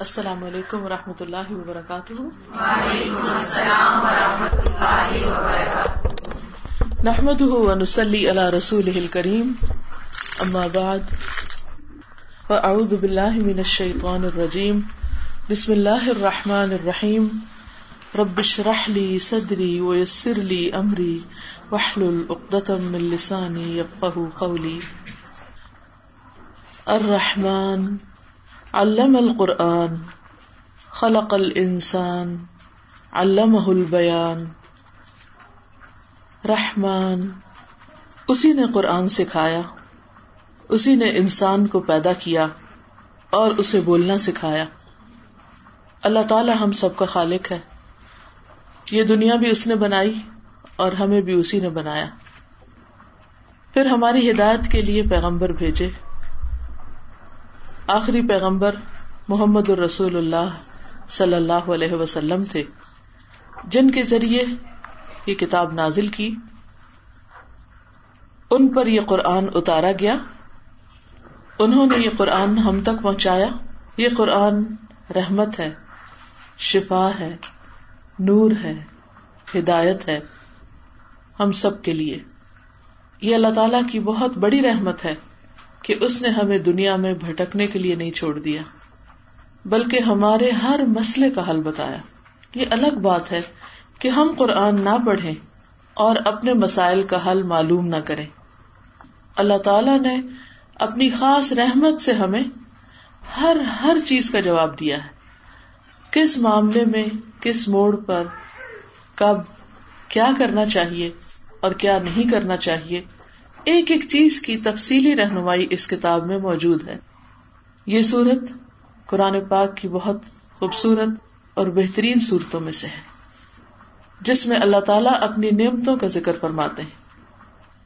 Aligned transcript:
السلام 0.00 0.44
علیکم 0.44 0.82
و 0.82 0.88
رحمۃ 0.88 1.20
اللہ 1.20 1.50
وبرکاتہ۔ 1.50 2.12
نحمد 7.04 7.40
ونسلی 7.40 8.30
علی 8.30 8.56
رسول 8.56 9.06
کریم 9.10 9.52
اما 10.40 10.66
بعد 10.72 10.98
فاعوذ 12.46 12.92
باللہ 13.00 13.30
من 13.30 13.56
الشیطان 13.56 14.24
الرجیم۔ 14.24 14.80
بسم 15.50 15.72
اللہ 15.72 16.08
الرحمن 16.08 16.72
الرحیم۔ 16.72 17.28
رب 18.18 18.38
اشرح 18.38 18.88
لی 18.88 19.18
صدری 19.18 19.80
ویسر 19.80 20.34
لی 20.34 20.72
امری۔ 20.72 21.18
واحلل 21.70 22.22
عقدۃ 22.30 22.70
من 22.70 23.00
لسانی 23.00 23.78
یفقهوا 23.78 24.28
قولی۔ 24.38 24.78
الرحمن 26.86 27.96
علم 28.72 29.16
القرآن، 29.16 29.94
خلق 30.90 31.34
الانسان 31.34 32.36
علمہ 33.12 33.60
البیان 33.60 34.44
رحمان۔ 36.48 37.30
اسی 38.28 38.52
نے 38.52 38.62
قرآن 38.74 39.08
سکھایا، 39.08 39.60
اسی 40.68 40.96
نے 40.96 41.16
انسان 41.16 41.66
کو 41.66 41.80
پیدا 41.80 42.12
کیا 42.12 42.46
اور 43.30 43.50
اسے 43.50 43.80
بولنا 43.80 44.18
سکھایا۔ 44.18 44.64
اللہ 46.02 46.22
تعالی 46.28 46.52
ہم 46.60 46.72
سب 46.72 46.96
کا 46.96 47.06
خالق 47.06 47.52
ہے۔ 47.52 47.58
یہ 48.90 49.02
دنیا 49.02 49.36
بھی 49.36 49.50
اس 49.50 49.66
نے 49.66 49.74
بنائی 49.74 50.22
اور 50.76 50.92
ہمیں 50.92 51.20
بھی 51.20 51.32
اسی 51.32 51.60
نے 51.60 51.68
بنایا۔ 51.68 52.06
پھر 53.74 53.86
ہماری 53.86 54.30
ہدایت 54.30 54.72
کے 54.72 54.82
لیے 54.82 55.02
پیغمبر 55.02 55.48
بھیجے۔ 55.48 55.90
آخری 57.88 58.28
پیغمبر 58.28 58.74
محمد 59.28 59.70
الرسول 59.70 60.16
اللہ 60.16 60.50
صلی 61.08 61.34
اللہ 61.34 61.52
علیہ 61.52 61.92
وسلم 61.92 62.44
تھے، 62.44 62.62
جن 63.64 63.90
کے 63.90 64.02
ذریعے 64.02 64.44
یہ 65.26 65.34
کتاب 65.34 65.72
نازل 65.72 66.08
کی۔ 66.08 66.34
ان 68.50 68.68
پر 68.68 68.86
یہ 68.86 69.00
قرآن 69.06 69.46
اتارا 69.54 69.92
گیا۔ 69.92 70.16
انہوں 71.58 71.86
نے 71.86 71.98
یہ 71.98 72.10
قرآن 72.16 72.58
ہم 72.58 72.80
تک 72.80 73.02
پہنچایا۔ 73.02 73.48
یہ 73.96 74.08
قرآن 74.16 74.64
رحمت 75.14 75.60
ہے، 75.60 75.74
شفا 76.58 77.10
ہے، 77.20 77.36
نور 78.18 78.50
ہے، 78.62 78.84
ہدایت 79.54 80.08
ہے 80.08 80.20
ہم 81.40 81.52
سب 81.52 81.82
کے 81.82 81.92
لیے۔ 81.92 82.18
یہ 83.20 83.34
اللہ 83.34 83.54
تعالی 83.54 83.78
کی 83.92 84.00
بہت 84.00 84.38
بڑی 84.38 84.62
رحمت 84.62 85.04
ہے۔ 85.04 85.14
کہ 85.82 85.94
اس 86.00 86.22
نے 86.22 86.28
ہمیں 86.28 86.58
دنیا 86.58 86.96
میں 86.96 87.14
بھٹکنے 87.14 87.66
کے 87.66 87.78
لیے 87.78 87.94
نہیں 87.94 88.10
چھوڑ 88.10 88.38
دیا، 88.38 88.62
بلکہ 89.64 90.00
ہمارے 90.00 90.50
ہر 90.50 90.80
مسئلے 90.86 91.30
کا 91.30 91.50
حل 91.50 91.60
بتایا۔ 91.60 91.98
یہ 92.54 92.64
الگ 92.70 92.98
بات 92.98 93.32
ہے 93.32 93.40
کہ 93.98 94.08
ہم 94.08 94.34
قرآن 94.38 94.80
نہ 94.80 94.96
پڑھیں 95.06 95.34
اور 95.94 96.16
اپنے 96.24 96.52
مسائل 96.52 97.02
کا 97.02 97.30
حل 97.30 97.42
معلوم 97.42 97.86
نہ 97.86 97.96
کریں۔ 97.96 98.26
اللہ 99.36 99.58
تعالی 99.58 99.98
نے 99.98 100.20
اپنی 100.74 101.10
خاص 101.10 101.52
رحمت 101.52 102.00
سے 102.00 102.12
ہمیں 102.12 102.42
ہر 103.36 103.56
ہر 103.60 103.96
چیز 104.04 104.30
کا 104.30 104.40
جواب 104.40 104.80
دیا 104.80 105.04
ہے۔ 105.04 105.08
کس 106.10 106.38
معاملے 106.38 106.84
میں، 106.84 107.04
کس 107.40 107.68
موڑ 107.68 107.96
پر، 107.96 108.22
کب، 109.14 109.36
کیا 110.08 110.30
کرنا 110.38 110.66
چاہیے 110.66 111.10
اور 111.60 111.72
کیا 111.72 111.98
نہیں 111.98 112.30
کرنا 112.30 112.56
چاہیے۔ 112.56 113.02
ایک 113.68 113.90
ایک 113.90 114.08
چیز 114.08 114.40
کی 114.40 114.56
تفصیلی 114.56 115.16
رہنمائی 115.16 115.66
اس 115.70 115.86
کتاب 115.86 116.26
میں 116.26 116.38
موجود 116.38 116.88
ہے۔ 116.88 116.98
یہ 117.86 118.02
سورت 118.02 118.52
قرآن 119.06 119.44
پاک 119.48 119.76
کی 119.76 119.88
بہت 119.88 120.16
خوبصورت 120.58 121.08
اور 121.54 121.66
بہترین 121.66 122.20
صورتوں 122.20 122.60
میں 122.60 122.72
سے 122.72 122.86
ہے، 122.86 123.00
جس 124.20 124.46
میں 124.46 124.56
اللہ 124.56 124.80
تعالیٰ 124.80 125.12
اپنی 125.20 125.50
نعمتوں 125.50 125.96
کا 125.96 126.06
ذکر 126.06 126.32
فرماتے 126.40 126.82
ہیں 126.82 126.96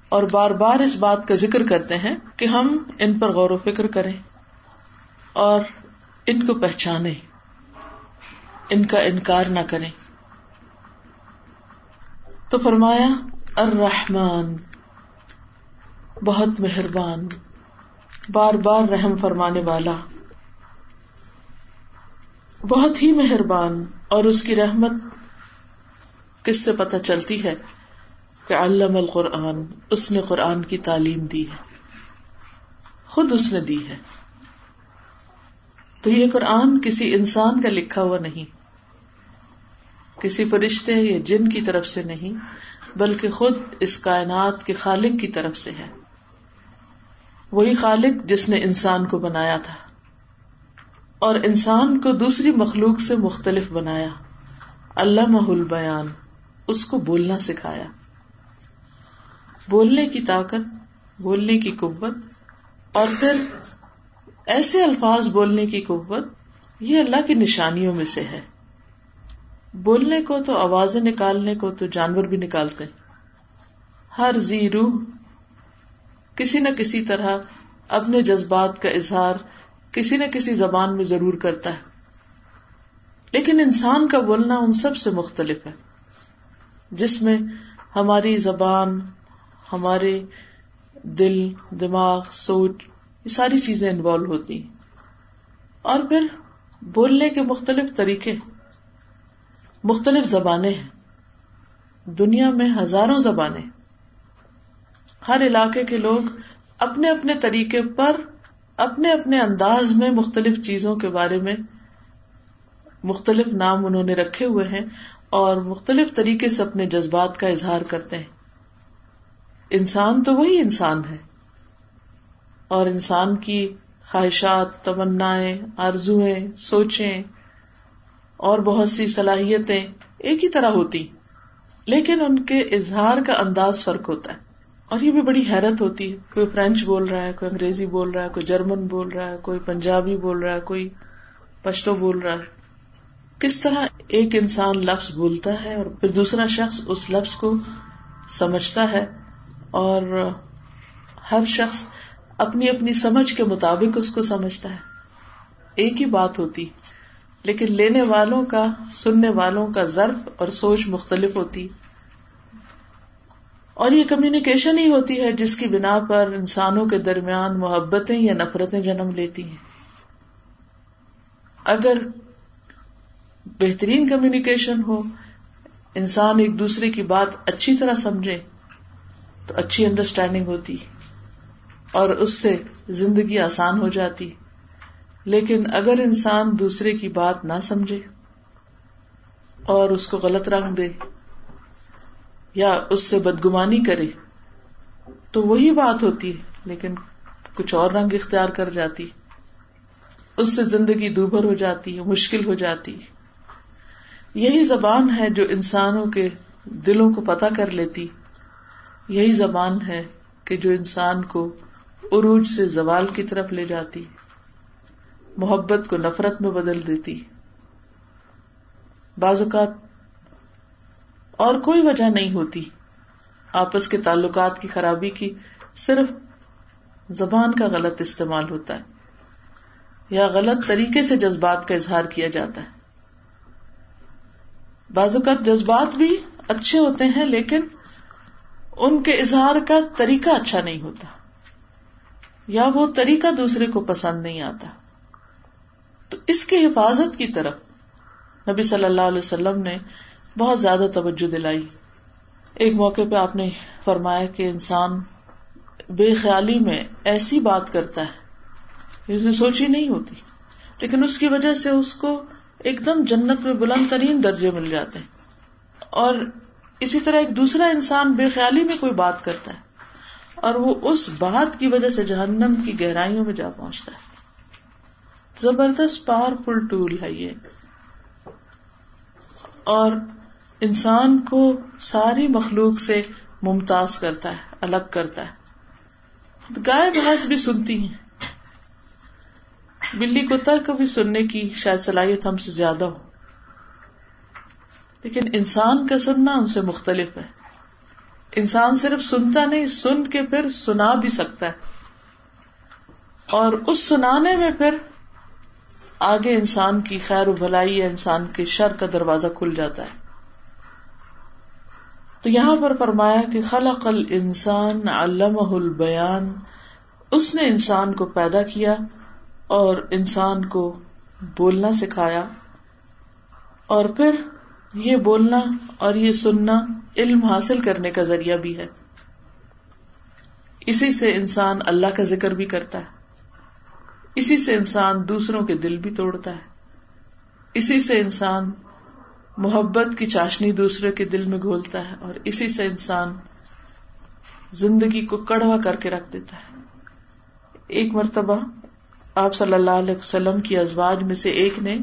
اور 0.08 0.22
بار 0.22 0.50
بار 0.50 0.80
اس 0.80 0.96
بات 0.96 1.28
کا 1.28 1.34
ذکر 1.34 1.66
کرتے 1.66 1.98
ہیں 1.98 2.16
کہ 2.36 2.44
ہم 2.44 2.76
ان 2.98 3.18
پر 3.18 3.32
غور 3.32 3.50
و 3.50 3.58
فکر 3.58 3.86
کریں 3.86 4.16
اور 5.32 5.60
ان 6.26 6.46
کو 6.46 6.54
پہچانے 6.54 7.14
ان 8.68 8.84
کا 8.84 9.00
انکار 9.00 9.44
نہ 9.46 9.60
کریں۔ 9.66 9.90
تو 12.48 12.58
فرمایا، 12.58 13.08
الرحمن۔ 13.56 14.71
بہت 16.24 16.60
مہربان، 16.60 17.28
بار 18.28 18.54
بار 18.54 18.88
رحم 18.88 19.16
فرمانے 19.16 19.60
والا۔ 19.60 19.96
بہت 22.68 23.02
ہی 23.02 23.12
مہربان، 23.12 23.84
اور 24.08 24.24
اس 24.24 24.42
کی 24.42 24.56
رحمت 24.56 24.90
کس 26.44 26.64
سے 26.64 26.72
پتہ 26.72 26.96
چلتی 27.04 27.44
ہے 27.44 27.54
کہ 28.46 28.54
علم 28.54 28.96
القرآن، 28.96 29.64
اس 29.90 30.10
نے 30.10 30.20
قرآن 30.28 30.64
کی 30.64 30.78
تعلیم 30.78 31.26
دی 31.26 31.50
ہے۔ 31.50 31.56
خود 33.06 33.32
اس 33.32 33.52
نے 33.52 33.60
دی 33.60 33.88
ہے۔ 33.88 33.96
تو 36.02 36.10
یہ 36.10 36.30
قرآن 36.30 36.80
کسی 36.80 37.14
انسان 37.14 37.62
کا 37.62 37.68
لکھا 37.68 38.02
ہوا 38.02 38.18
نہیں۔ 38.18 38.44
کسی 40.20 40.44
فرشتے 40.44 40.92
یا 40.92 41.18
جن 41.24 41.48
کی 41.48 41.62
طرف 41.62 41.86
سے 41.86 42.02
نہیں، 42.02 42.32
بلکہ 42.98 43.30
خود 43.30 43.56
اس 43.80 43.98
کائنات 43.98 44.66
کے 44.66 44.74
خالق 44.74 45.20
کی 45.20 45.28
طرف 45.28 45.58
سے 45.58 45.70
ہے۔ 45.70 46.01
وہی 47.52 47.74
خالق 47.74 48.28
جس 48.28 48.48
نے 48.48 48.62
انسان 48.62 49.06
کو 49.06 49.18
بنایا 49.18 49.56
تھا 49.56 49.74
اور 51.18 51.34
انسان 51.34 52.00
کو 52.00 52.12
دوسری 52.12 52.50
مخلوق 52.50 53.00
سے 53.00 53.16
مختلف 53.16 53.72
بنایا۔ 53.72 54.08
اللہ 54.94 55.20
محل 55.28 55.64
بیان 55.64 56.06
اس 56.66 56.84
کو 56.84 56.98
بولنا 56.98 57.38
سکھایا۔ 57.38 57.84
بولنے 59.68 60.08
کی 60.08 60.20
طاقت، 60.20 60.74
بولنے 61.22 61.58
کی 61.58 61.70
قوت 61.70 62.14
اور 62.92 63.06
پھر 63.20 63.32
ایسے 64.46 64.84
الفاظ 64.84 65.28
بولنے 65.28 65.66
کی 65.66 65.80
قوت، 65.80 66.24
یہ 66.80 67.00
اللہ 67.00 67.26
کی 67.26 67.34
نشانیوں 67.34 67.94
میں 67.94 68.04
سے 68.04 68.20
ہے۔ 68.20 68.40
بولنے 69.74 70.22
کو 70.22 70.38
تو، 70.46 70.58
آوازیں 70.58 71.00
نکالنے 71.00 71.54
کو 71.54 71.70
تو 71.70 71.86
جانور 71.86 72.24
بھی 72.24 72.36
نکالتے۔ 72.36 72.84
ہر 74.18 74.38
زی 74.38 74.70
روح 74.70 74.92
کسی 76.36 76.60
نہ 76.60 76.68
کسی 76.68 77.02
طرح 77.02 77.38
اپنے 77.88 78.22
جذبات 78.22 78.82
کا 78.82 78.88
اظہار 78.88 79.34
کسی 79.92 80.16
نہ 80.16 80.24
کسی 80.24 80.54
زبان 80.54 80.96
میں 80.96 81.04
ضرور 81.04 81.34
کرتا 81.34 81.70
ہے۔ 81.70 81.78
لیکن 83.32 83.60
انسان 83.60 84.08
کا 84.08 84.18
بولنا 84.18 84.56
ان 84.56 84.72
سب 84.72 84.96
سے 84.96 85.10
مختلف 85.10 85.66
ہے، 85.66 85.72
جس 86.90 87.22
میں 87.22 87.38
ہماری 87.96 88.36
زبان، 88.36 89.00
ہمارے 89.72 90.24
دل، 91.02 91.52
دماغ، 91.70 92.24
سوچ، 92.32 92.70
یہ 93.24 93.28
ساری 93.28 93.58
چیزیں 93.58 93.90
انوالو 93.90 94.24
ہوتی 94.24 94.62
ہیں۔ 94.62 94.68
اور 95.82 96.00
پھر 96.00 96.26
بولنے 96.82 97.30
کے 97.30 97.42
مختلف 97.42 97.96
طریقے، 97.96 98.34
مختلف 99.84 100.26
زبانیں 100.26 100.74
ہیں۔ 100.74 100.88
دنیا 102.04 102.50
میں 102.50 102.68
ہزاروں 102.82 103.18
زبانیں 103.18 103.81
ہر 105.28 105.42
علاقے 105.46 105.84
کے 105.84 105.96
لوگ 105.96 106.18
اپنے 106.78 107.10
اپنے 107.10 107.34
طریقے 107.34 107.82
پر، 107.82 108.16
اپنے 108.76 109.12
اپنے 109.12 109.40
انداز 109.40 109.92
میں 109.92 110.10
مختلف 110.10 110.66
چیزوں 110.66 110.96
کے 110.96 111.08
بارے 111.08 111.38
میں 111.38 111.56
مختلف 113.04 113.46
نام 113.46 113.86
انہوں 113.86 114.02
نے 114.02 114.14
رکھے 114.14 114.46
ہوئے 114.46 114.68
ہیں 114.68 114.80
اور 115.30 115.56
مختلف 115.56 116.14
طریقے 116.14 116.48
سے 116.48 116.62
اپنے 116.62 116.86
جذبات 116.86 117.36
کا 117.36 117.46
اظہار 117.46 117.80
کرتے 117.80 118.16
ہیں۔ 118.16 118.24
انسان 119.70 120.22
تو 120.22 120.34
وہی 120.34 120.60
انسان 120.60 121.02
ہے۔ 121.10 121.16
اور 122.68 122.86
انسان 122.86 123.36
کی 123.36 123.74
خواہشات 124.10 124.84
تمنا 124.84 125.38
آرزویں 125.76 126.56
سوچیں 126.56 127.22
اور 128.36 128.58
بہت 128.58 128.90
سی 128.90 129.08
صلاحیتیں 129.08 129.86
ایک 130.18 130.44
ہی 130.44 130.48
طرح 130.48 130.70
ہوتی، 130.70 131.08
لیکن 131.86 132.20
ان 132.20 132.42
کے 132.42 132.58
اظہار 132.58 133.18
کا 133.26 133.32
انداز 133.32 133.84
فرق 133.84 134.08
ہوتا 134.08 134.32
ہے۔ 134.32 134.51
اور 134.92 135.00
یہ 135.00 135.10
بھی 135.10 135.22
بڑی 135.22 135.44
حیرت 135.50 135.82
ہوتی 135.82 136.12
ہے۔ 136.12 136.16
کوئی 136.34 136.46
فرینچ 136.52 136.84
بول 136.84 137.04
رہا 137.04 137.22
ہے، 137.22 137.32
کوئی 137.32 137.50
انگریزی 137.50 137.86
بول 137.86 138.10
رہا 138.10 138.22
ہے، 138.22 138.28
کوئی 138.28 138.46
جرمن 138.46 138.86
بول 138.86 139.08
رہا 139.08 139.30
ہے، 139.30 139.36
کوئی 139.42 139.58
پنجابی 139.58 140.16
بول 140.16 140.38
رہا 140.38 140.54
ہے، 140.54 140.60
کوئی 140.60 140.88
پشتو 141.62 141.94
بول 141.94 142.18
رہا 142.18 142.32
ہے۔ 142.32 142.44
کس 143.38 143.60
طرح 143.60 143.86
ایک 144.08 144.34
انسان 144.34 144.84
لفظ 144.84 145.16
بولتا 145.16 145.64
ہے 145.64 145.74
اور 145.74 145.86
پھر 145.86 146.08
دوسرا 146.08 146.46
شخص 146.46 146.80
اس 146.86 147.10
لفظ 147.10 147.34
کو 147.34 147.54
سمجھتا 148.30 148.92
ہے 148.92 149.06
اور 149.70 150.30
ہر 151.32 151.44
شخص 151.46 151.84
اپنی 152.38 152.68
اپنی 152.68 152.92
سمجھ 152.92 153.34
کے 153.34 153.44
مطابق 153.44 153.98
اس 153.98 154.10
کو 154.10 154.22
سمجھتا 154.22 154.70
ہے۔ 154.70 154.78
ایک 155.74 156.00
ہی 156.00 156.06
بات 156.06 156.38
ہوتی، 156.38 156.68
لیکن 157.42 157.66
لینے 157.72 158.02
والوں 158.02 158.44
کا، 158.44 158.66
سننے 158.92 159.28
والوں 159.28 159.66
کا 159.66 159.84
ضرف 159.84 160.28
اور 160.36 160.48
سوچ 160.48 160.86
مختلف 160.86 161.36
ہوتی۔ 161.36 161.68
اور 163.82 163.90
یہ 163.90 164.04
کمیونیکیشن 164.04 164.78
ہی 164.78 164.92
ہوتی 164.92 165.20
ہے 165.20 165.32
جس 165.32 165.56
کی 165.56 165.66
بنا 165.66 165.98
پر 166.08 166.26
انسانوں 166.26 166.86
کے 166.86 166.98
درمیان 166.98 167.58
محبتیں 167.58 168.18
یا 168.18 168.34
نفرتیں 168.34 168.80
جنم 168.80 169.10
لیتی 169.10 169.44
ہیں۔ 169.44 169.56
اگر 171.64 171.98
بہترین 173.46 174.08
کمیونیکیشن 174.08 174.82
ہو، 174.86 175.02
انسان 175.94 176.38
ایک 176.38 176.58
دوسرے 176.58 176.90
کی 176.90 177.02
بات 177.02 177.48
اچھی 177.48 177.76
طرح 177.76 177.94
سمجھے، 177.94 178.38
تو 179.46 179.54
اچھی 179.56 179.86
انڈرسٹینڈنگ 179.86 180.46
ہوتی 180.46 180.76
اور 181.92 182.10
اس 182.10 182.34
سے 182.34 182.56
زندگی 182.88 183.38
آسان 183.38 183.80
ہو 183.80 183.88
جاتی۔ 183.88 184.30
لیکن 185.24 185.74
اگر 185.74 185.94
انسان 185.98 186.58
دوسرے 186.58 186.92
کی 186.92 187.08
بات 187.08 187.44
نہ 187.44 187.60
سمجھے 187.62 188.00
اور 189.66 189.90
اس 189.90 190.08
کو 190.08 190.18
غلط 190.18 190.48
رنگ 190.48 190.74
دے 190.74 190.88
یا 192.54 192.84
اس 192.90 193.02
سے 193.02 193.18
بدگمانی 193.18 193.80
کرے، 193.80 194.06
تو 195.30 195.42
وہی 195.42 195.70
بات 195.70 196.02
ہوتی 196.02 196.36
ہے، 196.36 196.42
لیکن 196.64 196.94
کچھ 197.54 197.74
اور 197.74 197.90
رنگ 197.90 198.08
اختیار 198.12 198.48
کر 198.48 198.70
جاتی 198.70 199.10
اس 200.36 200.56
سے 200.56 200.64
زندگی 200.64 201.08
دوبھر 201.08 201.44
ہو 201.44 201.54
جاتی 201.54 201.96
ہے، 201.96 202.02
مشکل 202.02 202.46
ہو 202.46 202.54
جاتی 202.54 202.98
یہی 204.34 204.64
زبان 204.64 205.10
ہے 205.18 205.30
جو 205.30 205.42
انسانوں 205.50 206.06
کے 206.06 206.28
دلوں 206.64 207.10
کو 207.10 207.20
پتہ 207.20 207.46
کر 207.56 207.70
لیتی۔ 207.70 208.08
یہی 209.08 209.32
زبان 209.32 209.78
ہے 209.86 210.02
کہ 210.44 210.56
جو 210.56 210.70
انسان 210.70 211.24
کو 211.24 211.48
عروج 212.12 212.48
سے 212.56 212.66
زوال 212.66 213.06
کی 213.06 213.22
طرف 213.22 213.52
لے 213.52 213.64
جاتی۔ 213.64 214.04
محبت 215.36 215.88
کو 215.88 215.96
نفرت 215.96 216.42
میں 216.42 216.50
بدل 216.50 216.86
دیتی۔ 216.86 217.24
بعض 219.18 219.42
اوقات 219.42 219.70
اور 221.42 221.54
کوئی 221.60 221.82
وجہ 221.82 222.08
نہیں 222.10 222.32
ہوتی۔ 222.34 222.62
آپس 223.52 223.88
کے 223.88 223.98
تعلقات 223.98 224.60
کی 224.60 224.68
خرابی 224.68 225.10
کی 225.10 225.32
صرف 225.76 226.08
زبان 227.10 227.54
کا 227.54 227.66
غلط 227.66 228.00
استعمال 228.00 228.50
ہوتا 228.50 228.74
ہے، 228.74 228.82
یا 230.10 230.26
غلط 230.26 230.66
طریقے 230.66 231.02
سے 231.02 231.16
جذبات 231.16 231.68
کا 231.68 231.74
اظہار 231.74 232.04
کیا 232.04 232.28
جاتا 232.28 232.60
ہے۔ 232.60 232.80
بعض 234.90 235.16
اوقات 235.16 235.44
جذبات 235.46 235.94
بھی 235.96 236.16
اچھے 236.48 236.78
ہوتے 236.78 237.04
ہیں، 237.04 237.26
لیکن 237.26 237.66
ان 238.76 239.02
کے 239.02 239.12
اظہار 239.12 239.56
کا 239.68 239.78
طریقہ 239.96 240.30
اچھا 240.30 240.60
نہیں 240.60 240.80
ہوتا، 240.80 241.06
یا 242.48 242.68
وہ 242.74 242.86
طریقہ 242.96 243.30
دوسرے 243.30 243.66
کو 243.66 243.80
پسند 243.84 244.22
نہیں 244.22 244.40
آتا۔ 244.42 244.68
تو 246.08 246.16
اس 246.26 246.44
کی 246.44 246.66
حفاظت 246.66 247.16
کی 247.18 247.26
طرف 247.26 248.48
نبی 248.48 248.62
صلی 248.62 248.84
اللہ 248.84 249.00
علیہ 249.02 249.18
وسلم 249.18 249.62
نے 249.62 249.76
بہت 250.38 250.60
زیادہ 250.60 250.86
توجہ 250.94 251.26
دلائی۔ 251.26 251.66
ایک 252.54 252.74
موقع 252.74 253.00
پہ 253.10 253.14
آپ 253.14 253.36
نے 253.36 253.50
فرمایا 253.84 254.26
کہ 254.26 254.50
انسان 254.50 255.00
بے 255.88 256.14
خیالی 256.14 256.58
میں 256.58 256.84
ایسی 257.04 257.40
بات 257.40 257.72
کرتا 257.72 258.00
ہے 258.00 258.22
جس 259.06 259.22
نے 259.22 259.32
سوچی 259.32 259.66
نہیں 259.66 259.88
ہوتی۔ 259.88 260.14
لیکن 260.80 261.04
اس 261.04 261.18
کی 261.18 261.26
وجہ 261.28 261.54
سے 261.54 261.70
اس 261.70 261.94
کو 261.94 262.22
ایک 262.58 262.86
دم 262.86 263.04
جنت 263.04 263.40
میں 263.40 263.52
بلند 263.52 263.90
ترین 263.90 264.24
درجے 264.24 264.50
مل 264.50 264.70
جاتے 264.70 264.98
ہیں۔ 264.98 265.06
اور 265.90 266.14
اسی 266.80 267.00
طرح 267.00 267.16
ایک 267.16 267.36
دوسرا 267.36 267.66
انسان 267.66 268.12
بے 268.12 268.28
خیالی 268.28 268.64
میں 268.64 268.76
کوئی 268.80 268.92
بات 268.92 269.24
کرتا 269.24 269.52
ہے، 269.52 269.58
اور 270.34 270.54
وہ 270.54 270.74
اس 270.82 271.10
بات 271.18 271.60
کی 271.60 271.66
وجہ 271.66 271.90
سے 271.90 272.04
جہنم 272.04 272.54
کی 272.64 272.80
گہرائیوں 272.80 273.24
میں 273.24 273.34
جا 273.34 273.50
پہنچتا 273.50 273.92
ہے۔ 273.92 273.98
زبردست 275.40 276.06
پاورفل 276.06 276.66
ٹول 276.66 277.02
ہے 277.02 277.12
یہ۔ 277.12 277.30
اور 279.64 279.92
انسان 280.64 281.20
کو 281.20 281.60
ساری 281.80 282.28
مخلوق 282.28 282.80
سے 282.80 283.02
ممتاز 283.42 283.98
کرتا 283.98 284.30
ہے، 284.30 284.36
الگ 284.60 284.76
کرتا 284.90 285.22
ہے۔ 285.22 285.30
گائے 286.66 286.90
بھینس 286.90 287.24
بھی 287.24 287.36
سنتی 287.36 287.88
ہیں۔ 287.88 287.94
بلی 289.94 290.20
کتا 290.20 290.52
کو 290.66 290.72
بھی 290.72 290.86
سننے 290.86 291.22
کی 291.22 291.50
شاید 291.54 291.80
صلاحیت 291.80 292.26
ہم 292.26 292.36
سے 292.36 292.52
زیادہ 292.52 292.84
ہو۔ 292.84 292.98
لیکن 295.02 295.20
انسان 295.32 295.86
کا 295.86 295.98
سننا 295.98 296.32
ان 296.32 296.46
سے 296.46 296.60
مختلف 296.60 297.16
ہے۔ 297.16 297.22
انسان 298.36 298.76
صرف 298.76 299.04
سنتا 299.04 299.44
نہیں، 299.44 299.66
سن 299.66 300.06
کے 300.06 300.22
پھر 300.22 300.48
سنا 300.48 300.94
بھی 300.94 301.08
سکتا 301.08 301.46
ہے۔ 301.46 301.52
اور 303.30 303.52
اس 303.52 303.84
سنانے 303.84 304.36
میں 304.36 304.50
پھر 304.58 304.76
آگے 305.98 306.36
انسان 306.36 306.80
کی 306.80 306.98
خیر 306.98 307.28
و 307.28 307.32
بھلائی 307.32 307.78
یا 307.78 307.86
انسان 307.86 308.26
کے 308.32 308.44
شر 308.44 308.72
کا 308.72 308.86
دروازہ 308.92 309.26
کھل 309.26 309.54
جاتا 309.54 309.82
ہے۔ 309.82 310.01
تو 312.22 312.28
یہاں 312.28 312.56
پر 312.60 312.72
فرمایا 312.78 313.22
کہ 313.32 313.40
خلق 313.50 313.88
انسان 314.08 314.88
علمہ 314.88 315.54
البیان، 315.54 316.32
اس 317.10 317.34
نے 317.34 317.42
انسان 317.42 317.94
کو 317.94 318.04
پیدا 318.04 318.42
کیا 318.42 318.74
اور 319.46 319.76
انسان 319.90 320.44
کو 320.44 320.78
بولنا 321.36 321.72
سکھایا۔ 321.72 322.24
اور 323.66 323.84
پھر 323.84 324.14
یہ 324.74 324.96
بولنا 324.96 325.40
اور 325.76 325.94
یہ 325.94 326.12
سننا 326.12 326.66
علم 326.96 327.24
حاصل 327.24 327.60
کرنے 327.60 327.90
کا 327.90 328.02
ذریعہ 328.02 328.36
بھی 328.36 328.56
ہے۔ 328.56 328.66
اسی 330.66 330.92
سے 330.92 331.14
انسان 331.14 331.58
اللہ 331.66 331.86
کا 331.96 332.02
ذکر 332.02 332.30
بھی 332.30 332.46
کرتا 332.46 332.78
ہے۔ 332.78 332.84
اسی 334.14 334.38
سے 334.38 334.54
انسان 334.54 335.08
دوسروں 335.08 335.46
کے 335.46 335.54
دل 335.54 335.76
بھی 335.76 335.90
توڑتا 335.90 336.30
ہے۔ 336.30 336.40
اسی 337.54 337.80
سے 337.80 338.00
انسان 338.00 338.50
محبت 339.36 339.86
کی 339.98 340.06
چاشنی 340.06 340.52
دوسرے 340.52 340.92
کے 340.92 341.04
دل 341.04 341.26
میں 341.26 341.38
گھولتا 341.38 341.90
ہے 341.90 341.94
اور 342.00 342.14
اسی 342.24 342.48
سے 342.48 342.66
انسان 342.66 343.16
زندگی 344.52 345.06
کو 345.06 345.16
کڑوا 345.16 345.56
کر 345.64 345.76
کے 345.76 345.90
رکھ 345.90 346.12
دیتا 346.12 346.36
ہے۔ 346.36 346.60
ایک 347.66 347.94
مرتبہ 347.94 348.40
آپ 349.14 349.34
صلی 349.34 349.54
اللہ 349.54 349.70
علیہ 349.70 349.94
وسلم 349.96 350.40
کی 350.40 350.58
ازواج 350.58 351.02
میں 351.02 351.14
سے 351.14 351.30
ایک 351.30 351.58
نے 351.58 351.78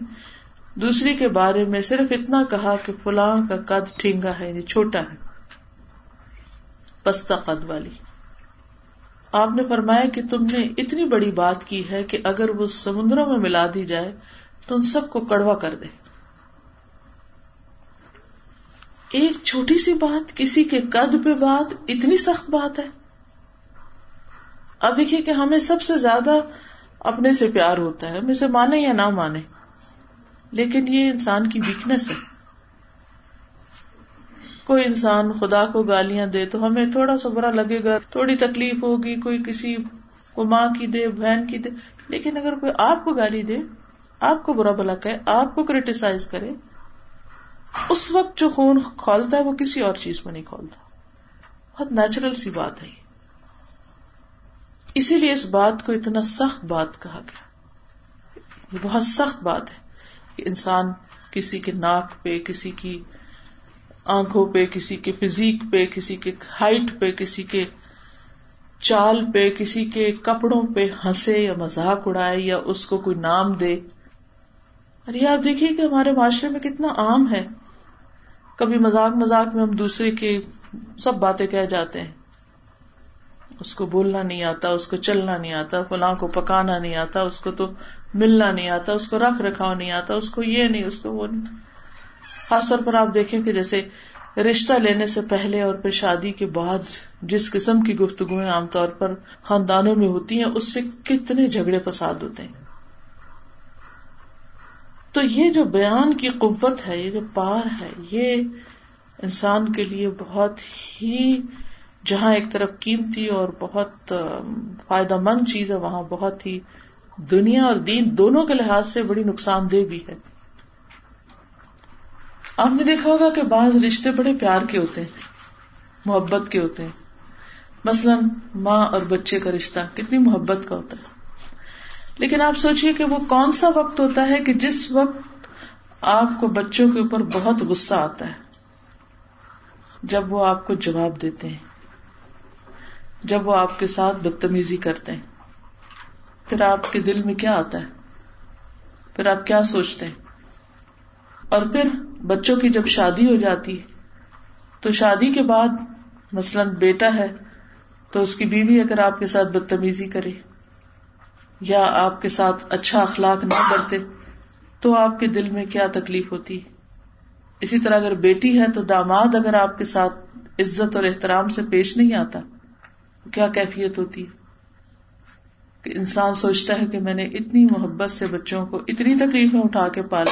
دوسری 0.76 1.16
کے 1.16 1.28
بارے 1.28 1.66
میں 1.66 1.82
صرف 1.82 2.12
اتنا 2.12 2.44
کہا 2.44 2.76
کہ 2.86 2.94
فلاں 3.04 3.38
کا 3.50 3.58
قد 3.66 3.98
ٹھینگا 3.98 4.32
ہے 4.40 4.50
یعنی 4.50 4.62
چھوٹا 4.62 5.00
ہے، 5.00 5.16
پستہ 7.04 7.34
قد 7.34 7.70
والی۔ 7.70 7.90
آپ 9.32 9.50
نے 9.56 9.64
فرمایا 9.64 10.10
کہ 10.10 10.22
تم 10.30 10.46
نے 10.46 10.68
اتنی 10.78 11.06
بڑی 11.06 11.32
بات 11.32 11.64
کی 11.64 11.90
ہے 11.90 12.04
کہ 12.04 12.18
اگر 12.24 12.50
وہ 12.50 12.66
سمندروں 12.66 13.26
میں 13.26 13.38
ملا 13.38 13.66
دی 13.74 13.86
جائے 13.86 14.16
تو 14.68 14.76
ان 14.76 14.82
سب 14.82 15.10
کو 15.10 15.20
کڑوا 15.20 15.56
کر 15.56 15.76
دے۔ 15.76 15.88
ایک 19.12 19.44
چھوٹی 19.44 19.78
سی 19.78 19.94
بات، 19.94 20.38
کسی 20.38 20.64
کے 20.64 20.82
قد 20.82 21.26
پہ 21.26 21.34
بات، 21.34 21.74
اتنی 21.88 22.18
سخت 22.18 22.50
بات 22.50 22.80
ہے۔ 22.80 22.88
اب 24.80 24.98
دیکھیے 24.98 25.22
کہ 25.22 25.32
ہمیں 25.32 25.60
سب 25.60 25.82
سے 25.82 25.98
زیادہ 25.98 26.32
اپنے 27.00 27.34
سے 27.34 27.52
پیار 27.54 27.78
ہوتا 27.78 28.10
ہے، 28.10 28.18
ہم 28.18 28.28
اسے 28.28 28.48
مانے 28.48 28.78
یا 28.78 28.94
نہ 28.94 29.10
مانے۔ 29.10 29.40
لیکن 30.52 30.88
یہ 30.88 31.12
انسان 31.12 31.50
کی 31.50 31.60
ویکنیس 31.60 32.10
ہے۔ 32.10 32.16
کوئی 34.64 34.86
انسان 34.86 35.32
خدا 35.34 35.66
کو 35.66 35.84
گالیاں 35.84 36.28
دے 36.28 36.46
تو 36.46 36.66
ہمیں 36.66 36.86
تھوڑا 36.92 37.18
سا 37.18 37.30
برا 37.30 37.52
لگے 37.52 37.84
گا، 37.84 37.98
تھوڑی 38.10 38.36
تکلیف 38.36 38.84
ہوگی، 38.84 39.16
کوئی 39.16 39.44
کسی 39.48 39.76
کو 40.34 40.44
ماں 40.44 40.68
کی 40.68 40.88
دے، 40.88 41.08
بہن 41.08 41.48
کی 41.48 41.58
دے۔ 41.58 41.70
لیکن 42.08 42.38
اگر 42.38 42.56
کوئی 42.56 42.72
آپ 42.78 43.06
کو 43.06 43.14
گالی 43.14 43.42
دے، 43.42 43.58
آپ 44.20 44.44
کو 44.44 44.54
برا 44.54 44.72
بلا 44.72 44.96
کہ 44.96 45.10
آپ 45.26 45.56
کو 45.56 45.64
کریٹیسائز 45.64 46.28
کرے 46.28 46.52
اس 47.90 48.12
وقت 48.12 48.38
جو 48.38 48.50
خون 48.50 48.80
کھولتا 48.98 49.38
ہے 49.38 49.44
وہ 49.44 49.54
کسی 49.54 49.82
اور 49.82 49.96
چیز 49.96 50.20
میں 50.26 50.34
نہیں 50.34 50.44
کھولتا۔ 50.44 50.76
بہت 51.76 51.92
نیچرل 51.92 52.36
سی 52.36 52.50
بات 52.50 52.84
ہے 52.84 52.90
اسی 54.94 55.18
لیے 55.18 55.34
اس 55.34 55.46
بات 55.46 55.86
کو 55.86 55.92
اتنا 55.92 56.22
سخت 56.22 56.66
بات 56.66 57.02
کہا 57.02 57.20
گیا۔ 57.20 57.50
یہ 58.74 58.80
بہت 58.82 59.04
سخت 59.04 59.44
بات 59.44 59.70
ہے 59.70 59.76
کہ 60.36 60.44
انسان 60.46 60.94
کسی 61.32 61.60
کے 61.60 61.72
ناک 61.72 62.24
پہ، 62.24 62.40
کسی 62.40 62.72
کی 62.72 63.04
آنکھوں 64.06 64.46
پہ، 64.46 64.66
کسی 64.66 64.96
کے 64.96 65.12
فزیک 65.12 65.64
پہ، 65.72 65.86
کسی 65.86 66.16
کے 66.16 66.32
ہائٹ 66.62 67.00
پہ، 67.00 67.12
کسی 67.12 67.44
کے 67.44 67.66
چال 68.80 69.32
پہ، 69.32 69.50
کسی 69.50 69.86
کے 69.86 70.12
کپڑوں 70.12 70.74
پہ 70.76 70.88
ہنسے 71.06 71.40
یا 71.40 71.54
مذاق 71.58 72.08
اڑائے 72.08 72.40
یا 72.40 72.58
اس 72.58 72.86
کو 72.86 72.98
کوئی 72.98 73.16
نام 73.16 73.54
دے۔ 73.54 73.74
اور 75.06 75.14
یہ 75.14 75.28
آپ 75.28 75.44
دیکھیے 75.44 75.70
کہ 75.70 75.82
ہمارے 75.82 76.12
معاشرے 76.12 76.50
میں 76.50 76.60
کتنا 76.60 76.88
عام 76.88 77.34
ہے۔ 77.34 77.48
کبھی 78.60 78.78
مذاق 78.78 79.16
مذاق 79.16 79.56
میں 79.56 79.64
ہم 79.64 79.72
دوسرے 79.72 80.12
کے 80.12 80.42
سب 81.00 81.14
باتیں 81.14 81.48
کہہ 81.48 81.66
جاتے 81.66 82.02
ہیں۔ 82.02 82.12
اس 83.60 83.76
کو 83.76 83.86
بولنا 83.86 84.24
نہیں 84.24 84.44
آتا، 84.44 84.70
اس 84.70 84.88
کو 84.88 84.98
چلنا 84.98 85.38
نہیں 85.38 85.54
آتا، 85.54 85.84
فلاں 85.84 86.16
کو 86.16 86.28
پکانا 86.28 86.78
نہیں 86.78 86.96
آتا، 86.96 87.22
اس 87.22 87.40
کو 87.40 87.52
تو 87.52 87.72
ملنا 88.14 88.52
نہیں 88.52 88.70
آتا، 88.70 88.94
اس 88.94 89.08
کو 89.08 89.20
رکھ 89.20 89.42
رکھاؤ 89.42 89.74
نہیں 89.74 89.92
آتا، 89.92 90.14
اس 90.14 90.30
کو 90.30 90.44
یہ 90.44 90.68
نہیں، 90.68 90.84
اس 90.84 91.00
کو 91.00 91.12
وہ 91.12 91.28
نہیں۔ 91.28 91.56
خاص 92.50 92.70
طور 92.70 92.80
پر 92.86 92.94
آپ 92.94 93.14
دیکھیں 93.14 93.42
کہ 93.42 93.54
جیسے 93.54 93.88
رشتہ 94.38 94.74
لینے 94.74 95.08
سے 95.08 95.22
پہلے 95.22 95.62
اور 95.62 95.74
پھر 95.74 95.92
شادی 95.92 96.32
کے 96.32 96.46
بعد 96.46 96.80
جس 97.22 97.52
قسم 97.52 97.82
کی 97.82 98.00
گفتگو 98.00 98.42
عام 98.42 98.68
طور 98.68 98.88
پر 98.88 99.14
خاندانوں 99.44 99.96
میں 99.96 100.08
ہوتی 100.08 100.38
ہیں، 100.38 100.52
اس 100.56 100.74
سے 100.74 100.80
کتنے 101.04 101.48
جھگڑے 101.48 101.80
فساد 101.86 102.16
ہوتے 102.22 102.44
ہیں۔ 102.44 102.69
تو 105.12 105.22
یہ 105.22 105.50
جو 105.50 105.64
بیان 105.64 106.18
کی 106.18 106.28
قوت 106.28 106.88
ہے، 106.88 106.98
یہ 106.98 107.12
جو 107.12 107.20
پار 107.34 107.68
ہے، 107.82 107.90
یہ 108.12 108.44
انسان 109.24 109.72
کے 109.72 109.84
لیے 109.84 110.10
بہت 110.18 110.60
ہی 111.02 111.42
جہاں 112.06 112.34
ایک 112.34 112.52
طرف 112.52 112.70
قیمتی 112.80 113.28
اور 113.28 113.48
بہت 113.60 114.14
فائدہ 114.88 115.18
مند 115.20 115.48
چیز 115.48 115.72
ہے، 115.72 115.76
وہاں 115.76 116.04
بہت 116.10 116.46
ہی 116.46 116.60
دنیا 117.18 117.64
اور 117.64 117.76
دین 117.76 118.18
دونوں 118.18 118.46
کے 118.46 118.54
لحاظ 118.54 118.94
سے 118.94 119.04
بڑی 119.04 119.24
نقصان 119.24 119.72
دہ 119.72 119.86
بھی 119.90 120.04
ہے۔ 120.10 120.16
آپ 122.58 122.70
نے 122.78 122.84
دیکھا 122.84 123.10
ہوگا 123.10 123.30
کہ 123.30 123.42
بعض 123.42 123.86
رشتے 123.86 124.12
بڑے 124.12 124.34
پیار 124.40 124.62
کے 124.68 124.78
ہوتے 124.78 125.02
ہیں، 125.02 125.10
محبت 126.06 126.50
کے 126.50 126.60
ہوتے 126.60 126.84
ہیں۔ 126.84 126.92
مثلاً 127.86 128.20
ماں 128.56 128.88
اور 128.88 129.02
بچے 129.10 129.40
کا 129.40 129.52
رشتہ 129.52 129.80
کتنی 129.94 130.18
محبت 130.18 130.60
کا 130.66 130.76
ہوتا 130.76 130.98
ہے۔ 130.98 131.19
لیکن 132.20 132.42
آپ 132.42 132.58
سوچیے 132.58 132.94
کہ 132.94 133.04
وہ 133.04 133.18
کون 133.30 133.52
سا 133.52 133.68
وقت 133.76 134.00
ہوتا 134.00 134.28
ہے 134.28 134.44
کہ 134.44 134.54
جس 134.54 134.92
وقت 134.92 135.48
آپ 136.02 136.30
کو 136.40 136.48
بچوں 136.48 136.90
کے 136.90 137.00
اوپر 137.00 137.22
بہت 137.24 137.62
غصہ 137.62 137.94
آتا 137.94 138.28
ہے؟ 138.28 138.34
جب 140.04 140.34
وہ 140.34 140.46
آپ 140.46 140.68
کو 140.68 140.74
جواب 140.74 141.22
دیتے 141.22 141.48
ہیں، 141.48 141.58
جب 143.24 143.48
وہ 143.48 143.56
آپ 143.56 143.80
کے 143.80 143.88
ساتھ 143.88 144.28
بدتمیزی 144.28 144.78
کرتے 144.78 145.12
ہیں۔ 145.12 145.22
پھر 146.50 146.62
آپ 146.62 146.94
کے 146.94 147.00
دل 147.00 147.24
میں 147.24 147.34
کیا 147.34 147.56
آتا 147.56 147.80
ہے؟ 147.80 147.86
پھر 149.16 149.26
آپ 149.26 149.48
کیا 149.48 149.64
سوچتے 149.64 150.08
ہیں؟ 150.08 150.16
اور 151.50 151.62
پھر 151.62 151.90
بچوں 152.22 152.56
کی 152.56 152.70
جب 152.70 152.86
شادی 152.88 153.26
ہو 153.26 153.36
جاتی 153.36 153.82
تو 154.80 154.92
شادی 154.92 155.34
کے 155.34 155.44
بعد 155.44 155.68
مثلاً 156.32 156.70
بیٹا 156.70 157.16
ہے 157.16 157.28
تو 158.12 158.22
اس 158.22 158.36
کی 158.36 158.46
بیوی 158.46 158.82
اگر 158.82 159.00
آپ 159.00 159.20
کے 159.20 159.28
ساتھ 159.28 159.48
بدتمیزی 159.48 160.08
کرے۔ 160.08 160.32
یا 161.62 161.90
آپ 161.92 162.22
کے 162.22 162.30
ساتھ 162.30 162.66
اچھا 162.70 163.02
اخلاق 163.02 163.44
نہ 163.44 163.72
کرتے 163.72 163.98
تو 164.80 164.96
آپ 164.96 165.20
کے 165.20 165.28
دل 165.28 165.50
میں 165.50 165.66
کیا 165.66 165.88
تکلیف 165.94 166.32
ہوتی؟ 166.32 166.60
اسی 167.62 167.80
طرح 167.80 167.96
اگر 167.96 168.14
بیٹی 168.14 168.60
ہے 168.60 168.66
تو 168.76 168.82
داماد 168.82 169.36
اگر 169.36 169.54
آپ 169.54 169.78
کے 169.78 169.84
ساتھ 169.86 170.38
عزت 170.60 170.96
اور 170.96 171.04
احترام 171.04 171.48
سے 171.48 171.62
پیش 171.70 171.98
نہیں 171.98 172.16
آتا، 172.16 172.40
کیا 173.32 173.48
کیفیت 173.48 173.98
ہوتی؟ 173.98 174.26
ہے 174.26 174.40
کہ 175.82 175.98
انسان 175.98 176.34
سوچتا 176.34 176.82
ہے 176.82 176.86
کہ 176.86 177.00
میں 177.00 177.14
نے 177.14 177.24
اتنی 177.24 177.66
محبت 177.66 178.12
سے 178.12 178.26
بچوں 178.26 178.66
کو 178.66 178.82
اتنی 178.88 179.16
تکلیفیں 179.16 179.60
اٹھا 179.60 179.88
کے 179.88 180.02
پالا 180.02 180.32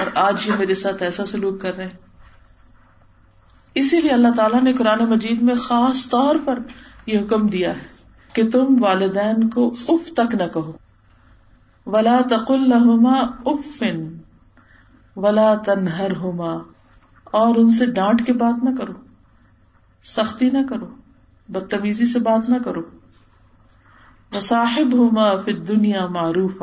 اور 0.00 0.06
آج 0.14 0.46
یہ 0.46 0.52
میرے 0.58 0.74
ساتھ 0.74 1.02
ایسا 1.02 1.26
سلوک 1.26 1.60
کر 1.60 1.74
رہے 1.74 1.84
ہیں۔ 1.84 1.96
اسی 3.74 4.00
لیے 4.00 4.10
اللہ 4.10 4.28
تعالیٰ 4.36 4.62
نے 4.62 4.72
قرآن 4.72 4.98
مجید 4.98 5.42
میں 5.42 5.54
خاص 5.54 6.08
طور 6.08 6.36
پر 6.44 6.58
یہ 7.06 7.18
حکم 7.18 7.46
دیا 7.46 7.70
ہے۔ 7.70 8.01
کہ 8.32 8.50
تم 8.50 8.76
والدین 8.80 9.48
کو 9.48 9.72
اف 9.88 10.12
تک 10.16 10.34
نہ 10.34 10.42
کہو۔ 10.52 10.72
ولا 11.86 12.20
تقل 12.30 12.70
لہما 12.70 13.20
افن 13.46 14.16
ولا 15.16 15.54
تنہر 15.54 16.16
ہوما 16.16 16.56
اور 17.24 17.56
ان 17.56 17.70
سے 17.70 17.86
ڈانٹ 17.86 18.26
کے 18.26 18.32
بات 18.32 18.64
نہ 18.64 18.76
کرو۔ 18.78 18.92
سختی 20.04 20.50
نہ 20.50 20.58
کرو۔ 20.70 20.86
بدتمیزی 21.48 22.06
سے 22.06 22.18
بات 22.18 22.48
نہ 22.48 22.56
کرو۔ 22.64 22.82
صاحب 24.40 24.92
ہوما 24.92 25.36
پھر 25.36 25.58
دنیا 25.58 26.06
معروف 26.06 26.62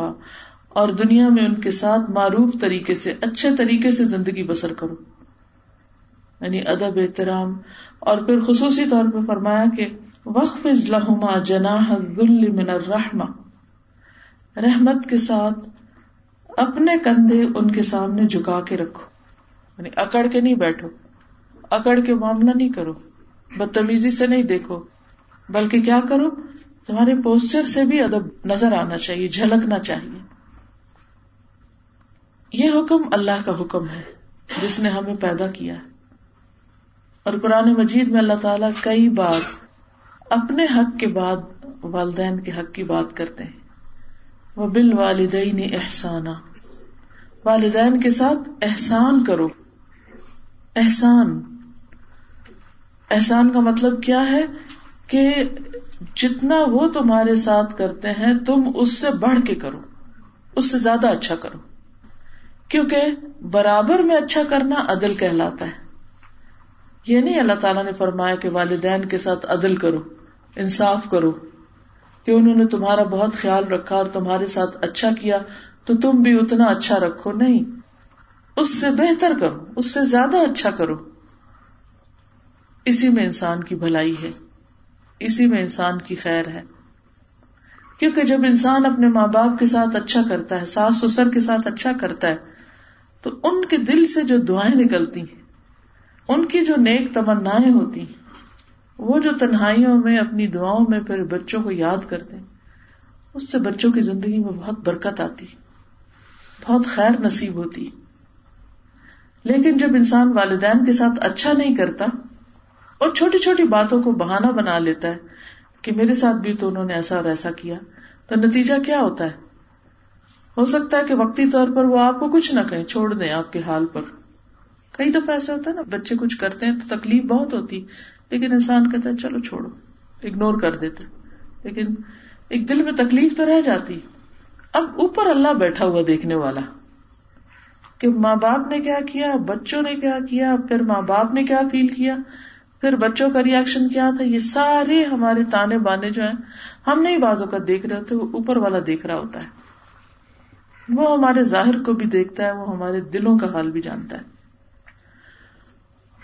اور 0.70 0.90
دنیا 0.90 1.30
میں 1.30 1.46
ان 1.46 1.56
کے 1.56 1.72
ساتھ 1.72 2.12
معروف 2.12 2.56
طریقے 2.62 2.96
سے، 2.96 3.14
اچھے 3.22 3.56
طریقے 3.56 3.92
سے 3.92 4.06
زندگی 4.06 4.44
بسر 4.44 4.74
کرو۔ 4.74 4.96
یعنی 6.42 6.62
ادب، 6.68 6.98
احترام۔ 6.98 7.58
اور 8.00 8.18
پھر 8.18 8.40
خصوصی 8.42 8.90
طور 8.90 9.04
پہ 9.14 9.18
فرمایا 9.28 9.66
کہ 9.78 9.88
وقف 10.26 10.66
لہما 10.66 11.38
جناح 11.38 11.92
من 11.92 12.70
الرحمہ 12.70 13.24
رحمت 14.56 15.10
کے 15.10 15.18
ساتھ 15.18 15.70
اپنے 16.58 16.98
کندھے 17.04 17.44
ان 17.56 17.72
کے 17.72 17.84
سامنے 17.84 18.26
جھکا 18.26 18.62
کے 18.62 18.78
رکھو۔ 18.78 19.04
یعنی 19.78 19.90
اکڑ 19.96 20.28
کے 20.32 20.42
نہیں 20.42 20.56
بیٹھو۔ 20.56 20.88
اکڑ 21.70 22.00
کے 22.00 22.16
معاملہ 22.16 22.52
نہیں 22.56 22.70
کرو۔ 22.70 22.94
بدتمیزی 23.58 24.12
سے 24.12 24.28
نہیں 24.28 24.44
دیکھو۔ 24.44 24.84
بلکہ 25.50 25.82
کیا 25.82 26.00
کرو؟ 26.10 26.30
تمہارے 26.88 27.22
پوسچر 27.22 27.64
سے 27.64 27.86
بھی 27.86 28.02
ادب 28.02 28.46
نظر 28.46 28.74
آنا 28.74 28.98
چاہیے، 28.98 29.28
جھلکنا 29.28 29.80
چاہیے۔ 29.80 30.20
یہ 32.54 32.70
حکم 32.70 33.02
اللہ 33.12 33.46
کا 33.46 33.62
حکم 33.62 33.90
ہے، 33.90 34.02
جس 34.62 34.80
نے 34.80 34.90
ہمیں 34.90 35.16
پیدا 35.16 35.48
کیا۔ 35.48 35.74
اور 37.24 37.34
قرآن 37.42 37.74
مجید 37.74 38.08
میں 38.08 38.20
اللہ 38.20 38.34
تعالیٰ 38.42 38.72
کئی 38.82 39.10
بار 39.10 39.69
اپنے 40.30 40.66
حق 40.76 41.00
کے 41.00 41.08
بعد، 41.08 41.38
والدین 41.82 42.40
کے 42.40 42.52
حق 42.52 42.74
کی 42.74 42.84
بات 42.84 43.18
کرتے 43.18 43.44
ہیں۔ 43.44 43.52
وہ 44.56 44.68
بال 44.68 44.94
والدین 44.94 45.74
احسانہ 45.74 46.30
والدین 47.46 48.00
کے 48.00 48.12
ساتھ 48.12 48.50
احسان 48.62 49.24
کرو۔ 49.24 49.48
احسان۔ 50.76 51.44
احسان 53.12 53.50
کا 53.50 53.60
مطلب 53.60 54.04
کیا 54.04 54.32
ہے 54.32 54.46
کہ 55.08 55.50
جتنا 56.16 56.56
وہ 56.68 56.88
تمہارے 56.88 57.36
ساتھ 57.36 57.78
کرتے 57.78 58.12
ہیں، 58.12 58.40
تم 58.46 58.72
اس 58.76 58.98
سے 58.98 59.12
بڑھ 59.12 59.40
کے 59.48 59.56
کرو۔ 59.56 59.82
اس 60.56 60.72
سے 60.72 60.78
زیادہ 60.78 61.08
اچھا 61.08 61.36
کرو۔ 61.36 61.58
کیونکہ 62.68 63.02
برابر 63.52 64.00
میں 64.00 64.16
اچھا 64.16 64.42
کرنا 64.50 64.76
عدل 64.88 65.14
کہلاتا 65.14 65.66
ہے۔ 65.66 65.90
یہ 67.08 67.22
نہیں 67.22 67.40
اللہ 67.40 67.54
تعالیٰ 67.54 67.86
نے 67.86 67.92
فرمایا 67.92 68.36
کہ 68.36 68.50
والدین 68.50 69.06
کے 69.06 69.18
ساتھ 69.18 69.46
عدل 69.46 69.76
کرو۔ 69.76 70.04
انصاف 70.56 71.10
کرو 71.12 71.32
کہ 72.24 72.32
انہوں 72.32 72.56
نے 72.56 72.66
تمہارا 72.66 73.04
بہت 73.04 73.34
خیال 73.34 73.64
رکھا 73.64 73.96
اور 73.96 74.06
تمہارے 74.06 74.48
ساتھ 74.48 74.78
اچھا 74.82 75.10
کیا، 75.20 75.38
تو 75.86 75.98
تم 75.98 76.12
بھی 76.12 76.36
اتنا 76.36 76.66
اچھا 76.66 77.00
رکھو، 77.00 77.32
نہیں۔ 77.32 77.64
اس 78.56 78.82
سے 78.82 78.90
بہتر 78.90 79.32
کرو، 79.40 79.66
اس 79.76 79.94
سے 79.94 80.06
زیادہ 80.06 80.38
اچھا 80.38 80.72
کرو۔ 80.72 81.10
اسی 82.86 83.10
میں 83.10 83.26
انسان 83.26 83.64
کی 83.64 83.76
بھلائی 83.76 84.16
ہے، 84.24 84.32
اسی 85.20 85.46
میں 85.46 85.62
انسان 85.62 85.98
کی 85.98 86.16
خیر 86.16 86.48
ہے۔ 86.48 86.62
کیونکہ 88.00 88.22
جب 88.22 88.40
انسان 88.46 88.86
اپنے 88.86 89.08
ماں 89.08 89.28
باپ 89.28 89.60
کے 89.60 89.66
ساتھ 89.66 89.96
اچھا 89.96 90.22
کرتا 90.30 90.62
ہے، 90.62 90.66
ساس 90.66 90.96
سسر 90.96 91.30
کے 91.30 91.40
ساتھ 91.40 91.68
اچھا 91.68 91.92
کرتا 92.02 92.28
ہے، 92.28 92.36
تو 93.22 93.30
ان 93.44 93.66
کے 93.66 93.78
دل 93.78 94.06
سے 94.06 94.22
جو 94.22 94.38
دعائیں 94.38 94.76
نکلتی 94.76 95.20
ہیں، 95.20 95.42
ان 96.28 96.46
کی 96.46 96.66
جو 96.66 96.76
نیک 96.78 97.14
تمنا 97.14 97.50
ہوتی 97.50 98.00
ہیں 98.00 98.19
وہ 99.00 99.20
جو 99.20 99.30
تنہائیوں 99.40 100.02
میں، 100.02 100.18
اپنی 100.18 100.48
دعاؤں 100.48 100.86
میں 100.90 101.00
پھر 101.00 101.24
بچوں 101.24 101.64
کو 101.64 101.72
یاد 101.72 102.10
کرتے 102.10 102.36
ہیں، 102.36 102.44
اس 103.34 103.52
سے 103.52 103.58
بچوں 103.58 103.92
کی 103.92 104.02
زندگی 104.02 104.38
میں 104.38 104.52
بہت 104.52 104.80
برکت 104.80 105.22
آتی، 105.22 105.46
بہت 106.68 106.86
خیر 106.86 107.22
نصیب 107.22 107.56
ہوتی۔ 107.56 107.90
لیکن 109.44 109.78
جب 109.78 109.88
انسان 109.96 110.34
والدین 110.34 110.86
کے 110.86 110.94
ساتھ 110.94 111.26
اچھا 111.26 111.54
نہیں 111.54 111.76
کرتا 111.76 112.06
اور 112.98 113.14
چھوٹی 113.16 113.38
چھوٹی 113.38 113.64
باتوں 113.64 114.04
کو 114.04 114.12
بہانا 114.12 114.52
بنا 114.52 114.80
لیتا 114.80 115.08
ہے 115.08 115.18
کہ 115.82 115.92
میرے 115.92 116.14
ساتھ 116.14 116.38
بھی 116.38 116.54
تو 116.54 116.68
انہوں 116.68 116.86
نے 116.86 116.94
ایسا 116.94 117.16
اور 117.16 117.26
ایسا 117.26 117.52
کیا، 117.52 117.76
تو 118.28 118.36
نتیجہ 118.36 118.74
کیا 118.86 119.00
ہوتا 119.02 119.24
ہے؟ 119.24 119.32
ہو 120.58 120.66
سکتا 120.66 120.98
ہے 120.98 121.04
کہ 121.08 121.14
وقتی 121.14 121.50
طور 121.50 121.68
پر 121.76 121.86
وہ 121.86 122.00
آپ 122.00 122.20
کو 122.20 122.30
کچھ 122.30 122.56
نہ 122.56 122.60
کہیں، 122.70 122.84
چھوڑ 122.84 123.14
دیں 123.14 123.32
آپ 123.32 123.54
کے 123.54 123.62
حال 123.66 123.86
پر۔ 123.86 124.02
کئی 124.92 125.10
دفعہ 125.10 125.32
ایسا 125.32 125.54
ہوتا 125.54 125.72
ہے 125.72 125.76
نا، 125.76 125.82
بچے 125.82 126.16
کچھ 126.16 126.38
کرتے 126.38 126.66
ہیں 126.66 126.80
تو 126.80 126.98
تکلیف 126.98 127.24
بہت 127.24 127.54
ہوتی 127.54 127.86
لیکن 128.30 128.52
انسان 128.52 128.90
کہتا 128.90 129.10
ہے، 129.10 129.16
چلو 129.16 129.40
چھوڑو 129.40 129.70
اگنور 130.24 130.58
کر 130.58 130.76
دیتے۔ 130.76 131.04
لیکن 131.64 131.86
ایک 132.50 132.70
دل 132.70 132.84
میں 132.84 132.92
تکلیف 132.92 133.38
تو 133.38 133.46
رہ 133.46 133.62
جاتی۔ 133.62 134.00
اب 134.74 134.84
اوپر 134.84 135.26
اللہ 135.26 135.54
بیٹھا 135.54 135.86
ہوا 135.86 136.02
دیکھنے 136.08 136.36
والا۔ 136.36 136.62
کہ 137.98 138.10
ماں 138.10 138.36
باپ 138.36 138.68
نے 138.68 138.80
کیا 138.80 139.00
کیا، 139.12 139.36
بچوں 139.36 139.82
نے 139.82 139.96
کیا 139.96 140.20
کیا، 140.30 140.56
پھر 140.68 140.84
ماں 140.84 141.02
باپ 141.02 141.34
نے 141.34 141.44
کیا 141.44 141.62
فیل 141.72 141.88
کیا، 141.88 142.18
پھر 142.82 142.96
بچوں 142.96 143.30
کا 143.30 143.44
ریئیکشن 143.44 143.90
کیا 143.90 144.10
تھا۔ 144.16 144.24
یہ 144.24 144.40
سارے 144.40 145.04
ہمارے 145.04 145.44
تانے 145.52 145.78
بانے 145.78 146.10
جو 146.10 146.24
ہیں، 146.24 146.34
ہم 146.88 147.02
نہیں 147.02 147.18
بازو 147.18 147.46
کا 147.46 147.58
دیکھ 147.68 147.86
رہے 147.86 147.98
ہوتے، 147.98 148.16
وہ 148.16 148.28
اوپر 148.32 148.58
والا 148.58 148.78
دیکھ 148.88 149.06
رہا 149.06 149.16
ہوتا 149.16 149.44
ہے۔ 149.44 149.48
وہ 150.90 151.18
ہمارے 151.18 151.44
ظاہر 151.44 151.84
کو 151.84 151.94
بھی 151.94 152.06
دیکھتا 152.06 152.46
ہے، 152.46 152.52
وہ 152.52 152.76
ہمارے 152.76 153.02
دلوں 153.02 153.38
کا 153.38 153.54
حال 153.54 153.72
بھی 153.72 153.82
جانتا 153.82 154.18
ہے۔ 154.18 154.22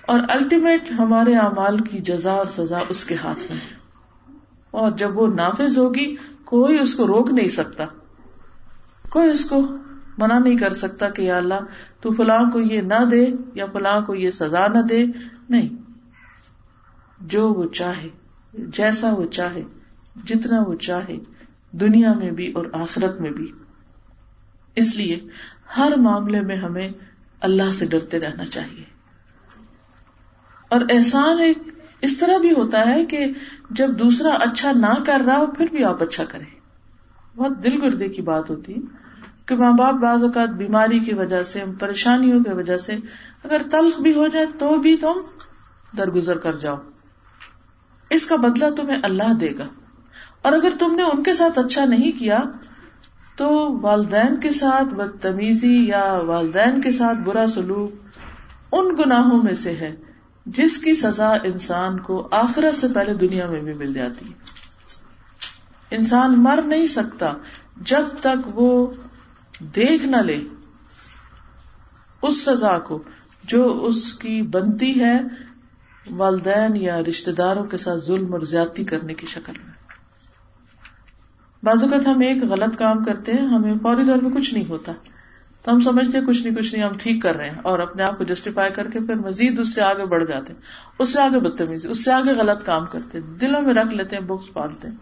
اور 0.07 0.19
الٹیمیٹ 0.29 0.91
ہمارے 0.91 1.35
اعمال 1.35 1.79
کی 1.79 1.97
جزا 1.97 2.31
اور 2.31 2.45
سزا 2.45 2.79
اس 2.89 3.05
کے 3.05 3.15
ہاتھ 3.15 3.51
میں 3.51 3.59
ہے۔ 3.61 3.75
اور 4.71 4.91
جب 4.91 5.17
وہ 5.17 5.27
نافذ 5.27 5.77
ہوگی، 5.77 6.15
کوئی 6.45 6.79
اس 6.79 6.95
کو 6.95 7.07
روک 7.07 7.31
نہیں 7.31 7.47
سکتا۔ 7.47 7.85
کوئی 9.09 9.29
اس 9.29 9.49
کو 9.49 9.77
منع 10.17 10.39
نہیں 10.39 10.57
کر 10.57 10.73
سکتا 10.73 11.09
کہ 11.09 11.21
یا 11.21 11.37
اللہ، 11.37 11.53
تو 12.01 12.13
فلاں 12.13 12.51
کو 12.51 12.59
یہ 12.59 12.81
نہ 12.81 13.05
دے 13.11 13.27
یا 13.53 13.65
فلاں 13.65 14.01
کو 14.01 14.15
یہ 14.15 14.31
سزا 14.31 14.67
نہ 14.67 14.79
دے۔ 14.79 15.05
نہیں۔ 15.49 15.69
جو 17.21 17.53
وہ 17.53 17.67
چاہے، 17.67 18.07
جیسا 18.53 19.13
وہ 19.13 19.25
چاہے، 19.25 19.63
جتنا 20.25 20.61
وہ 20.61 20.75
چاہے، 20.75 21.15
دنیا 21.71 22.13
میں 22.13 22.31
بھی 22.31 22.51
اور 22.51 22.65
آخرت 22.73 23.21
میں 23.21 23.31
بھی۔ 23.31 23.51
اس 24.75 24.95
لیے 24.95 25.19
ہر 25.77 25.91
معاملے 25.97 26.41
میں 26.41 26.55
ہمیں 26.55 26.89
اللہ 27.39 27.73
سے 27.73 27.85
ڈرتے 27.85 28.19
رہنا 28.19 28.45
چاہیے۔ 28.45 28.84
اور 30.75 30.85
احسان 30.89 31.39
ایک 31.39 31.57
اس 32.01 32.17
طرح 32.17 32.37
بھی 32.37 32.51
ہوتا 32.51 32.85
ہے 32.87 33.05
کہ 33.05 33.25
جب 33.69 33.99
دوسرا 33.99 34.29
اچھا 34.29 34.71
نہ 34.71 35.03
کر 35.05 35.21
رہا 35.25 35.37
ہو، 35.37 35.47
پھر 35.47 35.65
بھی 35.71 35.83
آپ 35.83 36.03
اچھا 36.03 36.25
کریں۔ 36.25 36.45
بہت 37.35 37.63
دل 37.63 37.81
گردے 37.81 38.09
کی 38.09 38.21
بات 38.21 38.49
ہوتی 38.49 38.75
کہ 39.45 39.55
ماں 39.55 39.71
باپ 39.71 39.93
بعض 39.93 40.23
اوقات 40.23 40.49
بیماری 40.49 40.99
کی 40.99 41.13
وجہ 41.13 41.43
سے، 41.43 41.63
پریشانیوں 41.79 42.43
کی 42.43 42.49
وجہ 42.49 42.77
سے 42.77 42.93
اگر 43.43 43.61
تلخ 43.71 44.01
بھی 44.01 44.13
ہو 44.13 44.27
جائے 44.27 44.45
تو 44.59 44.75
بھی 44.75 44.95
تم 44.95 45.19
درگزر 45.97 46.37
کر 46.37 46.55
جاؤ۔ 46.55 46.75
اس 48.09 48.25
کا 48.25 48.35
بدلہ 48.35 48.69
تمہیں 48.69 48.97
اللہ 49.03 49.33
دے 49.33 49.51
گا۔ 49.59 49.65
اور 50.41 50.51
اگر 50.51 50.69
تم 50.79 50.95
نے 50.95 51.03
ان 51.03 51.23
کے 51.23 51.33
ساتھ 51.33 51.59
اچھا 51.59 51.85
نہیں 51.85 52.19
کیا، 52.19 52.39
تو 53.37 53.79
والدین 53.81 54.37
کے 54.37 54.51
ساتھ 54.51 54.93
بدتمیزی 54.93 55.87
یا 55.87 56.13
والدین 56.13 56.81
کے 56.81 56.91
ساتھ 56.91 57.17
برا 57.17 57.47
سلوک 57.47 57.91
ان 58.71 58.95
گناہوں 58.99 59.43
میں 59.43 59.55
سے 59.55 59.71
ہے۔ 59.71 59.95
جس 60.45 60.77
کی 60.77 60.93
سزا 60.93 61.29
انسان 61.29 61.99
کو 61.99 62.27
آخرت 62.31 62.75
سے 62.75 62.87
پہلے 62.95 63.13
دنیا 63.13 63.47
میں 63.47 63.61
بھی 63.61 63.73
مل 63.73 63.93
جاتی 63.93 64.25
ہے۔ 64.25 64.33
انسان 65.91 66.43
مر 66.43 66.59
نہیں 66.65 66.87
سکتا 66.87 67.33
جب 67.77 68.01
تک 68.19 68.57
وہ 68.57 68.91
دیکھ 69.59 70.05
نہ 70.05 70.17
لے۔ 70.17 70.43
اس 72.21 72.45
سزا 72.45 72.79
کو 72.79 73.03
جو 73.43 73.85
اس 73.85 74.13
کی 74.13 74.41
بنتی 74.41 74.99
ہے 74.99 75.19
والدین 76.09 76.75
یا 76.75 77.01
رشتے 77.01 77.31
داروں 77.31 77.63
کے 77.63 77.77
ساتھ 77.77 77.99
ظلم 77.99 78.33
اور 78.33 78.41
زیادتی 78.41 78.83
کرنے 78.83 79.13
کی 79.13 79.27
شکل 79.27 79.53
میں۔ 79.65 79.73
بعض 81.63 81.83
اوقات 81.83 82.07
ہم 82.07 82.19
ایک 82.19 82.43
غلط 82.43 82.77
کام 82.77 83.03
کرتے 83.03 83.33
ہیں، 83.33 83.47
ہمیں 83.47 83.73
فوری 83.83 84.07
طور 84.07 84.17
پہ 84.17 84.39
کچھ 84.39 84.53
نہیں 84.53 84.69
ہوتا۔ 84.69 84.91
تو 85.65 85.71
ہم 85.71 85.81
سمجھتے 85.81 86.17
ہیں 86.17 86.25
کچھ 86.25 86.43
نہیں 86.43 86.55
کچھ 86.55 86.75
نہیں، 86.75 86.83
ہم 86.83 86.93
ٹھیک 86.97 87.21
کر 87.21 87.35
رہے 87.35 87.49
ہیں 87.49 87.59
اور 87.63 87.79
اپنے 87.79 88.03
آپ 88.03 88.17
کو 88.17 88.23
جسٹیفائی 88.23 88.71
کر 88.71 88.91
کے 88.91 88.99
پھر 88.99 89.15
مزید 89.15 89.59
اس 89.59 89.73
سے 89.73 89.81
آگے 89.81 90.05
بڑھ 90.05 90.25
جاتے 90.25 90.53
ہیں، 90.53 90.61
اس 90.99 91.13
سے 91.13 91.21
آگے 91.21 91.39
بدتمیزی، 91.39 91.87
اس 91.87 92.05
سے 92.05 92.11
آگے 92.11 92.33
غلط 92.33 92.65
کام 92.65 92.85
کرتے 92.85 93.19
ہیں، 93.19 93.37
دلوں 93.37 93.61
میں 93.61 93.73
رکھ 93.73 93.95
لیتے 93.95 94.15
ہیں 94.15 94.23
بکس 94.23 94.53
پالتے 94.53 94.87
ہیں۔ 94.87 94.95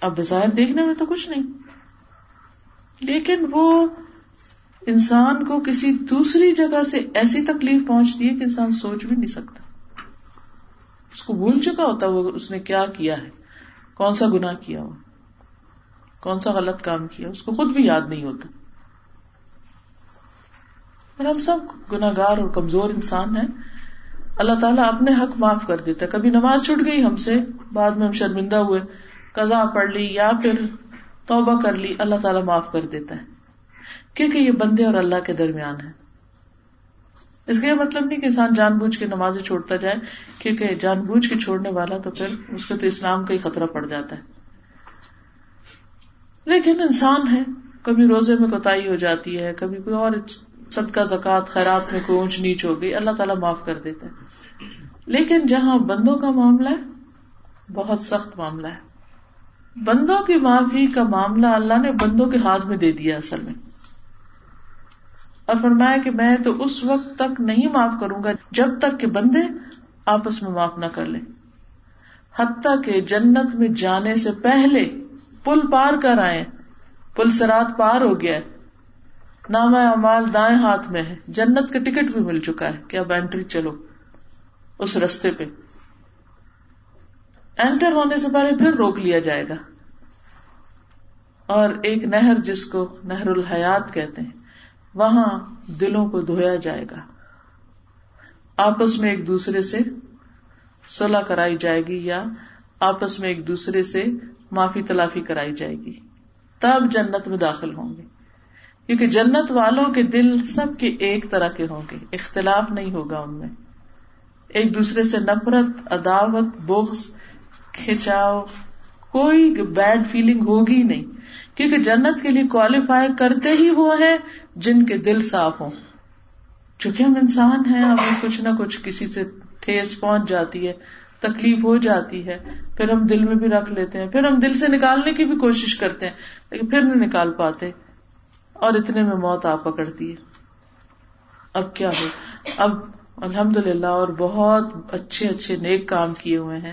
اب 0.00 0.18
بظاہر 0.18 0.48
دیکھنے 0.48 0.82
میں 0.84 0.94
تو 0.94 1.06
کچھ 1.06 1.28
نہیں۔ 1.28 1.42
لیکن 3.00 3.46
وہ 3.50 3.86
انسان 4.86 5.44
کو 5.44 5.60
کسی 5.60 5.92
دوسری 5.92 6.52
جگہ 6.52 6.84
سے 6.84 6.98
ایسی 7.14 7.42
تکلیف 7.42 7.88
پہنچتی 7.88 8.28
ہے 8.28 8.34
کہ 8.34 8.42
انسان 8.42 8.70
سوچ 8.70 9.04
بھی 9.04 9.16
نہیں 9.16 9.26
سکتا۔ 9.26 9.62
اس 11.14 11.22
کو 11.22 11.32
بھول 11.32 11.60
چکا 11.60 11.84
ہوتا 11.84 12.06
وہ 12.06 12.30
اس 12.30 12.50
نے 12.50 12.58
کیا 12.58 12.86
کیا 12.86 13.18
ہے؟ 13.18 13.30
کون 13.94 14.14
سا 14.14 14.26
گنا 14.28 14.52
کیا 14.52 14.82
ہو 14.82 14.90
کون 16.20 16.40
سا 16.40 16.52
غلط 16.52 16.82
کام 16.82 17.06
کیا؟ 17.06 17.28
اس 17.28 17.42
کو 17.42 17.52
خود 17.52 17.72
بھی 17.72 17.86
یاد 17.86 18.00
نہیں 18.08 18.24
ہوتا۔ 18.24 18.57
اور 21.18 21.26
ہم 21.26 21.40
سب 21.40 21.58
گناگار 21.92 22.38
اور 22.38 22.48
کمزور 22.48 22.90
انسان 22.90 23.36
ہیں۔ 23.36 23.48
اللہ 24.36 24.52
تعالیٰ 24.60 24.84
اپنے 24.92 25.12
حق 25.12 25.38
معاف 25.38 25.66
کر 25.66 25.76
دیتا 25.76 26.06
ہے۔ 26.06 26.10
کبھی 26.10 26.30
نماز 26.30 26.64
چھوٹ 26.64 26.86
گئی 26.86 27.04
ہم 27.04 27.16
سے، 27.16 27.34
بعد 27.72 27.90
میں 27.90 28.06
ہم 28.06 28.12
شرمندہ 28.12 28.56
ہوئے۔ 28.56 28.80
قزا 29.32 29.64
پڑھ 29.74 29.90
لی 29.90 30.14
یا 30.14 30.30
پھر 30.42 30.52
توبہ 31.26 31.60
کر 31.60 31.74
لی، 31.74 31.94
اللہ 31.98 32.14
تعالیٰ 32.22 32.44
معاف 32.44 32.72
کر 32.72 32.80
دیتا 32.80 33.14
ہے۔ 33.14 33.20
کیونکہ 34.14 34.38
یہ 34.38 34.52
بندے 34.52 34.84
اور 34.84 34.94
اللہ 34.94 35.20
کے 35.26 35.32
درمیان 35.32 35.80
ہے 35.80 35.90
اس 37.46 37.60
کا 37.60 37.66
یہ 37.66 37.74
مطلب 37.74 38.04
نہیں 38.04 38.20
کہ 38.20 38.26
انسان 38.26 38.54
جان 38.54 38.78
بوجھ 38.78 38.98
کے 38.98 39.06
نماز 39.06 39.38
چھوڑتا 39.44 39.76
جائے، 39.76 39.94
کیونکہ 40.38 40.74
جان 40.80 41.00
بوجھ 41.00 41.28
کے 41.28 41.38
چھوڑنے 41.38 41.70
والا 41.70 41.98
تو 41.98 42.10
پھر 42.10 42.26
اس 42.48 42.66
کو 42.66 42.76
تو 42.76 42.86
اسلام 42.86 43.24
کا 43.24 43.34
ہی 43.34 43.38
خطرہ 43.38 43.66
پڑ 43.66 43.86
جاتا 43.86 44.16
ہے۔ 44.16 44.20
لیکن 46.44 46.82
انسان 46.82 47.20
ہے، 47.32 47.42
کبھی 47.82 48.06
روزے 48.06 48.34
میں 48.40 48.48
کوتا 48.48 48.74
ہو 48.74 48.96
جاتی 48.96 49.42
ہے، 49.42 49.54
کبھی 49.54 49.82
کوئی 49.82 49.96
اور 49.96 50.12
سب 50.70 50.92
کا 50.92 51.04
زکات 51.04 51.48
خیرات 51.48 51.92
میں 51.92 52.00
کوئی 52.06 52.18
اونچ 52.18 52.40
نیچ 52.40 52.64
ہو 52.64 52.80
گئی 52.80 52.94
اللہ 52.94 53.10
تعالیٰ 53.10 53.36
معاف 53.36 53.64
کر 53.64 53.78
دیتا 53.78 54.06
ہے۔ 54.06 54.10
لیکن 55.06 55.46
جہاں 55.46 55.78
بندوں 55.78 56.16
کا 56.16 56.30
معاملہ 56.30 56.68
ہے، 56.68 56.90
بہت 57.72 57.98
سخت 57.98 58.38
معاملہ 58.38 58.66
ہے۔ 58.66 58.88
بندوں 59.84 60.18
کی 60.18 60.36
معافی 60.36 60.86
کا 60.86 61.02
معاملہ 61.02 61.46
اللہ 61.46 61.78
نے 61.78 61.92
بندوں 61.92 62.26
کے 62.26 62.38
ہاتھ 62.38 62.66
میں 62.66 62.76
دے 62.76 62.92
دیا 62.92 63.16
اصل 63.16 63.40
میں۔ 63.40 63.54
اور 65.46 65.56
فرمایا 65.62 65.96
کہ 66.04 66.10
میں 66.10 66.36
تو 66.44 66.62
اس 66.62 66.84
وقت 66.84 67.18
تک 67.18 67.40
نہیں 67.40 67.72
معاف 67.72 67.92
کروں 68.00 68.24
گا 68.24 68.30
جب 68.50 68.78
تک 68.78 69.00
کہ 69.00 69.06
بندے 69.06 69.40
آپس 70.06 70.42
میں 70.42 70.50
معاف 70.50 70.78
نہ 70.78 70.86
کر 70.86 71.06
لیں۔ 71.06 71.20
حتیٰ 72.38 72.82
کہ 72.84 73.00
جنت 73.00 73.54
میں 73.54 73.68
جانے 73.68 74.16
سے 74.16 74.30
پہلے 74.32 75.04
پل 75.44 75.70
پار 75.72 75.92
کر 76.02 76.18
آئے 76.18 76.44
پل 77.14 77.30
سرات 77.30 77.78
پار 77.78 78.00
ہو 78.00 78.20
گیا 78.20 78.40
نام 79.50 79.74
امال 79.74 80.34
دائیں 80.34 80.58
ہاتھ 80.58 80.92
میں 80.92 81.02
ہے۔ 81.02 81.16
جنت 81.28 81.72
کا 81.72 81.78
ٹکٹ 81.78 82.12
بھی 82.12 82.20
مل 82.20 82.40
چکا 82.40 82.66
ہے 82.66 82.82
کہ 82.88 82.96
اب 82.96 83.12
اینٹری 83.12 83.44
چلو 83.44 83.76
اس 84.78 84.96
رستے 84.96 85.30
پہ۔ 85.30 85.44
اینٹر 87.56 87.92
ہونے 87.92 88.18
سے 88.18 88.26
پہلے 88.32 88.56
پھر 88.56 88.74
روک 88.74 88.98
لیا 88.98 89.18
جائے 89.18 89.44
گا۔ 89.48 89.54
اور 91.46 91.70
ایک 91.82 92.04
نہر 92.04 92.34
جس 92.44 92.64
کو 92.64 92.96
نہر 93.04 93.26
الحیات 93.26 93.94
کہتے 93.94 94.22
ہیں، 94.22 94.30
وہاں 94.94 95.54
دلوں 95.66 96.10
کو 96.10 96.20
دھویا 96.20 96.56
جائے 96.56 96.84
گا۔ 96.90 96.96
آپس 98.56 98.98
میں 98.98 99.10
ایک 99.10 99.26
دوسرے 99.26 99.62
سے 99.62 99.78
صلاح 100.88 101.20
کرائی 101.20 101.56
جائے 101.56 101.86
گی 101.86 102.06
یا 102.06 102.24
آپس 102.80 103.20
میں 103.20 103.28
ایک 103.28 103.46
دوسرے 103.46 103.84
سے 103.84 104.04
معافی 104.50 104.82
تلافی 104.82 105.20
کرائی 105.20 105.54
جائے 105.54 105.74
گی۔ 105.74 106.00
تب 106.58 106.92
جنت 106.92 107.28
میں 107.28 107.38
داخل 107.38 107.74
ہوں 107.74 107.96
گے۔ 107.96 108.17
کیونکہ 108.88 109.06
جنت 109.06 109.50
والوں 109.50 109.92
کے 109.92 110.02
دل 110.02 110.46
سب 110.46 110.66
کے 110.78 110.86
ایک 110.86 111.30
طرح 111.30 111.48
کے 111.48 111.66
ہوں 111.70 111.82
گے، 111.90 111.96
اختلاف 112.12 112.70
نہیں 112.70 112.92
ہوگا 112.92 113.18
ان 113.18 113.34
میں۔ 113.34 113.48
ایک 114.48 114.74
دوسرے 114.74 115.04
سے 115.04 115.18
نفرت، 115.18 115.92
عداوت، 115.92 116.44
بغض، 116.66 117.10
کھچاؤ، 117.72 118.44
کوئی 119.10 119.50
بیڈ 119.50 120.06
فیلنگ 120.10 120.40
ہوگی 120.40 120.82
نہیں۔ 120.82 121.02
کیونکہ 121.56 121.78
جنت 121.78 122.22
کے 122.22 122.30
لیے 122.30 122.42
کوالیفائی 122.42 123.08
کرتے 123.18 123.50
ہی 123.50 123.70
وہ 123.70 124.00
ہیں 124.00 124.16
جن 124.56 124.84
کے 124.84 124.96
دل 124.96 125.22
صاف 125.22 125.60
ہوں۔ 125.60 125.70
چونکہ 126.78 127.02
ہم 127.02 127.14
انسان 127.20 127.74
ہیں، 127.74 127.82
ہمیں 127.82 128.14
کچھ 128.20 128.40
نہ 128.40 128.48
کچھ 128.58 128.78
کسی 128.82 129.06
سے 129.06 129.22
ٹھیس 129.60 130.00
پہنچ 130.00 130.28
جاتی 130.28 130.68
ہے، 130.68 130.72
تکلیف 131.20 131.64
ہو 131.64 131.76
جاتی 131.76 132.26
ہے، 132.26 132.38
پھر 132.76 132.90
ہم 132.90 133.06
دل 133.06 133.24
میں 133.24 133.34
بھی 133.34 133.48
رکھ 133.48 133.72
لیتے 133.72 133.98
ہیں۔ 133.98 134.06
پھر 134.06 134.24
ہم 134.24 134.38
دل 134.38 134.54
سے 134.54 134.68
نکالنے 134.68 135.12
کی 135.12 135.24
بھی 135.24 135.36
کوشش 135.36 135.76
کرتے 135.76 136.06
ہیں، 136.06 136.14
لیکن 136.50 136.66
پھر 136.66 136.82
نہیں 136.82 137.06
نکال 137.06 137.32
پاتے۔ 137.32 137.70
اور 138.60 138.74
اتنے 138.74 139.02
میں 139.02 139.16
موت 139.16 139.46
آ 139.46 139.56
پکڑتی 139.56 140.10
ہے۔ 140.10 140.16
اب 141.52 141.74
کیا 141.74 141.88
ہو؟ 141.88 142.06
اب 142.56 142.70
الحمد 143.16 143.56
للہ 143.56 143.86
اور 143.86 144.08
بہت 144.18 144.94
اچھے 144.94 145.28
اچھے 145.28 145.56
نیک 145.56 145.88
کام 145.88 146.14
کیے 146.14 146.36
ہوئے 146.36 146.58
ہیں۔ 146.58 146.72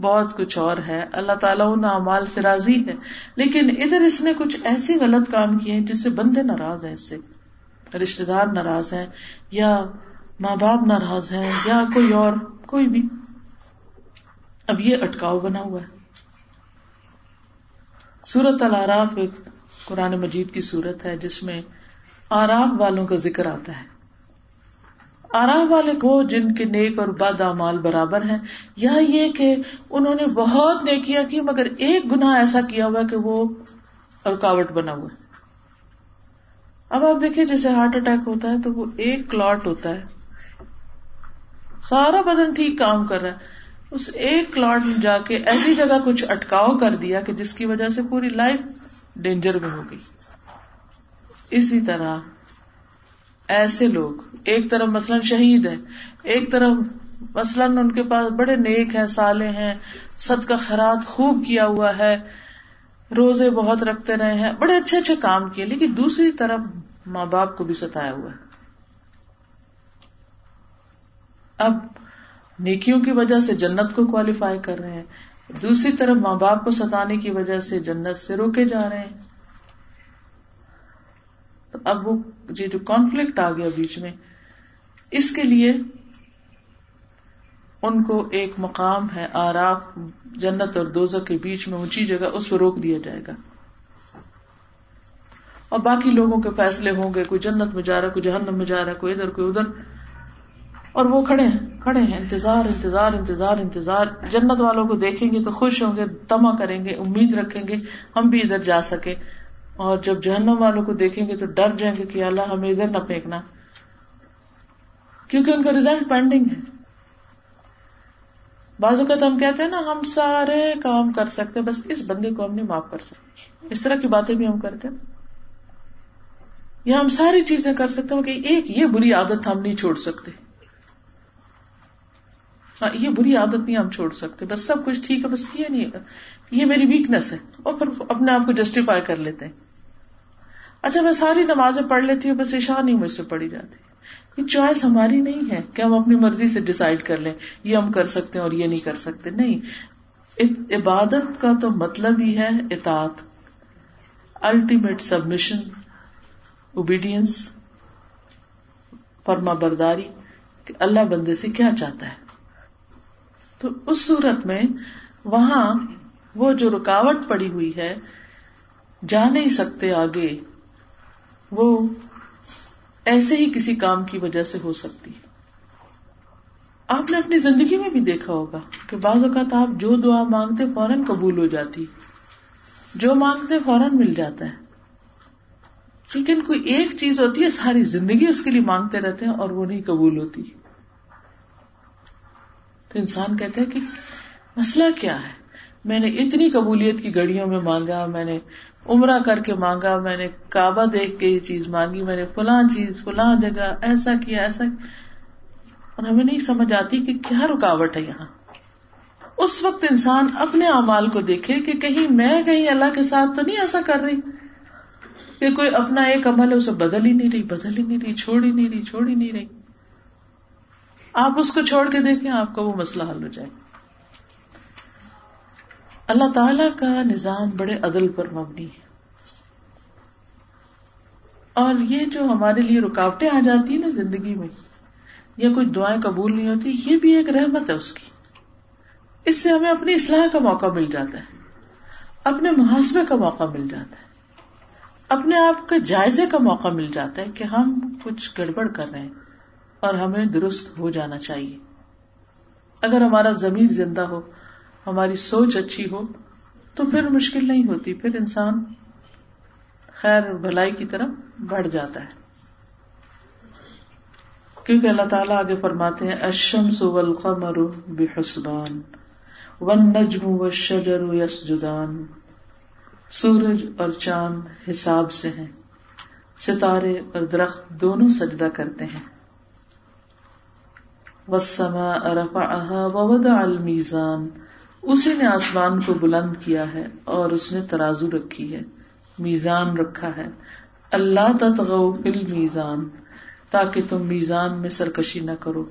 بہت 0.00 0.36
کچھ 0.36 0.58
اور 0.58 0.76
ہے۔ 0.76 1.04
اللہ 1.12 1.32
تعالیٰ 1.32 1.72
ان 1.72 1.84
اعمال 1.84 2.26
سے 2.26 2.40
راضی 2.40 2.86
ہے۔ 2.86 2.94
لیکن 3.36 3.70
ادھر 3.82 4.00
اس 4.00 4.20
نے 4.20 4.32
کچھ 4.38 4.56
ایسے 4.64 4.94
غلط 5.00 5.30
کام 5.30 5.58
کیے 5.58 5.72
ہیں 5.72 5.80
جس 5.80 6.02
سے 6.02 6.10
بندے 6.10 6.42
ناراض 6.42 6.84
ہیں 6.84 6.92
اس 6.92 7.08
سے۔ 7.08 7.16
رشتے 7.98 8.24
دار 8.24 8.46
ناراض 8.46 8.92
ہیں 8.92 9.06
یا 9.50 9.80
ماں 10.40 10.56
باپ 10.56 10.86
ناراض 10.86 11.32
ہیں 11.32 11.52
یا 11.64 11.84
کوئی 11.94 12.12
اور، 12.12 12.32
کوئی 12.66 12.88
بھی۔ 12.88 13.08
اب 14.66 14.80
یہ 14.80 14.96
اٹکاؤ 15.02 15.40
بنا 15.40 15.60
ہوا 15.60 15.80
ہے۔ 15.80 15.86
سورت 18.26 18.62
العراف 18.62 19.08
ایک 19.16 19.30
قرآن 19.88 20.20
مجید 20.20 20.50
کی 20.50 20.60
صورت 20.60 21.04
ہے 21.04 21.16
جس 21.16 21.42
میں 21.42 21.62
آراف 22.30 22.80
والوں 22.80 23.06
کا 23.06 23.16
ذکر 23.16 23.46
آتا 23.46 23.72
ہے۔ 23.72 23.98
آرام 25.32 25.72
والے 25.72 25.92
کو 25.94 26.22
جن 26.22 26.54
کے 26.54 26.64
نیک 26.64 26.98
اور 26.98 27.08
بد 27.08 27.40
امال 27.40 27.78
برابر 27.78 28.22
ہیں، 28.22 28.38
یا 28.76 28.92
یہ 29.08 29.32
کہ 29.32 29.56
انہوں 29.90 30.14
نے 30.14 30.26
بہت 30.26 30.84
نیکیاں 30.84 31.24
کی 31.24 31.40
مگر 31.40 31.66
ایک 31.78 32.12
گنا 32.12 32.34
ایسا 32.34 32.60
کیا 32.60 32.86
ہوا 32.86 33.02
کہ 33.02 33.16
وہ 33.16 33.48
رکاوٹ 34.26 34.72
بنا 34.72 34.92
ہوا 34.92 35.08
ہے۔ 35.12 35.22
اب 36.90 37.04
آپ 37.04 37.22
دیکھیے 37.22 37.46
جیسے 37.46 37.68
ہارٹ 37.68 37.96
اٹیک 37.96 38.28
ہوتا 38.28 38.50
ہے 38.50 38.56
تو 38.64 38.72
وہ 38.72 38.84
ایک 38.96 39.30
کلاٹ 39.30 39.66
ہوتا 39.66 39.88
ہے۔ 39.88 40.04
سارا 41.88 42.20
بدن 42.20 42.54
ٹھیک 42.54 42.78
کام 42.78 43.04
کر 43.04 43.20
رہا 43.20 43.30
ہے۔ 43.30 43.36
اس 43.90 44.10
ایک 44.14 44.54
کلاٹ 44.54 44.86
میں 44.86 45.00
جا 45.02 45.18
کے 45.18 45.36
ایسی 45.36 45.74
جگہ 45.74 45.98
کچھ 46.04 46.24
اٹکاؤ 46.28 46.76
کر 46.76 46.96
دیا 46.96 47.20
کہ 47.20 47.32
جس 47.32 47.54
کی 47.54 47.66
وجہ 47.66 47.88
سے 47.88 48.02
پوری 48.10 48.28
لائف 48.28 48.60
ڈینجر 49.18 49.58
میں 49.58 49.70
ہو 49.70 49.82
گئی۔ 49.90 49.98
اسی 51.50 51.80
طرح 51.80 52.18
ایسے 53.48 53.86
لوگ، 53.86 54.36
ایک 54.44 54.70
طرف 54.70 54.88
مثلاً 54.88 55.20
شہید 55.20 55.66
ہے 55.66 55.76
ایک 56.22 56.52
طرف 56.52 56.76
مثلاً 57.34 57.78
ان 57.78 57.92
کے 57.92 58.02
پاس 58.02 58.32
بڑے 58.32 58.56
نیک 58.56 58.96
ہیں 58.96 59.06
سالے 59.06 59.48
ہیں 59.48 59.74
سد 60.18 60.44
کا 60.48 60.56
خیرات 60.56 61.06
خوب 61.06 61.44
کیا 61.46 61.66
ہوا 61.66 61.98
ہے، 61.98 62.18
روزے 63.16 63.50
بہت 63.50 63.82
رکھتے 63.82 64.16
رہے 64.16 64.34
ہیں، 64.34 64.52
بڑے 64.52 64.76
اچھے 64.76 64.98
اچھے 64.98 65.16
کام 65.16 65.50
کیے، 65.50 65.64
لیکن 65.64 65.94
دوسری 65.96 66.32
طرف 66.32 66.60
ماں 67.06 67.26
باپ 67.26 67.56
کو 67.56 67.64
بھی 67.64 67.74
ستایا 67.74 68.12
ہوا 68.12 68.30
ہے۔ 68.30 68.48
اب 71.58 71.78
نیکیوں 72.58 73.00
کی 73.00 73.10
وجہ 73.10 73.40
سے 73.40 73.54
جنت 73.54 73.94
کو 73.94 74.06
کوالیفائی 74.06 74.58
کر 74.58 74.78
رہے 74.78 74.94
ہیں۔ 74.94 75.02
دوسری 75.48 75.92
طرف 75.92 76.16
ماں 76.16 76.34
باپ 76.34 76.64
کو 76.64 76.70
ستانے 76.70 77.16
کی 77.16 77.30
وجہ 77.30 77.60
سے 77.60 77.80
جنت 77.80 78.18
سے 78.18 78.36
روکے 78.36 78.64
جا 78.64 78.88
رہے 78.90 78.98
ہیں۔ 78.98 79.20
تو 81.70 81.78
اب 81.84 82.08
وہ 82.08 82.18
جی 82.50 82.66
جو 82.66 82.78
کانفلکٹ 82.78 83.38
آ 83.38 83.52
گیا 83.52 83.68
بیچ 83.76 83.98
میں، 83.98 84.12
اس 85.10 85.30
کے 85.30 85.42
لیے 85.42 85.74
ان 87.82 88.02
کو 88.02 88.28
ایک 88.32 88.54
مقام 88.58 89.08
ہے، 89.16 89.26
آراف، 89.32 89.82
جنت 90.24 90.76
اور 90.76 90.86
دوزہ 90.86 91.18
کے 91.18 91.38
بیچ 91.42 91.68
میں 91.68 91.78
اونچی 91.78 92.06
جگہ 92.06 92.26
اس 92.32 92.48
پہ 92.48 92.56
روک 92.56 92.82
دیا 92.82 92.98
جائے 93.04 93.20
گا۔ 93.26 93.32
اور 95.68 95.78
باقی 95.78 96.10
لوگوں 96.10 96.42
کے 96.42 96.48
فیصلے 96.56 96.90
ہوں 96.90 97.14
گے، 97.14 97.24
کوئی 97.24 97.38
جنت 97.38 97.74
میں 97.74 97.82
جا 97.82 98.00
رہا 98.00 98.08
کوئی 98.08 98.22
جہنم 98.22 98.54
میں 98.54 98.66
جا 98.66 98.84
رہا 98.84 98.92
کوئی 98.92 99.12
ادھر 99.12 99.30
کوئی 99.30 99.48
ادھر۔ 99.48 99.82
اور 100.92 101.04
وہ 101.04 101.22
کھڑے 101.22 101.46
ہیں 101.46 101.80
کھڑے 101.80 102.00
ہیں، 102.00 102.18
انتظار 102.18 102.64
انتظار 102.64 103.12
انتظار 103.12 103.56
انتظار۔ 103.58 104.06
جنت 104.30 104.60
والوں 104.60 104.84
کو 104.84 104.94
دیکھیں 104.94 105.32
گے 105.32 105.42
تو 105.42 105.50
خوش 105.50 105.82
ہوں 105.82 105.96
گے 105.96 106.06
تما 106.28 106.56
کریں 106.56 106.84
گے، 106.84 106.90
امید 106.90 107.34
رکھیں 107.34 107.62
گے، 107.68 107.74
ہم 108.16 108.30
بھی 108.30 108.40
ادھر 108.40 108.58
جا 108.58 108.82
سکے 108.82 109.14
اور 109.76 109.98
جب 109.98 110.22
جہنم 110.22 110.56
والوں 110.58 110.84
کو 110.84 110.92
دیکھیں 110.92 111.28
گے 111.28 111.36
تو 111.36 111.46
ڈر 111.46 111.76
جائیں 111.76 111.96
گے 111.96 112.02
کہ 112.02 112.24
اللہ 112.24 112.42
ہمیں 112.52 112.70
ادھر 112.70 112.88
نہ 112.88 112.98
پھینکنا۔ 112.98 113.40
کیونکہ 115.28 115.50
ان 115.50 115.62
کا 115.62 115.70
ریزلٹ 115.72 116.08
پینڈنگ 116.08 116.44
ہے۔ 116.50 116.78
بازو 118.80 119.06
کا 119.06 119.14
تو 119.14 119.26
ہم 119.26 119.38
کہتے 119.38 119.62
ہیں 119.62 119.70
نا، 119.70 119.78
ہم 119.78 120.02
سارے 120.02 120.74
کام 120.82 121.12
کر 121.12 121.26
سکتے 121.26 121.60
بس 121.62 121.82
اس 121.84 122.02
بندے 122.06 122.30
کو 122.30 122.46
ہم 122.46 122.54
نہیں 122.54 122.66
معاف 122.66 122.90
کر 122.90 122.98
سکتے۔ 122.98 123.66
اس 123.70 123.82
طرح 123.82 123.96
کی 123.96 124.08
باتیں 124.08 124.34
بھی 124.34 124.46
ہم 124.46 124.58
کرتے 124.58 124.88
ہیں۔ 124.88 124.96
یا 126.84 127.00
ہم 127.00 127.08
ساری 127.08 127.40
چیزیں 127.40 127.72
کر 127.74 127.88
سکتے 127.88 128.14
ہیں 128.14 128.22
کہ 128.22 128.30
ایک 128.30 128.78
یہ 128.78 128.86
بری 128.86 129.12
عادت 129.12 129.46
ہم 129.46 129.60
نہیں 129.60 129.76
چھوڑ 129.76 129.94
سکتے۔ 129.94 130.47
ہاں، 132.82 132.88
یہ 132.94 133.08
بری 133.08 133.36
عادت 133.36 133.54
نہیں 133.54 133.76
ہم 133.76 133.90
چھوڑ 133.90 134.12
سکتے، 134.12 134.46
بس 134.46 134.66
سب 134.66 134.84
کچھ 134.84 135.00
ٹھیک 135.06 135.24
ہے، 135.24 135.28
بس 135.28 135.48
یہ 135.54 135.64
نہیں 135.68 135.90
یہ 136.50 136.66
میری 136.66 136.86
ویکنیس 136.86 137.32
ہے، 137.32 137.38
اور 137.62 137.74
پھر 137.74 137.88
اپنے 138.08 138.32
آپ 138.32 138.46
کو 138.46 138.52
جسٹیفائی 138.52 139.00
کر 139.00 139.16
لیتے 139.16 139.44
ہیں۔ 139.44 139.52
اچھا 140.82 141.00
میں 141.00 141.12
ساری 141.12 141.42
نمازیں 141.44 141.82
پڑھ 141.88 142.04
لیتی 142.04 142.28
ہوں، 142.30 142.36
بس 142.36 142.54
عشاء 142.54 142.82
نہیں 142.82 142.96
مجھ 142.96 143.10
سے 143.12 143.22
پڑھی 143.22 143.48
جاتی۔ 143.48 143.78
یہ 144.36 144.46
چوائس 144.46 144.84
ہماری 144.84 145.20
نہیں 145.20 145.50
ہے 145.50 145.60
کہ 145.74 145.82
ہم 145.82 145.92
اپنی 145.94 146.14
مرضی 146.14 146.48
سے 146.48 146.60
ڈسائڈ 146.60 147.02
کر 147.02 147.16
لیں، 147.16 147.32
یہ 147.64 147.76
ہم 147.76 147.90
کر 147.92 148.06
سکتے 148.06 148.38
ہیں 148.38 148.44
اور 148.44 148.52
یہ 148.52 148.66
نہیں 148.66 148.84
کر 148.84 148.96
سکتے۔ 148.96 149.30
نہیں 149.30 150.36
عبادت 150.72 151.40
کا 151.40 151.52
تو 151.62 151.70
مطلب 151.70 152.20
ہی 152.20 152.36
ہے 152.38 152.48
اطاعت۔ 152.70 153.22
الٹیمیٹ 154.42 155.00
سبمشن 155.00 155.58
اوبیڈینس 156.74 157.50
فرما 159.26 159.52
برداری 159.52 160.08
کہ 160.64 160.74
اللہ 160.78 161.04
بندے 161.04 161.34
سے 161.34 161.48
کیا 161.48 161.70
چاہتا 161.78 162.06
ہے۔ 162.06 162.27
تو 163.58 163.68
اس 163.86 164.06
صورت 164.06 164.46
میں 164.46 164.62
وہاں 165.24 165.74
وہ 166.34 166.52
جو 166.52 166.70
رکاوٹ 166.70 167.16
پڑی 167.28 167.48
ہوئی 167.48 167.76
ہے، 167.76 167.96
جا 169.08 169.28
نہیں 169.28 169.48
سکتے 169.48 169.92
آگے، 169.92 170.40
وہ 171.50 171.86
ایسے 173.04 173.36
ہی 173.36 173.52
کسی 173.54 173.74
کام 173.74 174.04
کی 174.04 174.18
وجہ 174.18 174.44
سے 174.44 174.58
ہو 174.64 174.72
سکتی۔ 174.72 175.10
آپ 176.88 177.10
نے 177.10 177.16
اپنی 177.16 177.38
زندگی 177.38 177.76
میں 177.76 177.90
بھی 177.90 178.00
دیکھا 178.00 178.32
ہوگا 178.32 178.58
کہ 178.86 178.96
بعض 178.96 179.24
اوقات 179.24 179.54
آپ 179.54 179.80
جو 179.80 179.96
دعا 179.96 180.22
مانگتے 180.22 180.64
فوراً 180.74 181.04
قبول 181.04 181.38
ہو 181.38 181.46
جاتی۔ 181.46 181.86
جو 182.94 183.14
مانگتے 183.14 183.54
فوراً 183.64 183.96
مل 183.96 184.14
جاتا 184.14 184.44
ہے 184.44 184.68
لیکن 186.14 186.40
کوئی 186.40 186.60
ایک 186.60 186.90
چیز 186.96 187.20
ہوتی 187.20 187.42
ہے، 187.42 187.50
ساری 187.50 187.84
زندگی 187.84 188.26
اس 188.26 188.42
کے 188.42 188.50
لیے 188.50 188.60
مانگتے 188.60 189.00
رہتے 189.00 189.24
ہیں 189.24 189.32
اور 189.32 189.50
وہ 189.50 189.66
نہیں 189.66 189.82
قبول 189.82 190.18
ہوتی۔ 190.18 190.42
تو 192.88 192.98
انسان 192.98 193.36
کہتا 193.36 193.60
ہے 193.60 193.66
کہ 193.66 193.80
مسئلہ 194.56 194.84
کیا 195.00 195.16
ہے؟ 195.16 195.38
میں 195.84 195.98
نے 195.98 196.06
اتنی 196.06 196.50
قبولیت 196.50 197.00
کی 197.00 197.16
گڑیوں 197.16 197.46
میں 197.46 197.60
مانگا، 197.60 198.06
میں 198.06 198.24
نے 198.24 198.38
عمرہ 198.86 199.18
کر 199.18 199.38
کے 199.38 199.54
مانگا، 199.54 199.98
میں 199.98 200.16
نے 200.16 200.28
کعبہ 200.48 200.84
دیکھ 200.84 201.20
کے 201.20 201.28
یہ 201.28 201.38
چیز 201.38 201.68
مانگی، 201.68 202.02
میں 202.02 202.16
نے 202.16 202.24
فلاں 202.34 202.62
چیز، 202.74 203.04
فلاں 203.04 203.40
جگہ، 203.40 203.74
ایسا 203.82 204.12
کیا، 204.26 204.42
ایسا 204.42 204.64
اور 205.94 206.06
ہمیں 206.06 206.24
نہیں 206.24 206.38
سمجھ 206.38 206.72
آتی 206.72 206.98
کہ 206.98 207.18
کیا 207.28 207.46
رکاوٹ 207.46 207.96
ہے 207.96 208.02
یہاں۔ 208.02 208.26
اس 209.38 209.64
وقت 209.64 209.84
انسان 209.90 210.26
اپنے 210.38 210.66
اعمال 210.66 211.08
کو 211.08 211.20
دیکھے 211.20 211.60
کہ 211.60 211.72
کہیں 211.72 212.12
میں 212.12 212.42
کہیں 212.42 212.68
اللہ 212.68 212.94
کے 212.94 213.02
ساتھ 213.02 213.30
تو 213.36 213.42
نہیں 213.46 213.56
ایسا 213.56 213.80
کر 213.86 214.00
رہی۔ 214.00 214.20
کہ 215.38 215.50
کوئی 215.50 215.74
اپنا 215.74 216.02
ایک 216.02 216.26
عمل 216.26 216.52
ہے، 216.52 216.56
اسے 216.56 216.70
بدل 216.70 217.06
ہی 217.06 217.12
نہیں 217.12 217.30
رہی، 217.32 217.42
بدل 217.42 217.78
ہی 217.78 217.82
نہیں 217.82 217.98
رہی، 218.04 218.12
چھوڑ 218.12 218.44
ہی 218.44 218.50
نہیں 218.50 218.68
رہی، 218.68 218.82
چھوڑ 218.82 219.08
ہی 219.08 219.14
نہیں 219.14 219.32
رہی۔ 219.32 219.46
آپ 221.20 221.32
اس 221.36 221.50
کو 221.50 221.62
چھوڑ 221.62 221.90
کے 221.90 221.98
دیکھیں، 221.98 222.30
آپ 222.30 222.54
کا 222.54 222.62
وہ 222.62 222.76
مسئلہ 222.76 223.02
حل 223.02 223.22
ہو 223.22 223.28
جائے۔ 223.28 223.48
اللہ 226.06 226.24
تعالی 226.34 226.62
کا 226.76 227.02
نظام 227.02 227.50
بڑے 227.56 227.78
عدل 227.82 228.08
پر 228.08 228.32
مبنی 228.32 228.64
ہے۔ 228.64 228.88
اور 231.52 231.74
یہ 231.80 232.06
جو 232.06 232.24
ہمارے 232.24 232.60
لیے 232.60 232.80
رکاوٹیں 232.80 233.30
آ 233.30 233.40
جاتی 233.40 233.72
ہیں 233.72 233.80
نا 233.80 233.88
زندگی 233.90 234.34
میں، 234.34 234.48
یا 235.36 235.52
کوئی 235.52 235.66
دعائیں 235.66 236.00
قبول 236.00 236.36
نہیں 236.36 236.48
ہوتی، 236.48 236.82
یہ 236.84 236.96
بھی 236.96 237.16
ایک 237.16 237.28
رحمت 237.28 237.70
ہے 237.70 237.74
اس 237.74 237.92
کی۔ 237.92 238.06
اس 239.24 239.42
سے 239.42 239.48
ہمیں 239.48 239.70
اپنی 239.70 239.94
اصلاح 239.94 240.26
کا 240.32 240.38
موقع 240.38 240.66
مل 240.66 240.86
جاتا 240.86 241.18
ہے، 241.18 241.24
اپنے 242.24 242.50
محاسبے 242.50 243.00
کا 243.08 243.16
موقع 243.16 243.44
مل 243.44 243.68
جاتا 243.68 243.96
ہے، 243.96 244.04
اپنے 245.08 245.38
آپ 245.38 245.68
کے 245.68 245.80
جائزے 245.80 246.26
کا 246.26 246.38
موقع 246.38 246.68
مل 246.68 246.90
جاتا 246.92 247.22
ہے 247.22 247.26
کہ 247.34 247.44
ہم 247.44 247.94
کچھ 248.02 248.30
گڑبڑ 248.38 248.68
کر 248.68 248.88
رہے 248.88 248.98
ہیں۔ 248.98 249.27
اور 249.80 249.94
ہمیں 249.94 250.26
درست 250.26 250.78
ہو 250.78 250.90
جانا 250.90 251.18
چاہیے۔ 251.18 251.58
اگر 252.82 253.00
ہمارا 253.00 253.32
ضمیر 253.32 253.72
زندہ 253.72 254.00
ہو، 254.00 254.20
ہماری 254.86 255.16
سوچ 255.16 255.56
اچھی 255.56 255.90
ہو، 255.90 256.02
تو 256.74 256.84
پھر 256.90 257.08
مشکل 257.08 257.48
نہیں 257.48 257.68
ہوتی، 257.68 257.94
پھر 257.94 258.14
انسان 258.14 258.64
خیر 259.92 260.32
بھلائی 260.32 260.70
کی 260.70 260.84
طرف 260.84 261.08
بڑھ 261.48 261.68
جاتا 261.68 262.00
ہے۔ 262.00 262.06
کیونکہ 264.64 264.86
اللہ 264.86 265.02
تعالیٰ 265.02 265.36
آگے 265.36 265.56
فرماتے 265.56 266.04
ہیں 266.04 266.12
اشم 266.12 266.88
والقمر 266.88 267.58
بحسبان 267.88 268.80
والنجم 269.60 270.28
والشجر 270.28 271.00
یسجدان۔ 271.12 272.04
سورج 273.10 273.66
اور 273.76 273.90
چاند 273.90 274.40
حساب 274.70 275.12
سے 275.12 275.28
ہیں، 275.28 275.46
ستارے 276.40 276.98
اور 277.12 277.22
درخت 277.22 277.68
دونوں 277.68 278.08
سجدہ 278.08 278.48
کرتے 278.54 278.84
ہیں۔ 278.84 279.17
المیزان 283.24 284.28
اسی 284.82 285.14
نے 285.14 285.26
آسمان 285.26 285.80
کو 285.80 285.94
بلند 285.94 286.36
کیا 286.40 286.74
ہے 286.74 286.86
اور 287.04 287.30
اس 287.30 287.52
نے 287.52 287.60
ترازو 287.70 288.10
رکھی 288.10 288.56
ہے۔ 288.56 288.60
میزان 289.18 289.76
رکھا 289.76 290.10
ہے۔ 290.16 290.28
اللہ 290.90 291.32
فل 291.40 292.38
میزان 292.38 292.88
تاکہ 293.50 293.82
تم 293.88 294.06
میزان 294.06 294.54
میں 294.54 294.70
سرکشی 294.70 295.20
نہ 295.20 295.30
کرو۔ 295.40 295.64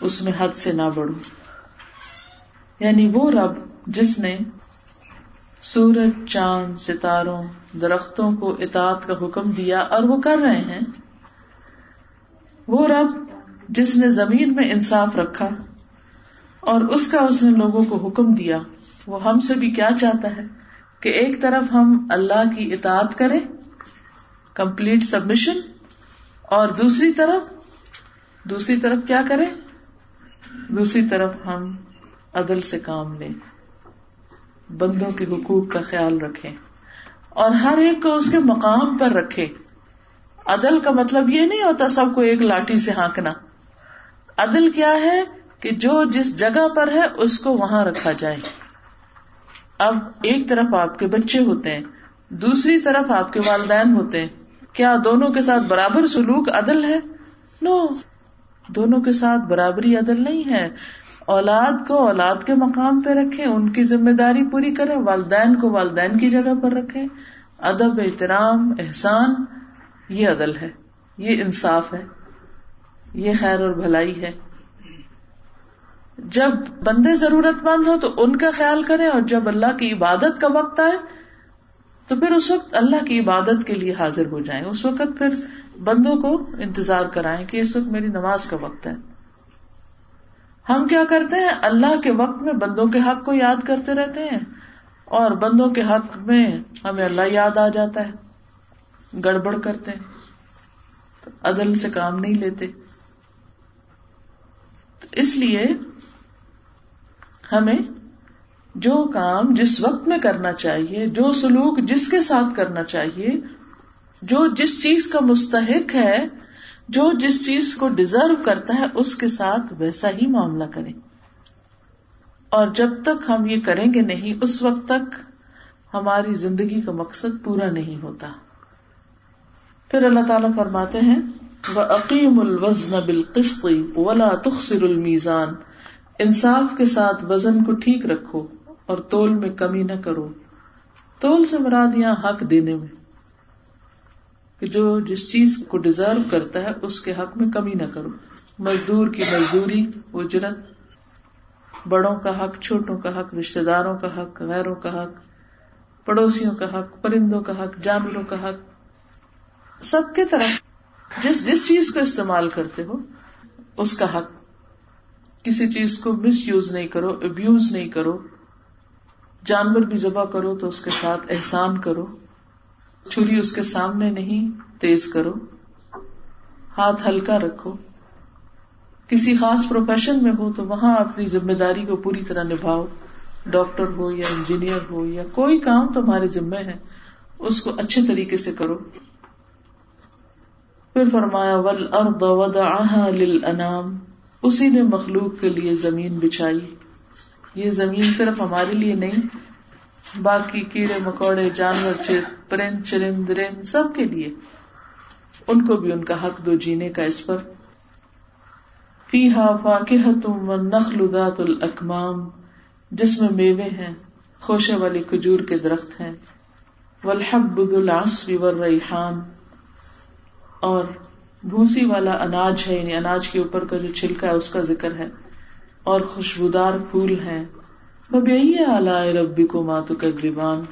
اس 0.00 0.22
میں 0.22 0.32
حد 0.38 0.56
سے 0.56 0.72
نہ 0.72 0.82
بڑھو۔ 0.94 1.14
یعنی 2.80 3.10
وہ 3.14 3.30
رب 3.30 3.52
جس 3.86 4.18
نے 4.18 4.38
سورج، 5.62 6.28
چاند، 6.28 6.76
ستاروں، 6.78 7.42
درختوں 7.80 8.36
کو 8.36 8.56
اطاعت 8.58 9.06
کا 9.06 9.14
حکم 9.22 9.50
دیا 9.50 9.80
اور 9.80 10.02
وہ 10.02 10.20
کر 10.20 10.38
رہے 10.42 10.56
ہیں، 10.56 10.80
وہ 12.66 12.86
رب 12.86 13.29
جس 13.70 13.96
نے 13.96 14.10
زمین 14.12 14.54
میں 14.54 14.70
انصاف 14.72 15.16
رکھا 15.16 15.48
اور 16.60 16.80
اس 16.80 17.06
کا 17.10 17.18
اس 17.18 17.42
نے 17.42 17.50
لوگوں 17.50 17.84
کو 17.84 17.96
حکم 17.96 18.34
دیا، 18.34 18.58
وہ 19.06 19.22
ہم 19.24 19.40
سے 19.40 19.54
بھی 19.54 19.70
کیا 19.70 19.88
چاہتا 20.00 20.36
ہے؟ 20.36 20.46
کہ 21.00 21.08
ایک 21.08 21.40
طرف 21.42 21.72
ہم 21.72 22.06
اللہ 22.10 22.42
کی 22.56 22.72
اطاعت 22.72 23.18
کریں 23.18 23.40
کمپلیٹ 24.54 25.02
سبمشن 25.02 25.60
اور 26.42 26.68
دوسری 26.68 27.12
طرف 27.12 27.52
دوسری 28.44 28.76
طرف 28.76 28.98
کیا 29.06 29.22
کریں؟ 29.28 29.46
دوسری 30.68 31.02
طرف 31.06 31.34
ہم 31.46 31.70
عدل 32.32 32.60
سے 32.60 32.78
کام 32.78 33.14
لیں، 33.14 33.28
بندوں 34.70 35.10
کے 35.10 35.24
حقوق 35.24 35.68
کا 35.68 35.80
خیال 35.80 36.20
رکھیں، 36.20 36.50
اور 37.30 37.50
ہر 37.50 37.78
ایک 37.78 38.02
کو 38.02 38.14
اس 38.14 38.30
کے 38.30 38.38
مقام 38.38 38.96
پر 38.98 39.12
رکھے 39.12 39.46
عدل 40.46 40.80
کا 40.80 40.90
مطلب 40.90 41.30
یہ 41.30 41.46
نہیں 41.46 41.62
ہوتا 41.62 41.88
سب 41.88 42.14
کو 42.14 42.20
ایک 42.20 42.42
لاٹھی 42.42 42.78
سے 42.78 42.90
ہانکنا۔ 42.90 43.32
عدل 44.42 44.70
کیا 44.70 44.92
ہے 44.92 45.22
کہ 45.60 45.70
جو 45.70 46.04
جس 46.04 46.38
جگہ 46.38 46.68
پر 46.68 46.92
ہے 46.92 47.02
اس 47.16 47.38
کو 47.38 47.56
وہاں 47.56 47.84
رکھا 47.84 48.12
جائے۔ 48.12 48.36
اب 49.78 49.98
ایک 50.22 50.48
طرف 50.48 50.74
آپ 50.74 50.98
کے 50.98 51.06
بچے 51.06 51.38
ہوتے 51.38 51.70
ہیں، 51.70 51.84
دوسری 52.28 52.78
طرف 52.78 53.10
آپ 53.10 53.32
کے 53.32 53.40
والدین 53.46 53.94
ہوتے 53.96 54.20
ہیں۔ 54.20 54.28
کیا 54.72 54.96
دونوں 55.04 55.28
کے 55.28 55.42
ساتھ 55.42 55.62
برابر 55.62 56.06
سلوک 56.06 56.48
عدل 56.48 56.84
ہے؟ 56.84 56.98
نو، 57.62 57.86
دونوں 58.68 59.00
کے 59.00 59.12
ساتھ 59.12 59.40
برابری 59.40 59.96
عدل 59.96 60.24
نہیں 60.24 60.50
ہے۔ 60.50 60.68
اولاد 61.26 61.88
کو 61.88 61.94
اولاد 61.94 62.36
کے 62.46 62.54
مقام 62.54 63.00
پہ 63.00 63.10
رکھے 63.10 63.44
ان 63.44 63.68
کی 63.68 63.84
ذمہ 63.84 64.10
داری 64.10 64.46
پوری 64.46 64.74
کرے 64.74 64.96
والدین 64.96 65.54
کو 65.54 65.70
والدین 65.70 66.18
کی 66.18 66.30
جگہ 66.30 66.54
پر 66.62 66.72
رکھے 66.72 67.02
ادب، 67.58 68.00
احترام، 68.00 68.74
احسان، 68.78 69.34
یہ 70.08 70.28
عدل 70.28 70.56
ہے، 70.56 70.70
یہ 71.18 71.42
انصاف 71.44 71.94
ہے۔ 71.94 72.19
یہ 73.14 73.32
خیر 73.40 73.60
اور 73.60 73.70
بھلائی 73.70 74.22
ہے۔ 74.22 74.30
جب 76.18 76.50
بندے 76.84 77.16
ضرورت 77.16 77.64
مند 77.64 77.88
ہو 77.88 77.96
تو 78.00 78.14
ان 78.16 78.36
کا 78.36 78.50
خیال 78.54 78.82
کریں 78.82 79.08
اور 79.08 79.20
جب 79.20 79.48
اللہ 79.48 79.78
کی 79.78 79.92
عبادت 79.92 80.40
کا 80.40 80.46
وقت 80.46 80.80
آئے 80.80 80.96
تو 82.06 82.16
پھر 82.16 82.30
اس 82.30 82.50
وقت 82.50 82.74
اللہ 82.74 83.04
کی 83.04 83.20
عبادت 83.20 83.66
کے 83.66 83.74
لیے 83.74 83.94
حاضر 83.94 84.26
ہو 84.26 84.40
جائیں۔ 84.40 84.64
اس 84.64 84.84
وقت 84.84 85.18
پھر 85.18 85.28
بندوں 85.84 86.16
کو 86.16 86.46
انتظار 86.58 87.04
کرائیں 87.04 87.46
کہ 87.46 87.60
اس 87.60 87.76
وقت 87.76 87.86
میری 87.86 88.06
نماز 88.06 88.46
کا 88.46 88.56
وقت 88.56 88.86
ہے۔ 88.86 88.94
ہم 90.68 90.88
کیا 90.88 91.04
کرتے 91.08 91.36
ہیں؟ 91.36 91.48
اللہ 91.62 92.00
کے 92.00 92.10
وقت 92.10 92.42
میں 92.42 92.52
بندوں 92.52 92.86
کے 92.86 92.98
حق 92.98 93.24
کو 93.24 93.32
یاد 93.32 93.66
کرتے 93.66 93.94
رہتے 93.94 94.24
ہیں 94.24 94.38
اور 95.04 95.30
بندوں 95.30 95.70
کے 95.70 95.82
حق 95.82 96.16
میں 96.16 96.58
ہمیں 96.84 97.04
اللہ 97.04 97.22
یاد 97.26 97.56
آ 97.56 97.68
جاتا 97.68 98.08
ہے۔ 98.08 98.10
گڑبڑ 99.24 99.58
کرتے 99.58 99.90
ہیں۔ 99.90 99.98
عدل 101.42 101.74
سے 101.74 101.90
کام 101.90 102.20
نہیں 102.20 102.34
لیتے۔ 102.34 102.66
اس 105.12 105.36
لیے 105.36 105.66
ہمیں 107.52 107.78
جو 108.74 109.10
کام 109.14 109.54
جس 109.54 109.84
وقت 109.84 110.08
میں 110.08 110.18
کرنا 110.18 110.52
چاہیے، 110.52 111.06
جو 111.06 111.32
سلوک 111.32 111.80
جس 111.88 112.08
کے 112.08 112.20
ساتھ 112.20 112.56
کرنا 112.56 112.84
چاہیے، 112.84 113.40
جو 114.22 114.46
جس 114.46 114.82
چیز 114.82 115.06
کا 115.06 115.20
مستحق 115.20 115.94
ہے، 115.94 116.28
جو 116.88 117.12
جس 117.12 117.46
چیز 117.46 117.76
کو 117.76 117.88
ڈیزرو 117.88 118.34
کرتا 118.44 118.74
ہے، 118.74 118.84
اس 118.94 119.14
کے 119.14 119.28
ساتھ 119.28 119.74
ویسا 119.78 120.08
ہی 120.08 120.26
معاملہ 120.26 120.64
کریں۔ 120.64 120.92
اور 122.50 122.68
جب 122.68 122.90
تک 123.02 123.30
ہم 123.30 123.46
یہ 123.46 123.60
کریں 123.60 123.94
گے 123.94 124.00
نہیں، 124.00 124.34
اس 124.42 124.62
وقت 124.62 124.88
تک 124.88 125.14
ہماری 125.94 126.34
زندگی 126.34 126.80
کا 126.80 126.92
مقصد 126.92 127.44
پورا 127.44 127.70
نہیں 127.70 128.02
ہوتا۔ 128.02 128.32
پھر 129.88 130.02
اللہ 130.02 130.20
تعالیٰ 130.28 130.50
فرماتے 130.56 131.00
ہیں 131.00 131.18
وہ 131.68 131.80
عقیم 131.80 132.40
الوزن 132.40 133.00
بالقسط 133.06 133.66
ولا 133.96 134.28
تخسر 134.28 134.82
المیزان 134.82 135.48
انصاف 136.18 136.76
کے 136.76 136.86
ساتھ 136.86 137.24
وزن 137.24 137.64
کو 137.64 137.72
ٹھیک 137.72 138.06
رکھو 138.06 138.46
اور 138.86 138.98
تول 138.98 139.34
میں 139.34 139.48
کمی 139.48 139.82
نہ 139.82 140.00
کرو۔ 140.04 140.28
تول 141.20 141.44
سے 141.44 141.58
مراد 141.58 141.96
یہاں 141.96 142.14
حق 142.24 142.40
دینے 142.50 142.74
میں 142.74 142.88
کہ 144.60 144.66
جو 144.66 145.00
جس 145.00 145.32
چیز 145.32 145.64
کو 145.68 145.78
ڈیزرو 145.78 146.22
کرتا 146.30 146.60
ہے 146.60 146.72
اس 146.82 147.00
کے 147.00 147.12
حق 147.12 147.36
میں 147.36 147.50
کمی 147.50 147.72
نہ 147.74 147.86
کرو۔ 147.92 148.08
مزدور 148.58 149.08
کی 149.08 149.22
مزدوری، 149.32 149.86
اجرت، 150.14 150.58
بڑوں 151.88 152.16
کا 152.16 152.44
حق، 152.44 152.60
چھوٹوں 152.60 152.98
کا 152.98 153.20
حق 153.20 153.34
رشتے 153.34 153.64
داروں 153.64 153.98
کا 153.98 154.06
حق، 154.06 154.42
غیروں 154.42 154.74
کا 154.74 155.02
حق، 155.02 155.10
پڑوسیوں 156.04 156.54
کا 156.54 156.78
حق، 156.78 157.02
پرندوں 157.02 157.40
کا 157.40 157.52
حق 157.52 157.84
جانوروں 157.84 158.22
کا 158.22 158.48
حق۔ 158.48 159.84
سب 159.84 160.02
کے 160.14 160.24
طرح 160.24 160.69
جس 161.24 161.46
جس 161.46 161.68
چیز 161.68 161.90
کو 161.94 162.00
استعمال 162.00 162.48
کرتے 162.48 162.84
ہو، 162.84 162.96
اس 163.76 163.96
کا 163.96 164.16
حق۔ 164.16 164.30
کسی 165.44 165.70
چیز 165.70 165.98
کو 165.98 166.12
مس 166.12 166.48
یوز 166.48 166.72
نہیں 166.72 166.86
کرو 166.86 167.08
ابیوز 167.08 167.72
نہیں 167.72 167.88
کرو۔ 167.88 168.18
جانور 169.44 169.80
بھی 169.80 169.96
ذبح 169.96 170.24
کرو 170.24 170.56
تو 170.56 170.68
اس 170.68 170.84
کے 170.84 170.90
ساتھ 171.00 171.26
احسان 171.30 171.80
کرو۔ 171.80 172.06
چھری 173.10 173.38
اس 173.38 173.52
کے 173.52 173.62
سامنے 173.62 174.10
نہیں، 174.10 174.50
تیز 174.80 175.12
کرو۔ 175.12 175.34
ہاتھ 176.78 177.08
ہلکا 177.08 177.38
رکھو۔ 177.38 177.72
کسی 179.08 179.36
خاص 179.36 179.68
پروفیشن 179.68 180.22
میں 180.22 180.32
ہو 180.38 180.52
تو 180.52 180.64
وہاں 180.64 180.96
اپنی 180.96 181.26
ذمہ 181.26 181.52
داری 181.52 181.84
کو 181.84 181.96
پوری 181.96 182.24
طرح 182.24 182.42
نبھاؤ۔ 182.42 182.86
ڈاکٹر 183.46 183.84
ہو 183.96 184.12
یا 184.12 184.26
انجینئر 184.36 184.78
ہو 184.90 185.06
یا 185.06 185.22
کوئی 185.32 185.58
کام 185.58 185.92
تمہارے 185.92 186.28
ذمے 186.28 186.56
ہے، 186.56 186.78
اس 187.38 187.62
کو 187.62 187.70
اچھے 187.78 188.02
طریقے 188.06 188.36
سے 188.36 188.52
کرو۔ 188.52 188.78
پھر 191.00 191.08
فرمایا 191.08 191.56
ول 191.56 191.88
ارد 191.92 192.22
للانام. 193.14 193.96
اسی 194.42 194.68
نے 194.68 194.82
مخلوق 194.82 195.40
کے 195.40 195.48
لیے 195.48 195.76
زمین 195.76 196.18
بچھائی۔ 196.18 196.74
یہ 197.54 197.70
زمین 197.70 198.12
صرف 198.12 198.40
ہمارے 198.40 198.74
لیے 198.74 198.94
نہیں، 198.94 199.36
باقی 200.22 200.60
کیڑے، 200.60 200.94
مکوڑے، 201.04 201.50
جانور 201.50 202.12
پرند 202.48 202.84
چرند 202.86 203.30
رند 203.30 203.62
سب 203.62 203.84
کے 203.94 204.04
لیے۔ 204.04 204.28
ان 205.46 205.66
کو 205.66 205.76
بھی 205.76 205.92
ان 205.92 206.04
کا 206.04 206.26
حق 206.26 206.46
دو 206.46 206.54
جینے 206.54 206.88
کا 206.88 207.02
اس 207.02 207.26
پر۔ 207.26 207.36
فی 209.10 209.30
ہا 209.30 209.56
فاقم 209.56 210.52
نخل 210.52 211.12
ذات 211.12 211.40
الاکمام، 211.40 212.28
جس 212.90 213.20
میں 213.20 213.28
میوے 213.32 213.62
ہیں، 213.62 213.94
خوشے 214.40 214.76
والی 214.76 215.00
کھجور 215.00 215.40
کے 215.40 215.58
درخت 215.58 216.00
ہیں۔ 216.00 216.12
ولحب 217.04 217.58
العصف 217.58 218.30
والریحان 218.40 219.20
اور 220.60 220.84
بھوسی 221.44 221.84
والا 221.84 222.12
اناج 222.12 222.64
ہے 222.68 222.78
یعنی 222.78 222.94
اناج 222.94 223.28
کے 223.28 223.38
اوپر 223.38 223.64
کا 223.64 223.76
جو 223.76 223.88
چھلکا 223.88 224.26
ہے، 224.26 224.32
اس 224.32 224.50
کا 224.50 224.60
ذکر 224.60 224.94
ہے۔ 224.94 225.08
اور 225.84 226.00
خوشبودار 226.00 226.72
پھول 226.90 227.10
ہیں۔ 227.10 227.44
بب 228.10 228.28
یہی 228.28 228.54
اعلی 228.66 229.12
ربی 229.12 229.46
کو 229.46 229.62
ماتو 229.62 229.94
کبان 229.94 230.62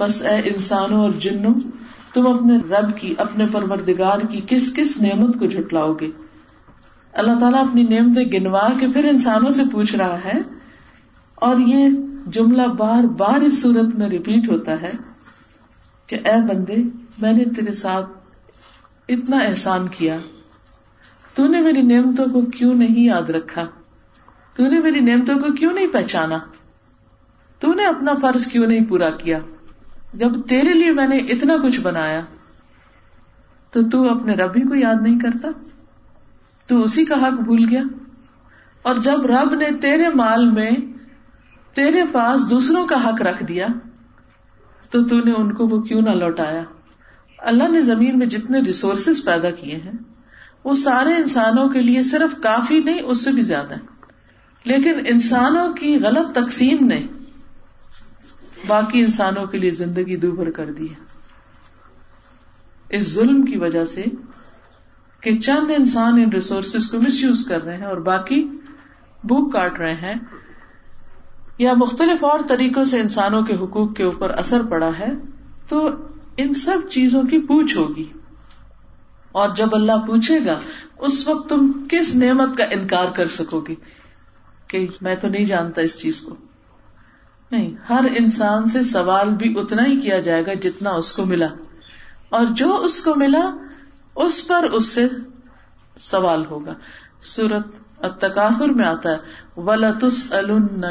بس 0.00 0.22
اے 0.22 0.40
انسانوں 0.44 1.00
اور 1.00 1.10
جنوں، 1.18 1.54
تم 2.14 2.26
اپنے 2.26 2.74
رب 2.74 2.96
کی، 2.96 3.14
اپنے 3.18 3.44
پروردگار 3.52 4.18
کی 4.18 4.40
کس 4.46 4.74
کس 4.76 5.02
نعمت 5.02 5.38
کو 5.38 5.46
جھٹلاؤ 5.46 5.92
گے؟ 5.92 6.10
اللہ 7.12 7.38
تعالیٰ 7.40 7.68
اپنی 7.68 7.82
نعمتیں 7.82 8.24
گنوا 8.24 8.68
کے 8.80 8.86
پھر 8.92 9.04
انسانوں 9.04 9.52
سے 9.52 9.62
پوچھ 9.72 9.96
رہا 9.96 10.18
ہے۔ 10.24 10.38
اور 11.34 11.56
یہ 11.66 11.88
جملہ 12.26 12.66
بار 12.66 13.04
بار 13.04 13.40
اس 13.40 13.62
صورت 13.62 13.98
میں 13.98 14.08
ریپیٹ 14.08 14.48
ہوتا 14.48 14.82
ہے 14.82 14.90
کہ 16.06 16.16
اے 16.24 16.54
بندے، 16.54 16.76
میں 17.18 17.32
نے 17.32 17.44
تیرے 17.44 17.72
ساتھ 17.72 18.06
اتنا 19.12 19.38
احسان 19.38 19.88
کیا۔ 19.88 20.18
تو 21.34 21.46
نے 21.46 21.60
میری 21.60 21.82
نعمتوں 21.82 22.26
کو 22.26 22.40
کیوں 22.40 22.74
نہیں 22.74 23.04
یاد 23.04 23.30
رکھا؟ 23.30 23.66
تو 24.54 24.66
نے 24.66 24.80
میری 24.80 25.00
نعمتوں 25.00 25.34
کو 25.34 25.52
کیوں 25.52 25.72
نہیں 25.72 25.86
پہچانا؟ 25.86 26.38
تو 27.58 27.74
نے 27.74 27.86
اپنا 27.86 28.14
فرض 28.14 28.46
کیوں 28.46 28.66
نہیں 28.66 28.84
پورا 28.84 29.10
کیا؟ 29.10 29.38
جب 30.14 30.32
تیرے 30.48 30.74
لیے 30.74 30.90
میں 30.90 31.08
نے 31.08 31.16
اتنا 31.16 31.56
کچھ 31.56 31.80
بنایا، 31.80 32.20
تو 33.70 33.82
تو 33.82 34.14
اپنے 34.16 34.34
ربی 34.34 34.60
کو 34.60 34.74
یاد 34.74 34.94
نہیں 35.02 35.18
کرتا؟ 35.18 35.48
تو 36.66 36.82
اسی 36.82 37.04
کا 37.04 37.14
حق 37.14 37.40
بھول 37.40 37.66
گیا؟ 37.70 37.82
اور 38.82 38.94
جب 38.94 39.26
رب 39.26 39.54
نے 39.54 39.68
تیرے 39.80 40.08
مال 40.08 40.50
میں 40.50 40.70
تیرے 41.74 42.04
پاس 42.12 42.50
دوسروں 42.50 42.86
کا 42.86 43.08
حق 43.08 43.22
رکھ 43.22 43.44
دیا، 43.44 43.66
تو 44.90 45.04
تو 45.04 45.16
نے 45.16 45.32
ان 45.32 45.52
کو 45.52 45.68
وہ 45.68 45.82
کیوں 45.82 46.02
نہ 46.02 46.10
لوٹایا؟ 46.10 46.62
اللہ 47.42 47.68
نے 47.68 47.82
زمین 47.82 48.18
میں 48.18 48.26
جتنے 48.26 48.60
ریسورسز 48.60 49.24
پیدا 49.24 49.50
کیے 49.50 49.76
ہیں، 49.76 49.92
وہ 50.64 50.74
سارے 50.74 51.14
انسانوں 51.14 51.68
کے 51.68 51.82
لیے 51.82 52.02
صرف 52.02 52.42
کافی 52.42 52.80
نہیں، 52.80 53.00
اس 53.02 53.24
سے 53.24 53.32
بھی 53.32 53.42
زیادہ 53.42 53.74
لیکن 54.64 54.94
انسانوں 55.08 55.72
کی 55.72 55.98
غلط 56.04 56.34
تقسیم 56.34 56.86
نے 56.86 57.06
باقی 58.66 59.00
انسانوں 59.00 59.46
کے 59.46 59.58
لیے 59.58 59.70
زندگی 59.70 60.16
دوبھر 60.16 60.50
کر 60.50 60.64
دی 60.64 60.90
ہے۔ 60.90 61.04
اس 62.88 63.14
ظلم 63.14 63.42
کی 63.42 63.58
وجہ 63.58 63.84
سے 63.84 64.04
کہ 65.20 65.38
چند 65.38 65.70
انسان 65.76 66.12
ان 66.12 66.32
ریسورسز 66.32 66.90
کو 66.90 67.00
مس 67.00 67.22
یوز 67.22 67.46
کر 67.48 67.64
رہے 67.64 67.76
ہیں 67.76 67.84
اور 67.84 67.96
باقی 67.96 68.42
بھوک 69.24 69.52
کاٹ 69.52 69.78
رہے 69.78 69.94
ہیں۔ 69.94 70.14
یا 71.58 71.74
مختلف 71.74 72.24
اور 72.24 72.40
طریقوں 72.48 72.84
سے 72.84 73.00
انسانوں 73.00 73.42
کے 73.42 73.54
حقوق 73.54 73.96
کے 73.96 74.02
اوپر 74.02 74.30
اثر 74.30 74.62
پڑا 74.62 74.90
ہے، 74.98 75.12
تو 75.68 75.90
ان 76.36 76.54
سب 76.54 76.78
چیزوں 76.90 77.22
کی 77.22 77.38
پوچھ 77.38 77.76
ہوگی۔ 77.76 78.12
اور 79.32 79.48
جب 79.48 79.68
اللہ 79.72 80.06
پوچھے 80.06 80.44
گا، 80.46 80.58
اس 80.98 81.28
وقت 81.28 81.48
تم 81.48 81.86
کس 81.90 82.14
نعمت 82.14 82.58
کا 82.58 82.64
انکار 82.64 83.06
کر 83.14 83.28
سکو 83.28 83.60
گی؟ 83.60 83.74
کہ 84.66 84.88
میں 85.00 85.16
تو 85.16 85.28
نہیں 85.28 85.44
جانتا 85.44 85.82
اس 85.82 86.00
چیز 86.00 86.20
کو۔ 86.20 86.34
نہیں، 87.50 87.70
ہر 87.88 88.04
انسان 88.18 88.66
سے 88.66 88.82
سوال 88.82 89.30
بھی 89.30 89.60
اتنا 89.60 89.86
ہی 89.86 90.00
کیا 90.00 90.20
جائے 90.20 90.46
گا 90.46 90.54
جتنا 90.54 90.90
اس 90.90 91.12
کو 91.12 91.24
ملا۔ 91.24 91.48
اور 92.28 92.46
جو 92.46 92.76
اس 92.76 93.00
کو 93.00 93.14
ملا، 93.16 93.56
اس 94.16 94.48
پر 94.48 94.64
اس 94.72 94.86
سے 94.86 95.06
سوال 96.00 96.46
ہوگا۔ 96.46 96.74
سورت 97.22 97.66
التکافر 97.98 98.68
میں 98.68 98.84
آتا 98.84 99.10
ہے 99.10 99.16
ولطس 99.56 100.32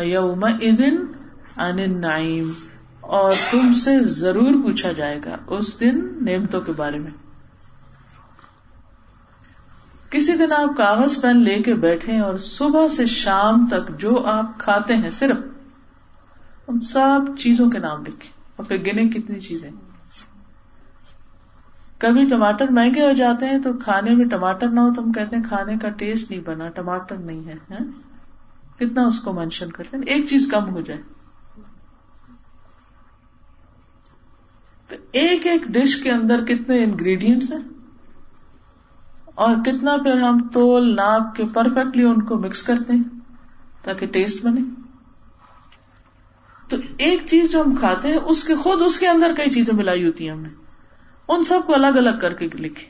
یوم 0.04 0.43
النعیم 1.58 2.51
اور 3.02 3.34
تم 3.52 3.74
سے 3.74 4.00
ضرور 4.00 4.52
پوچھا 4.64 4.92
جائے 4.92 5.20
گا 5.26 5.38
اس 5.48 5.80
دن 5.80 6.00
نعمتوں 6.22 6.62
کے 6.62 6.72
بارے 6.72 7.00
میں۔ 7.00 7.12
کسی 10.10 10.34
دن 10.34 10.54
آپ 10.54 10.78
کاغذ 10.78 11.22
پین 11.22 11.44
لے 11.44 11.60
کے 11.60 11.74
بیٹھے 11.74 12.20
اور 12.20 12.38
صبح 12.38 12.88
سے 12.88 13.06
شام 13.06 13.68
تک 13.68 14.00
جو 14.00 14.26
آپ 14.26 14.58
کھاتے 14.58 14.96
ہیں 14.96 15.12
صرف 15.12 15.38
ان 16.68 16.80
سب 16.80 17.38
چیزوں 17.38 17.70
کے 17.70 17.80
نام 17.80 18.02
لکھے 18.02 18.30
اور 18.56 18.66
پھر 18.66 18.78
گنے 18.78 19.10
کتنی 19.10 19.40
چیزیں۔ 19.40 19.72
کبھی 21.98 22.26
ٹماٹر 22.26 22.68
مہنگے 22.68 23.06
ہو 23.06 23.14
جاتے 23.14 23.46
ہیں 23.46 23.60
تو 23.60 23.74
کھانے 23.74 24.16
میں 24.16 24.26
ٹماٹر 24.26 24.68
نہ 24.68 24.80
ہو 24.80 24.94
تو 24.94 25.04
ہم 25.04 25.12
کہتے 25.12 25.36
ہیں 25.36 25.44
کھانے 25.44 25.78
کا 25.82 25.90
ٹیسٹ 25.90 26.32
نہیں 26.32 26.42
بنا، 26.42 26.70
ٹماٹر 26.70 27.16
نہیں 27.16 27.46
ہے 27.46 27.56
ہاں؟ 27.72 27.86
کتنا 28.80 29.06
اس 29.06 29.20
کو 29.20 29.34
مینشن 29.34 29.72
کرتے 29.72 29.98
ہیں، 29.98 30.04
ایک 30.04 30.28
چیز 30.30 30.52
کم 30.52 30.70
ہو 30.70 30.82
جائے۔ 30.82 31.02
تو 34.91 34.97
ایک 35.12 35.47
ایک 35.47 35.63
ڈش 35.63 35.95
کے 36.04 36.12
اندر 36.12 36.45
کتنے 36.45 36.84
انگریڈینٹس 36.84 37.51
ہیں؟ 37.51 37.60
اور 39.36 39.56
کتنا 39.56 39.97
پھر 39.97 40.17
ہم 40.17 40.47
تول 40.54 40.95
ناپ 40.95 41.36
کے 41.36 41.43
پرفیکٹلی 41.54 42.04
ان 42.04 42.21
کو 42.21 42.38
مکس 42.38 42.63
کرتے 42.63 42.93
ہیں 42.93 43.04
تاکہ 43.84 44.06
ٹیسٹ 44.06 44.45
بنے۔ 44.45 44.62
تو 46.69 46.77
ایک 46.97 47.21
چیز 47.27 47.51
جو 47.51 47.62
ہم 47.62 47.75
کھاتے 47.75 48.08
ہیں، 48.08 48.15
اس 48.15 48.43
کے 48.43 48.56
خود 48.56 48.82
اس 48.82 48.99
کے 48.99 49.08
اندر 49.08 49.34
کئی 49.38 49.49
چیزیں 49.49 49.73
ملائی 49.73 50.06
ہوتی 50.06 50.23
ہیں 50.23 50.36
ہم 50.36 50.41
نے۔ 50.41 50.49
ان 51.27 51.43
سب 51.43 51.60
کو 51.65 51.73
الگ 51.73 51.88
الگ 51.88 52.17
کر 52.21 52.34
کے 52.34 52.47
لکھے 52.47 52.88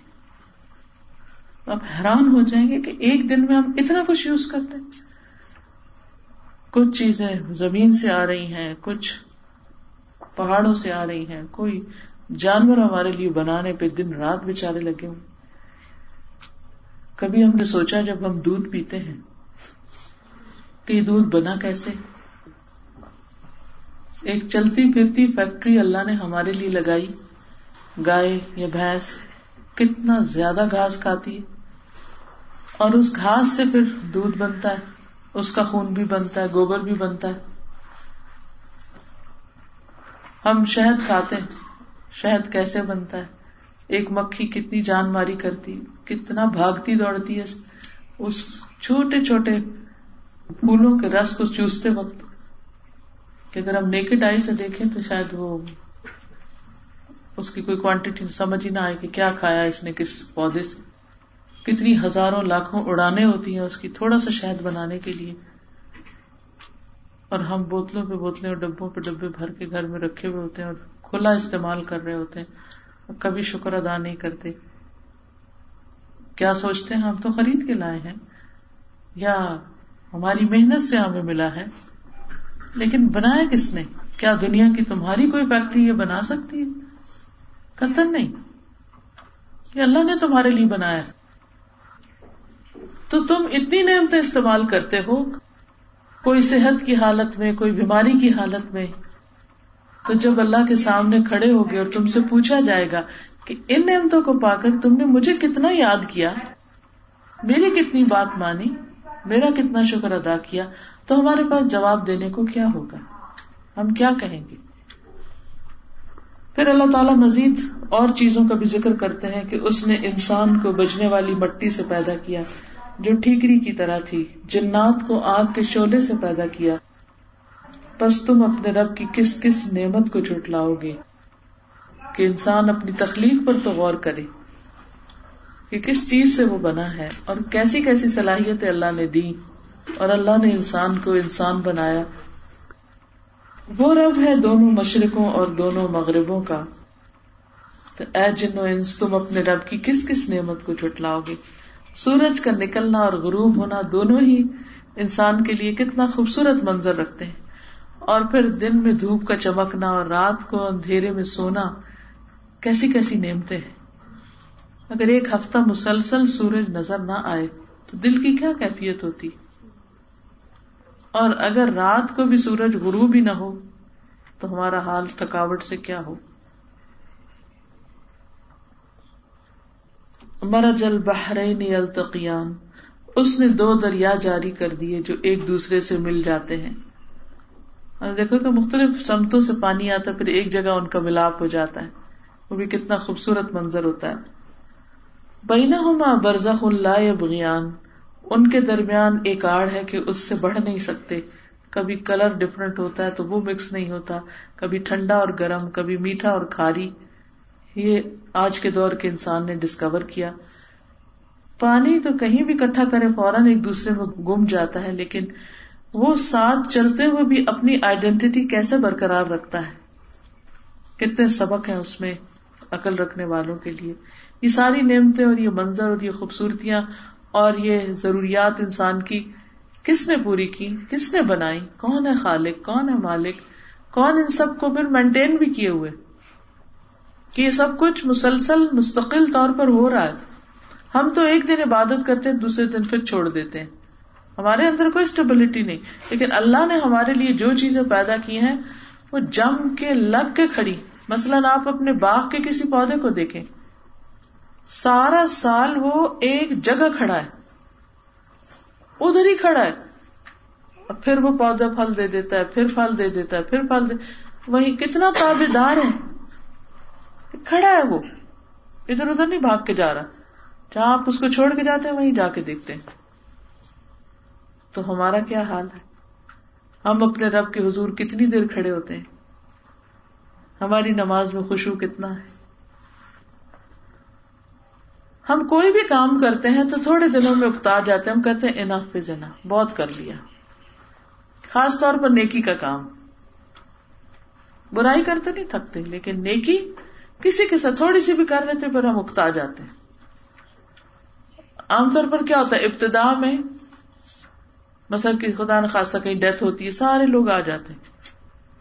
آپ 1.72 1.80
حیران 1.98 2.28
ہو 2.28 2.42
جائیں 2.42 2.70
گے 2.70 2.82
کہ 2.82 2.92
ایک 3.00 3.30
دن 3.30 3.46
میں 3.46 3.56
ہم 3.56 3.72
اتنا 3.78 4.04
کچھ 4.08 4.28
یوز 4.28 4.48
کرتے 4.48 4.78
ہیں۔ 4.78 4.86
کچھ 6.70 6.98
چیزیں 6.98 7.54
زمین 7.54 7.94
سے 7.94 8.12
آ 8.12 8.26
رہی 8.26 8.46
ہیں، 8.46 8.74
کچھ 8.82 9.14
پہاڑوں 10.36 10.74
سے 10.74 10.94
آ 10.94 11.08
رہی 11.08 11.28
ہیں۔ 11.28 11.42
کوئی 11.52 11.82
جانور 12.38 12.78
ہمارے 12.78 13.12
لیے 13.12 13.30
بنانے 13.30 13.74
پہ 13.74 13.90
دن 13.90 14.14
رات 14.14 14.44
بےچارے 14.44 14.80
لگے 14.80 15.08
ہوئے 15.08 15.20
کبھی 17.16 17.44
ہم 17.44 17.50
نے 17.50 17.66
سوچا 17.66 18.02
جب 18.02 18.26
ہم 18.26 18.40
دودھ 18.40 18.70
پیتے 18.70 19.00
ہیں 19.00 19.18
کہ 20.86 20.94
یہ 20.94 21.02
دودھ 21.02 21.36
بنا 21.36 21.56
کیسے؟ 21.56 21.92
ایک 24.22 24.48
چلتی 24.48 24.94
پھرتی 24.94 25.28
فیکٹری 25.28 25.80
اللہ 25.80 25.98
نے 26.06 26.14
ہمارے 26.14 26.54
لیے 26.54 26.70
لگائی۔ 26.70 27.08
گائے 28.06 28.40
یا 28.56 28.68
بھینس 28.72 29.22
کتنا 29.76 30.20
زیادہ 30.20 30.68
گھاس 30.72 30.98
کھاتی 30.98 31.38
ہے۔ 31.38 31.42
اور 32.78 32.92
اس 32.92 33.16
گھاس 33.16 33.52
سے 33.52 33.64
پھر 33.72 33.82
دودھ 34.14 34.38
بنتا 34.38 34.70
ہے۔ 34.70 34.78
اس 35.34 35.52
کا 35.52 35.64
خون 35.64 35.86
بھی 35.86 36.04
بنتا 36.04 36.42
ہے، 36.42 36.48
گوبر 36.54 36.80
بھی 36.80 36.94
بنتا 36.94 37.28
ہے۔ 37.28 37.51
ہم 40.46 40.66
شہد 40.66 41.06
کھاتے 41.06 41.36
ہیں۔ 41.36 41.48
شہد 42.12 42.52
کیسے 42.52 42.82
بنتا 42.82 43.18
ہے؟ 43.18 43.26
ایک 43.88 44.12
مکھی 44.12 44.48
کتنی 44.48 44.82
جان 44.82 45.10
ماری 45.10 45.34
کرتی، 45.34 45.82
کتنا 46.06 46.46
بھاگتی 46.46 46.96
دوڑتی 46.96 47.40
ہے۔ 47.40 47.46
اس 48.20 48.56
چھوٹے 48.82 49.26
چھوٹے 49.26 49.52
پھولوں 50.48 51.00
کے 51.00 51.10
رس 51.10 51.38
کو 51.38 51.46
چوستے 51.46 51.90
وقت 51.90 52.16
کہ 53.54 53.60
اگر 53.60 53.78
ہم 53.78 53.90
نیکڈ 53.90 54.24
آئی 54.24 54.38
سے 54.38 54.52
دیکھیں 54.52 54.94
تو 54.94 55.02
شاید 55.02 55.26
وہ 55.32 55.58
اس 57.38 57.50
کی 57.50 57.62
کوئی 57.62 57.78
کوانٹیٹی 57.78 58.26
سمجھ 58.28 58.66
ہی 58.66 58.72
نہ 58.72 58.80
آئے 58.80 58.96
کہ 59.02 59.08
کیا 59.08 59.32
کھایا 59.40 59.62
اس 59.62 59.84
نے، 59.84 59.94
کس 59.94 60.34
پودے 60.34 60.64
سے۔ 60.64 60.82
کتنی 61.64 61.98
ہزاروں 62.06 62.42
لاکھوں 62.42 62.84
اڑانے 62.86 63.26
ہوتی 63.26 63.54
ہیں 63.54 63.66
اس 63.66 63.78
کی، 63.78 63.90
تھوڑا 63.90 64.20
سا 64.20 64.32
شہد 64.32 64.62
بنانے 64.62 65.00
کے 65.00 65.14
لیے۔ 65.14 65.34
اور 67.32 67.40
ہم 67.40 67.64
بوتلوں 67.64 68.06
پہ 68.06 68.14
بوتلیں 68.14 68.50
اور 68.50 68.58
ڈبوں 68.58 68.90
پہ 68.90 69.02
ڈبے 69.02 69.28
بھر 69.30 69.52
کے 69.52 69.70
گھر 69.72 69.88
میں 69.88 70.00
رکھے 70.00 70.28
ہوئے 70.28 70.44
ہوتے 70.44 70.62
ہیں 70.62 70.70
اور 70.70 70.76
کھلا 71.02 71.32
استعمال 71.32 71.84
کر 71.84 72.04
رہے 72.04 72.14
ہوتے 72.14 72.40
ہیں۔ 72.40 72.46
اور 73.08 73.16
کبھی 73.20 73.42
شکر 73.42 73.74
ادا 73.74 73.98
نہیں 73.98 74.16
کرتے۔ 74.16 74.50
کیا 76.36 76.54
سوچتے 76.54 76.96
ہیں 76.96 77.02
ہم 77.02 77.16
تو 77.16 77.32
خرید 77.32 77.68
کے 77.68 77.74
لائے 77.74 78.00
ہیں؟ 78.00 78.14
یا 79.16 79.58
ہماری 80.14 80.46
محنت 80.46 80.84
سے 80.84 80.98
ہمیں 80.98 81.24
ملا 81.24 81.56
ہے؟ 81.56 81.66
لیکن 82.76 83.08
بنایا 83.08 83.44
کس 83.52 83.74
نے؟ 83.74 83.84
کیا 84.18 84.36
دنیا 84.42 84.66
کی 84.78 84.84
تمہاری 84.84 85.30
کوئی 85.32 85.46
فیکٹری 85.46 85.88
یہ 85.88 85.94
بنا 85.94 86.22
سکتی 86.22 86.62
ہے؟ 86.62 86.66
قطن 87.76 88.12
نہیں۔ 88.12 88.32
یہ 89.74 89.82
اللہ 89.82 90.04
نے 90.04 90.14
تمہارے 90.20 90.50
لیے 90.50 90.66
بنایا 90.66 91.02
تو 93.10 93.28
تم 93.28 93.48
اتنی 93.52 93.84
نعمتیں 93.84 94.20
استعمال 94.20 94.68
کرتے 94.68 95.00
ہو 95.00 95.26
کوئی 96.24 96.42
صحت 96.42 96.86
کی 96.86 96.96
حالت 96.96 97.40
میں، 97.40 97.54
کوئی 97.54 97.72
بیماری 97.72 98.12
کی 98.12 98.30
حالت 98.30 98.74
میں۔ 98.74 98.88
تو 100.08 100.14
جب 100.14 100.40
اللہ 100.40 100.66
کے 100.68 100.76
سامنے 100.76 101.18
کھڑے 101.28 101.52
ہوگے 101.52 101.78
اور 101.78 101.88
تم 101.88 102.08
سے 102.08 102.20
پوچھا 102.30 102.60
جائے 102.60 102.92
گا 102.92 103.02
کہ 103.46 103.56
ان 103.68 103.86
نعمتوں 103.86 104.22
کو 104.22 104.40
پا 104.40 104.56
کر 104.56 104.70
تم 104.82 104.98
نے 104.98 105.06
مجھے 105.06 105.34
کتنا 105.34 105.70
یاد 105.72 106.06
کیا؟ 106.08 106.34
میری 107.44 107.82
کتنی 107.82 108.04
بات 108.04 108.28
مانی؟ 108.38 108.66
میرا 109.26 109.50
کتنا 109.58 109.84
شکر 109.84 110.12
ادا 110.12 110.38
کیا؟ 110.38 110.66
تو 111.06 111.20
ہمارے 111.20 111.44
پاس 111.44 111.68
جواب 111.68 112.08
دینے 112.08 112.30
کو 112.30 112.46
کیا 112.46 112.68
ہوگا؟ 112.74 112.98
ہم 113.78 113.90
کیا 113.90 114.12
کہیں 114.20 114.42
گے؟ 114.52 114.56
پھر 116.56 116.68
اللہ 116.68 116.84
تعالیٰ 116.94 117.16
مزید 117.16 117.60
اور 117.90 118.10
چیزوں 118.16 118.48
کا 118.48 118.56
بھی 118.56 118.66
ذکر 118.66 118.94
کرتے 118.94 119.28
ہیں 119.28 119.44
کہ 119.50 119.56
اس 119.56 119.88
نے 119.88 119.94
انسان 119.94 120.60
کو 120.60 120.72
بجنے 120.72 121.08
والی 121.08 121.36
مٹی 121.36 121.70
سے 121.70 121.84
پیدا 121.88 122.16
کیا۔ 122.16 122.42
جو 123.00 123.12
ٹھیکری 123.16 123.60
کی 123.60 123.74
طرح 123.74 124.00
تھی، 124.00 124.26
جنات 124.46 125.08
کو 125.08 125.20
آگ 125.20 125.44
کے 125.56 125.64
شعلے 125.64 126.02
سے 126.02 126.14
پیدا 126.22 126.48
کیا۔ 126.48 126.76
بس 128.00 128.22
تم 128.26 128.44
اپنے 128.44 128.72
رب 128.72 128.98
کی 128.98 129.06
کس 129.14 129.42
کس 129.42 129.74
نعمت 129.74 130.14
کو 130.14 130.20
جھٹلاؤ 130.20 130.76
گے؟ 130.76 130.94
کہ 132.16 132.28
انسان 132.28 132.70
اپنی 132.70 132.92
تخلیق 132.92 133.48
پر 133.48 133.54
تو 133.64 133.72
غور 133.72 133.94
کرے۔ 133.94 134.24
کہ 135.70 135.80
کس 135.80 136.10
چیز 136.10 136.38
سے 136.38 136.44
وہ 136.44 136.58
بنا 136.58 136.98
ہے 136.98 137.10
اور 137.26 137.36
کیسی 137.52 137.84
کیسی 137.84 138.08
صلاحیت 138.08 138.64
اللہ 138.64 138.92
نے 138.96 139.08
دی 139.08 139.34
اور 139.98 140.10
اللہ 140.10 140.32
نے 140.44 140.52
انسان 140.52 140.98
کو 141.04 141.12
انسان 141.12 141.56
بنایا۔ 141.56 142.04
وہ 143.78 143.94
رب 143.94 144.18
ہے 144.22 144.36
دونوں 144.36 144.72
مشرقوں 144.72 145.26
اور 145.26 145.48
دونوں 145.48 145.88
مغربوں 145.88 146.42
کا۔ 146.42 146.64
تو 147.98 148.04
اے 148.14 148.32
جنو 148.32 148.62
انس، 148.62 149.00
تم 149.00 149.16
اپنے 149.16 149.42
رب 149.42 149.68
کی 149.68 149.78
کس 149.78 150.06
کس 150.08 150.30
نعمت 150.30 150.66
کو 150.66 150.74
جھٹلاؤ 150.74 151.22
گے؟ 151.28 151.36
سورج 151.96 152.42
کا 152.42 152.52
نکلنا 152.52 153.00
اور 153.00 153.14
غروب 153.14 153.58
ہونا 153.58 153.82
دونوں 153.92 154.20
ہی 154.20 154.44
انسان 154.96 155.44
کے 155.44 155.54
لیے 155.54 155.76
کتنا 155.76 156.08
خوبصورت 156.08 156.64
منظر 156.64 156.96
رکھتے 156.96 157.26
ہیں۔ 157.26 157.34
اور 158.00 158.22
پھر 158.22 158.50
دن 158.50 158.84
میں 158.84 158.94
دھوپ 158.94 159.26
کا 159.26 159.38
چمکنا 159.38 159.90
اور 159.90 160.06
رات 160.06 160.50
کو 160.50 160.68
اندھیرے 160.68 161.12
میں 161.12 161.24
سونا 161.24 161.74
کیسی 162.60 162.92
کیسی 162.94 163.16
نعمتیں 163.16 163.58
ہیں۔ 163.58 163.74
اگر 164.90 165.08
ایک 165.08 165.34
ہفتہ 165.34 165.58
مسلسل 165.58 166.28
سورج 166.28 166.70
نظر 166.70 167.00
نہ 167.00 167.12
آئے 167.24 167.48
تو 167.88 167.98
دل 167.98 168.24
کی 168.24 168.38
کیا 168.38 168.54
کیفیت 168.60 169.04
ہوتی؟ 169.04 169.30
اور 171.12 171.30
اگر 171.38 171.70
رات 171.76 172.16
کو 172.16 172.24
بھی 172.24 172.38
سورج 172.38 172.76
غروب 172.76 173.16
ہی 173.16 173.20
نہ 173.20 173.32
ہو 173.32 173.60
تو 174.40 174.54
ہمارا 174.54 174.80
حال 174.80 175.08
تھکاوٹ 175.08 175.64
سے 175.64 175.78
کیا 175.78 176.02
ہو؟ 176.06 176.16
مرجل 180.42 180.98
بحرین 180.98 181.76
التقیان 181.76 182.54
اس 183.16 183.40
نے 183.40 183.48
دو 183.48 183.74
دریا 183.74 184.16
جاری 184.22 184.52
کر 184.52 184.70
دیے 184.70 185.02
جو 185.02 185.14
ایک 185.22 185.48
دوسرے 185.48 185.82
سے 185.82 185.98
مل 185.98 186.22
جاتے 186.22 186.58
ہیں۔ 186.58 186.74
اور 188.00 188.14
دیکھو 188.14 188.38
کہ 188.38 188.50
مختلف 188.50 189.06
سمتوں 189.06 189.42
سے 189.42 189.54
پانی 189.62 189.92
آتا 189.92 190.12
ہے، 190.12 190.16
پھر 190.16 190.26
ایک 190.26 190.52
جگہ 190.52 190.70
ان 190.70 190.88
کا 190.88 191.00
ملاپ 191.00 191.42
ہو 191.42 191.48
جاتا 191.48 191.84
ہے۔ 191.84 191.90
وہ 192.50 192.56
بھی 192.56 192.66
کتنا 192.66 192.98
خوبصورت 192.98 193.54
منظر 193.54 193.84
ہوتا 193.84 194.10
ہے۔ 194.10 194.16
بینا 195.44 195.80
ہما 195.80 196.14
برزخ 196.14 196.64
اللہ 196.64 197.14
بغیان 197.20 197.72
ان 198.24 198.50
کے 198.50 198.62
درمیان 198.62 199.18
ایک 199.24 199.46
آڑ 199.46 199.72
ہے 199.72 199.84
کہ 199.84 200.00
اس 200.08 200.18
سے 200.18 200.36
بڑھ 200.36 200.58
نہیں 200.64 200.78
سکتے۔ 200.78 201.22
کبھی 201.70 201.96
کلر 201.96 202.34
ڈفرنٹ 202.34 202.80
ہوتا 202.80 203.06
ہے 203.06 203.12
تو 203.12 203.26
وہ 203.26 203.42
مکس 203.42 203.74
نہیں 203.74 203.92
ہوتا۔ 203.92 204.20
کبھی 204.56 204.78
ٹھنڈا 204.78 205.18
اور 205.18 205.28
گرم، 205.40 205.70
کبھی 205.70 205.98
میٹھا 205.98 206.32
اور 206.32 206.42
کھاری۔ 206.42 206.90
یہ 207.76 208.02
آج 208.34 208.60
کے 208.60 208.72
دور 208.72 208.92
کے 208.92 209.10
انسان 209.10 209.46
نے 209.46 209.56
ڈسکور 209.56 210.02
کیا۔ 210.02 210.32
پانی 211.60 212.00
تو 212.00 212.10
کہیں 212.20 212.44
بھی 212.44 212.54
کٹھا 212.54 212.84
کرے، 212.92 213.08
فوراً 213.16 213.48
ایک 213.48 213.66
دوسرے 213.66 213.94
میں 213.94 214.06
گم 214.06 214.46
جاتا 214.46 214.84
ہے، 214.84 214.92
لیکن 214.92 215.26
وہ 215.94 216.16
ساتھ 216.16 216.70
چلتے 216.70 217.06
ہوئے 217.06 217.24
بھی 217.24 217.46
اپنی 217.48 217.78
آئیڈینٹی 217.82 218.48
کیسے 218.48 218.78
برقرار 218.78 219.26
رکھتا 219.26 219.68
ہے؟ 219.68 219.82
کتنے 220.98 221.28
سبق 221.28 221.70
ہیں 221.70 221.76
اس 221.76 222.02
میں 222.02 222.14
عقل 222.72 222.96
رکھنے 222.96 223.26
والوں 223.26 223.56
کے 223.56 223.72
لیے۔ 223.72 223.94
یہ 224.42 224.50
ساری 224.50 224.82
نعمتیں 224.82 225.26
اور 225.26 225.38
یہ 225.38 225.50
منظر 225.50 225.90
اور 225.90 226.02
یہ 226.02 226.12
خوبصورتیاں 226.12 226.82
اور 227.32 227.54
یہ 227.58 227.94
ضروریات 227.94 228.60
انسان 228.60 229.02
کی 229.02 229.32
کس 229.84 230.08
نے 230.08 230.18
پوری 230.18 230.48
کی، 230.48 230.76
کس 230.90 231.14
نے 231.14 231.22
بنائی؟ 231.22 231.60
کون 231.78 232.08
ہے 232.08 232.14
خالق؟ 232.14 232.66
کون 232.66 232.90
ہے 232.90 232.94
مالک؟ 232.94 233.36
کون 233.94 234.14
ان 234.14 234.28
سب 234.28 234.58
کو 234.58 234.70
پھر 234.70 234.84
مینٹین 234.84 235.36
بھی 235.36 235.46
کیے 235.46 235.70
ہوئے؟ 235.70 235.92
کہ 237.32 237.42
یہ 237.42 237.52
سب 237.52 237.68
کچھ 237.80 238.06
مسلسل 238.06 238.68
مستقل 238.72 239.32
طور 239.32 239.50
پر 239.58 239.68
ہو 239.68 239.90
رہا 239.90 240.04
ہے۔ 240.04 240.14
ہم 240.96 241.10
تو 241.16 241.22
ایک 241.22 241.48
دن 241.48 241.56
عبادت 241.66 242.06
کرتے 242.06 242.30
ہیں، 242.30 242.38
دوسرے 242.38 242.66
دن 242.66 242.84
پھر 242.84 243.06
چھوڑ 243.06 243.30
دیتے 243.30 243.60
ہیں۔ 243.60 243.68
ہمارے 244.38 244.68
اندر 244.68 244.90
کوئی 244.90 245.06
اسٹیبلٹی 245.06 245.62
نہیں۔ 245.62 245.78
لیکن 246.10 246.32
اللہ 246.32 246.66
نے 246.66 246.78
ہمارے 246.86 247.14
لیے 247.14 247.34
جو 247.34 247.54
چیزیں 247.58 247.84
پیدا 247.90 248.18
کی 248.26 248.40
ہیں، 248.40 248.56
وہ 249.12 249.20
جم 249.20 249.76
کے 249.76 249.94
لگ 249.94 250.34
کے 250.36 250.48
کھڑی۔ 250.48 250.76
مثلاً 251.10 251.46
آپ 251.46 251.68
اپنے 251.68 251.94
باغ 251.94 252.30
کے 252.30 252.38
کسی 252.38 252.72
پودے 252.72 252.98
کو 252.98 253.10
دیکھیں۔ 253.10 253.44
سارا 254.68 255.26
سال 255.30 255.78
وہ 255.78 256.08
ایک 256.22 256.64
جگہ 256.64 256.98
کھڑا 256.98 257.16
ہے۔ 257.16 257.26
ادھر 259.00 259.26
ہی 259.26 259.38
کھڑا 259.38 259.66
ہے۔ 259.66 259.72
اور 260.88 260.94
پھر 260.94 261.20
وہ 261.20 261.38
پودا 261.38 261.68
پھل 261.68 261.98
دے 261.98 262.08
دیتا 262.08 262.36
ہے، 262.36 262.44
پھر 262.44 262.68
پھل 262.68 262.98
دے 262.98 263.10
دیتا 263.10 263.38
ہے، 263.38 263.44
پھر 263.44 263.62
پھل 263.64 263.90
دے۔ 263.90 263.96
وہی 264.48 264.76
کتنا 264.76 265.12
تابے 265.20 265.46
دار 265.46 265.78
ہے۔ 265.78 266.11
کھڑا 267.46 267.70
ہے 267.70 267.88
وہ۔ 267.88 268.00
ادھر 268.88 269.08
ادھر 269.08 269.28
نہیں 269.28 269.40
بھاگ 269.40 269.58
کے 269.58 269.74
جا 269.74 269.94
رہا۔ 269.94 270.02
جہاں 270.74 270.94
آپ 270.94 271.02
اس 271.08 271.20
کو 271.20 271.30
چھوڑ 271.30 271.56
کے 271.56 271.64
جاتے 271.64 271.90
ہیں، 271.90 271.96
وہیں 271.96 272.12
جا 272.12 272.28
کے 272.28 272.42
دیکھتے 272.42 272.74
ہیں۔ 272.74 272.82
تو 274.72 274.92
ہمارا 274.92 275.20
کیا 275.20 275.42
حال 275.42 275.68
ہے؟ 275.74 275.92
ہم 276.86 277.04
اپنے 277.04 277.28
رب 277.28 277.54
کے 277.54 277.68
حضور 277.68 277.90
کتنی 277.90 278.26
دیر 278.26 278.48
کھڑے 278.48 278.72
ہوتے 278.72 278.98
ہیں؟ 278.98 279.04
ہماری 280.62 280.92
نماز 280.92 281.34
میں 281.34 281.42
خوشبو 281.42 281.76
کتنا 281.76 282.18
ہے؟ 282.18 282.42
ہم 285.30 285.48
کوئی 285.48 285.72
بھی 285.72 285.88
کام 285.88 286.20
کرتے 286.20 286.50
ہیں 286.50 286.64
تو 286.64 286.76
تھوڑے 286.84 287.08
دنوں 287.08 287.36
میں 287.36 287.48
اکتا 287.48 287.80
جاتے 287.80 288.10
ہیں۔ 288.10 288.18
ہم 288.18 288.22
کہتے 288.22 288.48
ہیں 288.48 288.62
انف 288.62 289.08
جنا 289.08 289.30
بہت 289.48 289.78
کر 289.78 289.88
لیا۔ 289.98 290.16
خاص 291.50 291.80
طور 291.80 291.94
پر 291.94 292.10
نیکی 292.10 292.42
کا 292.42 292.54
کام۔ 292.54 292.88
برائی 294.74 295.04
کرتے 295.04 295.32
نہیں، 295.32 295.46
تھکتے، 295.46 295.82
لیکن 295.82 296.24
نیکی 296.24 296.74
کسی 297.24 297.48
کے 297.48 297.58
ساتھ 297.58 297.76
تھوڑی 297.76 298.02
سی 298.02 298.14
بھی 298.14 298.26
کر 298.26 298.46
لیتے 298.46 298.72
پھر 298.72 298.84
ہم 298.84 299.00
اکتا 299.00 299.30
جاتے 299.30 299.64
ہیں۔ 299.64 299.70
عام 301.70 301.92
طور 301.92 302.04
پر 302.12 302.26
کیا 302.26 302.40
ہوتا 302.40 302.56
ہے؟ 302.56 302.62
ابتدا 302.62 303.14
میں 303.14 303.38
مثلا 304.90 305.12
کہ 305.22 305.34
خدا 305.38 305.60
نخواستہ 305.60 305.98
کہیں 305.98 306.16
ڈیتھ 306.16 306.44
ہوتی 306.44 306.66
ہے، 306.66 306.72
سارے 306.72 307.06
لوگ 307.06 307.30
آ 307.30 307.40
جاتے 307.40 307.74
ہیں۔ 307.74 307.80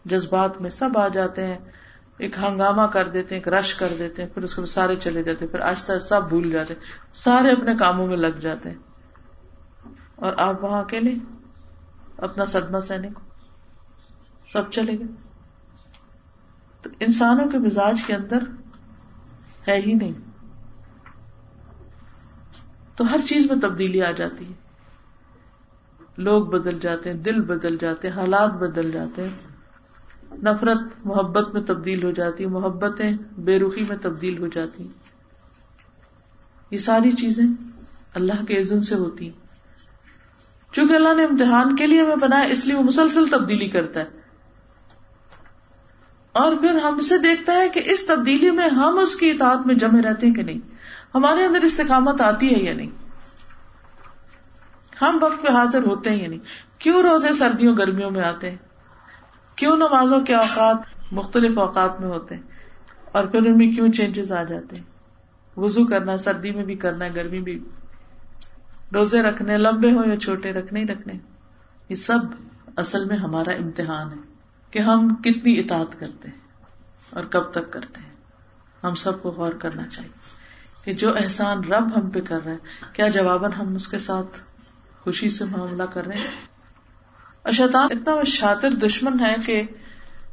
جذبات 0.05 0.61
میں 0.61 0.69
سب 0.69 0.97
آ 0.97 1.07
جاتے 1.07 1.45
ہیں۔ 1.45 1.57
ایک 2.17 2.37
ہنگامہ 2.37 2.81
کر 2.81 3.07
دیتے 3.07 3.35
ایک 3.35 3.47
رش 3.47 3.73
کر 3.73 3.93
دیتے 3.99 4.21
ہیں، 4.21 4.29
پھر 4.29 4.41
اس 4.41 4.55
کے 4.55 4.61
بعد 4.61 4.67
سارے 4.67 4.95
چلے 4.95 5.23
جاتے 5.23 5.47
پھر 5.47 5.59
آہستہ 5.59 5.99
سب 5.99 6.21
بھول 6.29 6.51
جاتے 6.51 6.73
ہیں۔ 6.73 6.81
سارے 7.13 7.51
اپنے 7.51 7.75
کاموں 7.75 8.07
میں 8.07 8.17
لگ 8.17 8.39
جاتے 8.41 8.69
ہیں۔ 8.69 8.77
اور 10.15 10.33
آپ 10.37 10.63
وہاں 10.63 10.79
اکیلے؟ 10.79 11.13
اپنا 12.17 12.45
سدما 12.45 12.81
سہنے 12.81 13.09
کو؟ 13.15 13.21
سب 14.53 14.71
چلے 14.71 14.99
گئے۔ 14.99 15.30
تو 16.81 16.89
انسانوں 16.99 17.49
کے 17.49 17.57
مزاج 17.57 18.03
کے 18.07 18.15
اندر 18.15 18.43
ہے 19.67 19.81
ہی 19.85 19.93
نہیں۔ 19.93 20.13
تو 22.95 23.11
ہر 23.11 23.19
چیز 23.25 23.51
میں 23.51 23.61
تبدیلی 23.61 24.03
آ 24.03 24.11
جاتی 24.11 24.45
ہے۔ 24.45 24.53
لوگ 26.17 26.45
بدل 26.45 26.79
جاتے 26.81 27.09
ہیں، 27.09 27.17
دل 27.17 27.41
بدل 27.41 27.77
جاتے 27.77 28.09
ہیں، 28.09 28.15
حالات 28.15 28.53
بدل 28.53 28.91
جاتے 28.91 29.23
ہیں۔ 29.23 29.51
نفرت، 30.33 30.79
محبت 31.03 31.53
میں 31.53 31.61
تبدیل 31.61 32.03
ہو 32.03 32.11
جاتی 32.11 32.45
محبتیں 32.45 33.11
بے 33.37 33.59
رخی 33.59 33.85
میں 33.89 33.97
تبدیل 34.01 34.37
ہو 34.37 34.47
جاتی 34.47 34.87
یہ 36.71 36.77
ساری 36.77 37.11
چیزیں 37.11 37.45
اللہ 38.13 38.45
کے 38.45 38.61
عزن 38.61 38.81
سے 38.81 38.95
ہوتی 38.95 39.25
ہیں۔ 39.25 39.47
چونکہ 40.71 40.93
اللہ 40.93 41.13
نے 41.17 41.23
امتحان 41.23 41.75
کے 41.75 41.87
لیے 41.87 42.01
ہمیں 42.01 42.15
بنایا، 42.15 42.43
اس 42.43 42.65
لیے 42.65 42.75
وہ 42.75 42.83
مسلسل 42.83 43.25
تبدیلی 43.27 43.67
کرتا 43.67 43.99
ہے۔ 43.99 44.20
اور 46.31 46.55
پھر 46.55 46.75
ہم 46.75 47.01
سے 47.01 47.17
دیکھتا 47.17 47.53
ہے 47.53 47.69
کہ 47.69 47.81
اس 47.85 48.05
تبدیلی 48.05 48.51
میں 48.51 48.69
ہم 48.69 48.97
اس 48.97 49.15
کی 49.15 49.29
اطاعت 49.29 49.67
میں 49.67 49.75
جمے 49.75 50.01
رہتے 50.01 50.27
ہیں 50.27 50.33
کہ 50.33 50.43
نہیں؟ 50.43 50.59
ہمارے 51.15 51.45
اندر 51.45 51.61
استقامت 51.61 52.21
آتی 52.21 52.55
ہے 52.55 52.59
یا 52.59 52.73
نہیں؟ 52.73 52.89
ہم 55.01 55.17
وقت 55.21 55.41
پہ 55.41 55.51
حاضر 55.51 55.83
ہوتے 55.83 56.09
ہیں 56.09 56.21
یا 56.21 56.27
نہیں؟ 56.27 56.39
کیوں 56.79 57.03
روزے 57.03 57.33
سردیوں، 57.33 57.77
گرمیوں 57.77 58.11
میں 58.11 58.23
آتے 58.23 58.49
ہیں؟ 58.49 58.57
کیوں 59.55 59.77
نمازوں 59.77 60.21
کے 60.21 60.35
اوقات 60.35 60.77
مختلف 61.13 61.57
اوقات 61.57 62.01
میں 62.01 62.09
ہوتے 62.09 62.35
ہیں؟ 62.35 62.41
اور 63.11 63.25
پھر 63.25 63.45
ان 63.45 63.57
میں 63.57 63.71
کیوں 63.71 63.91
چینجز 63.91 64.31
آ 64.31 64.43
جاتے 64.43 64.75
ہیں؟ 64.75 64.83
وزو 65.57 65.85
کرنا، 65.85 66.17
سردی 66.17 66.51
میں 66.51 66.63
بھی 66.63 66.75
کرنا 66.75 67.05
ہے 67.05 67.15
گرمی 67.15 67.39
بھی۔ 67.39 67.63
روزے 68.93 69.21
رکھنے، 69.21 69.57
لمبے 69.57 69.91
ہو 69.91 70.09
یا 70.09 70.19
چھوٹے، 70.19 70.53
رکھنے 70.53 70.79
ہی 70.79 70.87
رکھنے۔ 70.87 71.13
یہ 71.89 71.95
سب 71.95 72.19
اصل 72.75 73.05
میں 73.05 73.17
ہمارا 73.17 73.51
امتحان 73.51 74.07
ہے۔ 74.11 74.30
کہ 74.71 74.79
ہم 74.79 75.15
کتنی 75.15 75.59
اطاعت 75.59 75.99
کرتے 75.99 76.27
ہیں 76.27 76.39
اور 77.09 77.23
کب 77.23 77.51
تک 77.51 77.71
کرتے 77.71 78.01
ہیں۔ 78.01 78.11
ہم 78.83 78.95
سب 78.95 79.21
کو 79.21 79.29
غور 79.29 79.53
کرنا 79.53 79.87
چاہیے 79.87 80.09
کہ 80.85 80.93
جو 80.93 81.15
احسان 81.17 81.63
رب 81.63 81.97
ہم 81.97 82.09
پہ 82.09 82.19
کر 82.19 82.43
رہے 82.45 82.51
ہیں 82.51 82.93
کیا 82.93 83.07
جواباً 83.07 83.51
ہم 83.51 83.75
اس 83.75 83.87
کے 83.87 83.99
ساتھ 83.99 84.39
خوشی 84.99 85.29
سے 85.29 85.45
معاملہ 85.45 85.83
کر 85.83 86.07
رہے 86.07 86.17
ہیں؟ 86.17 86.47
اور 87.43 87.51
شیطان 87.51 87.87
اتنا 87.91 88.23
شاطر 88.25 88.69
دشمن 88.69 89.19
ہے 89.19 89.35
کہ 89.45 89.63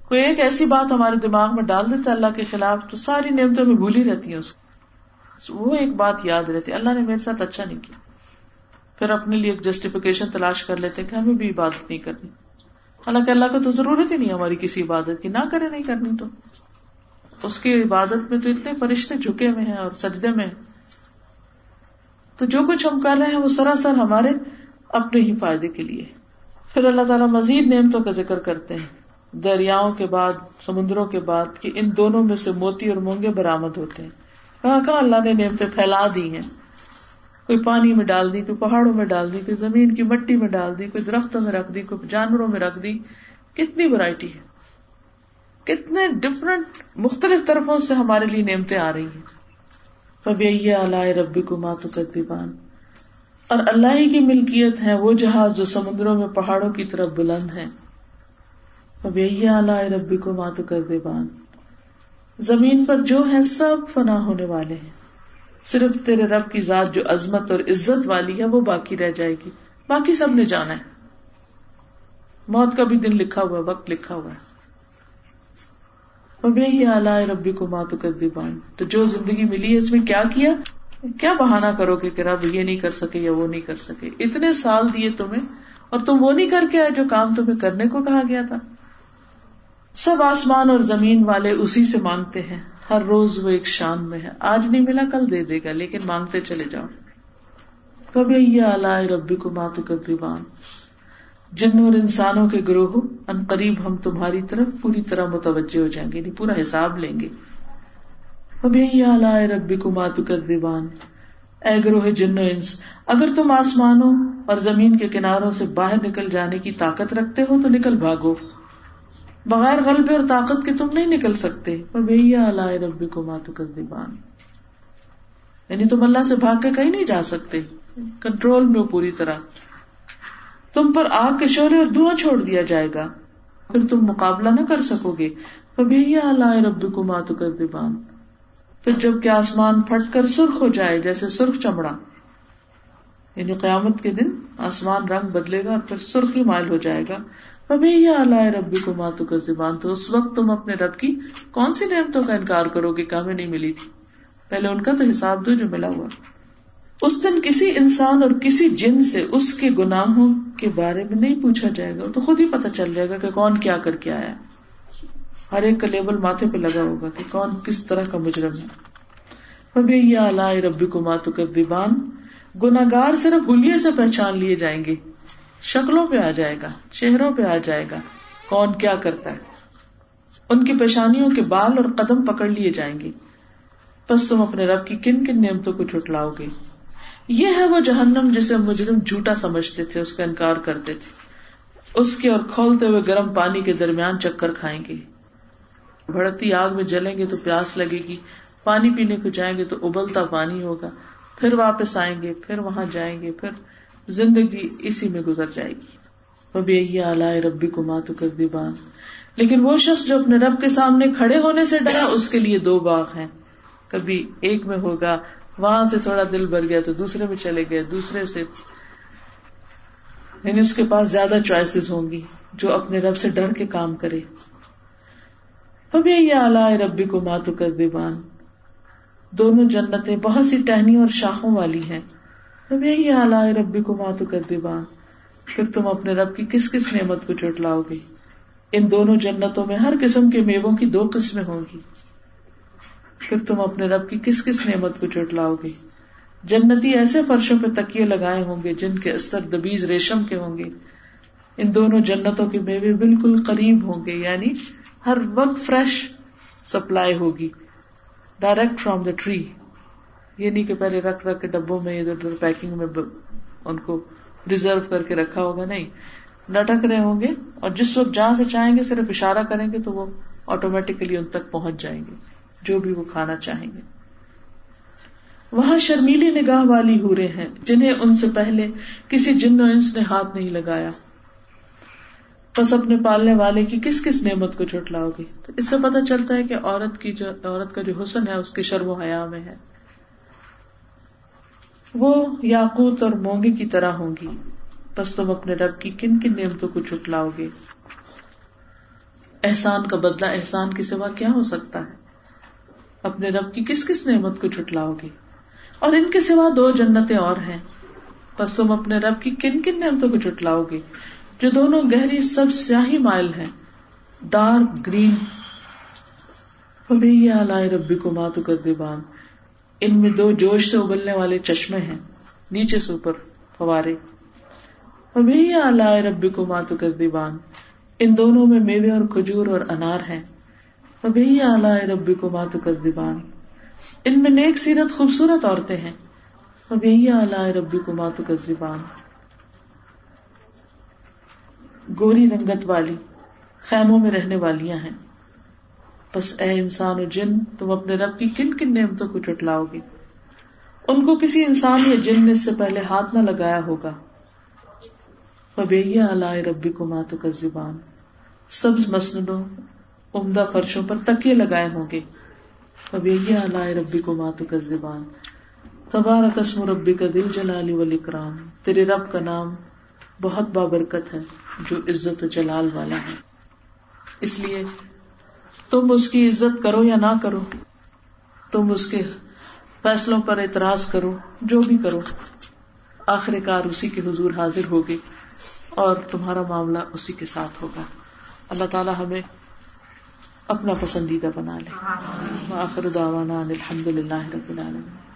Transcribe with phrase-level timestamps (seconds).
[0.05, 3.31] کوئی ایک ایسی بات ہمارے دماغ میں ڈال دیتا ہے، اللہ کے خلاف تو ساری
[3.31, 4.55] نعمتوں میں بھولی رہتی ہیں اس
[5.49, 7.99] وہ ایک بات یاد رہتی اللہ نے میرے ساتھ اچھا نہیں کیا۔
[8.99, 12.29] پھر اپنے لیے ایک جسٹیفکیشن تلاش کر لیتے کہ ہمیں بھی عبادت نہیں کرنی۔
[13.07, 16.11] حالانکہ اللہ کو تو ضرورت ہی نہیں ہماری کسی عبادت کی، نہ کرے نہیں کرنی
[16.19, 16.25] تو۔
[17.43, 20.47] اس کی عبادت میں تو اتنے فرشتے جھکے ہوئے ہیں اور سجدے میں۔
[22.37, 24.29] تو جو کچھ ہم کر رہے ہیں وہ سراسر ہمارے
[24.89, 26.05] اپنے ہی فائدے کے لیے۔
[26.75, 28.87] پھر اللہ تعالیٰ مزید نعمتوں کا ذکر کرتے ہیں۔
[29.33, 33.77] دریاؤں کے بعد، سمندروں کے بعد، کہ ان دونوں میں سے موتی اور مونگے برامد
[33.77, 34.11] ہوتے ہیں۔
[34.63, 36.43] کہاں کہاں اللہ نے نعمتیں پھیلا دی ہیں۔
[37.49, 40.49] کوئی پانی میں ڈال دی، کوئی پہاڑوں میں ڈال دی، کوئی زمین کی مٹی میں
[40.49, 42.99] ڈال دی، کوئی درختوں میں رکھ دی، کوئی جانوروں میں رکھ دی۔
[43.55, 44.41] کتنی ورائٹی ہے۔
[45.65, 46.65] کتنے ڈفرنٹ
[46.97, 49.39] مختلف طرفوں سے ہمارے لیے نعمتیں آ رہی ہیں۔
[50.75, 52.53] اللہ ربی کو ماتو کتبان
[53.49, 57.51] اور اللہ ہی کی ملکیت ہے وہ جہاز جو سمندروں میں پہاڑوں کی طرف بلند
[57.55, 57.65] ہے
[59.05, 59.19] اب
[59.55, 61.27] اللہ ربی کو ماتو کر بان
[62.39, 65.08] زمین پر جو ہے سب فنا ہونے والے ہیں۔
[65.71, 69.35] صرف تیرے رب کی ذات جو عظمت اور عزت والی ہے، وہ باقی رہ جائے
[69.45, 69.51] گی۔
[69.89, 70.99] باقی سب نے جانا ہے۔
[72.49, 74.49] موت کا بھی دن لکھا ہوا وقت لکھا ہوا ہے۔
[77.27, 80.55] ربی کو ماتو کر دیبان تو جو زندگی ملی ہے، اس میں کیا کیا؟
[81.21, 84.11] کیا بہانا کرو گے کہ رب یہ نہیں کر سکے یا وہ نہیں کر سکے؟
[84.19, 85.43] اتنے سال دیے تمہیں،
[85.91, 88.57] اور تم وہ نہیں کر کے آئے جو کام تمہیں کرنے کو کہا گیا تھا۔
[89.95, 94.19] سب آسمان اور زمین والے اسی سے مانگتے ہیں۔ ہر روز وہ ایک شان میں
[94.21, 96.87] ہے۔ آج نہیں ملا، کل دے دے گا، لیکن مانگتے چلے جاؤ۔
[98.13, 98.63] کبھی یہ
[99.11, 100.45] ربی کو ماتو کر دیوان
[101.53, 106.13] جن اور انسانوں کے گروہ، ان قریب ہم تمہاری طرف پوری طرح متوجہ ہو جائیں
[106.13, 107.29] گے یعنی پورا حساب لیں گے۔
[108.63, 109.07] ابھی یہ
[109.57, 110.87] ربی کو ماتو کر دیوان
[111.65, 116.29] اے گروہ جن و انس، اگر تم آسمانوں اور زمین کے کناروں سے باہر نکل
[116.31, 118.35] جانے کی طاقت رکھتے ہو تو نکل بھاگو۔
[119.47, 124.17] بغیر غلبے اور طاقت کے تم نہیں نکل سکتے۔ اللہ ربی کو ماتو کر دیبان
[125.69, 127.61] یعنی تم اللہ سے بھاگ کے کہیں نہیں جا سکتے۔
[128.21, 129.35] کنٹرول میں پوری طرح۔
[130.73, 133.09] تم پر آگ کے شورے اور دھواں چھوڑ دیا جائے گا۔
[133.73, 135.35] پھر تم مقابلہ نہ کر سکو گے۔
[135.77, 138.03] بھیا اللہ رب کو ماتو کر دیبان
[138.85, 141.91] پھر جبکہ آسمان پھٹ کر سرخ ہو جائے، جیسے سرخ چمڑا۔
[143.37, 147.05] یعنی قیامت کے دن آسمان رنگ بدلے گا اور پھر سرخ ہی مائل ہو جائے
[147.09, 147.17] گا۔
[147.69, 151.19] ابھی یہ اللہ ربی کو ماتو کا زبان تو اس وقت تم اپنے رب کی
[151.51, 153.91] کون سی نعمتوں کا انکار کرو گے کہ ہمیں نہیں ملی تھی؟
[154.49, 156.09] پہلے ان کا تو حساب دو جو ملا ہوا۔
[157.03, 161.43] اس دن کسی انسان اور کسی جن سے اس کے گناہوں کے بارے میں نہیں
[161.43, 164.13] پوچھا جائے گا، تو خود ہی پتا چل جائے گا کہ کون کیا کر کے
[164.13, 164.35] آیا۔
[165.53, 168.67] ہر ایک کا لیبل ماتھے پہ لگا ہوگا کہ کون کس طرح کا مجرم ہے۔
[169.75, 172.11] ابھی یہ اللہ ربی کو ماتو کا دیبان
[172.63, 174.95] گناگار صرف گلیے سے پہچان لیے جائیں گے۔
[175.63, 177.97] شکلوں پہ آ جائے گا، چہروں پہ آ جائے گا،
[178.49, 179.39] کون کیا کرتا ہے؟
[180.49, 183.11] ان کی پیشانیوں کے بال اور قدم پکڑ لیے جائیں گے۔
[184.11, 186.47] بس تم اپنے رب کی کن کن نعمتوں کو چھٹلاؤ گے۔
[187.29, 191.29] یہ ہے وہ جہنم جسے مجرم جھوٹا سمجھتے تھے، اس کا انکار کرتے تھے۔
[191.95, 194.97] اس کے اور کھولتے ہوئے گرم پانی کے درمیان چکر کھائیں گے۔
[196.13, 198.17] بڑھتی آگ میں جلیں گے تو پیاس لگے گی،
[198.65, 200.91] پانی پینے کو جائیں گے تو ابلتا پانی ہوگا۔
[201.37, 203.51] پھر واپس آئیں گے، پھر وہاں جائیں گے، پھر
[204.09, 205.97] زندگی اسی میں گزر جائے گی۔
[206.55, 208.73] ابھی آلائے ربی کو ماتو کر دیبان
[209.37, 212.59] لیکن وہ شخص جو اپنے رب کے سامنے کھڑے ہونے سے ڈرا، اس کے لیے
[212.59, 213.27] دو باغ ہیں۔
[213.89, 215.19] کبھی ایک میں ہوگا،
[215.59, 218.45] وہاں سے تھوڑا دل بھر گیا تو دوسرے میں چلے گئے، دوسرے سے۔
[220.45, 222.21] یعنی اس کے پاس زیادہ چوائسیز ہوں گی
[222.53, 224.21] جو اپنے رب سے ڈر کے کام کرے۔
[225.93, 228.23] ابھی اعلی ربی کو ماتو کر دیوان
[229.31, 232.01] دونوں جنتیں بہت سی ٹہنی اور شاخوں والی ہیں۔
[232.71, 234.85] ابھی اعلی ربی کو ماتو کر دیوان
[235.45, 237.95] پھر تم اپنے رب کی کس کس نعمت کو چٹ لاؤ گے؟
[238.73, 241.79] ان دونوں جنتوں میں ہر قسم کے میووں کی دو قسمیں ہوں گی۔
[243.19, 245.69] پھر تم اپنے رب کی کس کس نعمت کو چٹ لاؤ گے؟
[246.45, 250.59] جنتی ایسے فرشوں پہ تکیے لگائے ہوں گے جن کے استر دبیز ریشم کے ہوں
[250.59, 250.65] گے۔
[251.57, 254.47] ان دونوں جنتوں کے میوے بالکل قریب ہوں گے یعنی
[255.07, 256.11] ہر وقت فریش
[256.65, 257.49] سپلائی ہوگی۔
[258.39, 259.45] ڈائریکٹ فرام دا ٹری
[260.39, 262.87] یہ نہیں کہ پہلے رکھ رکھ کے ڈبوں میں ادھر ادھر پیکنگ میں
[263.65, 264.05] ان کو
[264.51, 265.87] ریزرو کر کے رکھا ہوگا، نہیں۔
[266.53, 267.27] لٹک رہے ہوں گے
[267.61, 270.07] اور جس وقت جہاں سے چاہیں گے صرف اشارہ کریں گے تو وہ
[270.47, 272.15] آٹومیٹکلی ان تک پہنچ جائیں گے،
[272.63, 273.81] جو بھی وہ کھانا چاہیں گے۔
[275.53, 278.67] وہاں شرمیلی نگاہ والی ہو رہے ہیں، جنہیں ان سے پہلے
[279.09, 280.91] کسی جن و انس نے ہاتھ نہیں لگایا۔
[282.59, 286.05] بس اپنے پالنے والے کی کس کس نعمت کو چٹلاؤ گی تو اس سے پتا
[286.05, 288.93] چلتا ہے کہ عورت کی جو عورت کا جو حسن ہے، اس کے شرم و
[288.93, 289.55] حیا میں ہے۔
[291.99, 294.29] وہ یاقوت اور مونگے کی طرح ہوں گی۔
[294.97, 297.49] بس تم اپنے رب کی کن کن نعمتوں کو چٹلاؤ گے۔
[299.45, 301.93] احسان کا بدلہ احسان کی سوا کیا ہو سکتا ہے؟
[303.03, 305.09] اپنے رب کی کس کس نعمت کو چٹلاؤ گے؟
[305.79, 307.59] اور ان کے سوا دو جنتیں اور ہیں۔
[308.39, 310.81] بس تم اپنے رب کی کن کن نعمتوں کو چٹلاؤ گے۔
[311.41, 313.47] جو دونوں گہری سب سیاہی مائل ہیں۔
[314.23, 315.15] Dark green.
[317.71, 318.99] ربی کو ماتو کر دے بان
[319.81, 321.99] ان میں دو جوش سے ابلنے والے چشمے ہیں،
[322.51, 323.13] نیچے سے اوپر،
[323.59, 323.95] فوارے۔
[326.03, 327.37] ربی کو ماتو کر دے بان
[327.99, 330.23] ان دونوں میں میوے اور کھجور اور انار ہیں۔
[331.87, 333.19] ربی کو ماتو کر دے بان
[334.05, 335.93] ان میں نیک سیرت خوبصورت عورتیں ہیں۔
[336.71, 338.79] اب یہی اعلی ربی کو ماتو کا زبان
[342.01, 342.95] گوری رنگت والی،
[343.61, 345.08] خیموں میں رہنے والیاں ہیں۔
[346.17, 349.81] بس اے انسان و جن، تم اپنے رب کی کن کن نعمتوں کو چٹلاؤ گے۔
[350.89, 353.93] ان کو کسی انسان یا جن نے اس سے پہلے ہاتھ نہ لگایا ہوگا۔
[355.57, 357.79] ابیا اعلی ربی کو ماتو کا زبان
[358.51, 359.43] سبز مسندوں
[360.15, 362.01] عمدہ فرشوں پر تکیے لگائے ہوں گے۔
[362.93, 365.03] اب یہ ربی کو ماتو کا زبان
[365.91, 369.55] تبارہ قسم ربی کا دل جلالی ولی کرام تیرے رب کا نام
[370.23, 371.19] بہت بابرکت ہے،
[371.71, 373.15] جو عزت و جلال والا ہے۔
[374.21, 374.63] اس لیے
[375.71, 377.41] تم اس کی عزت کرو یا نہ کرو،
[378.53, 379.03] تم اس کے
[379.83, 382.01] فیصلوں پر اعتراض کرو، جو بھی کرو۔
[383.07, 384.97] آخر کار اسی کے حضور حاضر ہوگی
[385.71, 387.83] اور تمہارا معاملہ اسی کے ساتھ ہوگا۔
[388.49, 389.23] اللہ تعالیٰ ہمیں
[390.49, 391.71] اپنا پسندیدہ بنا لے۔
[392.55, 395.09] آخر دعوانا الحمد للہ رب العالمین۔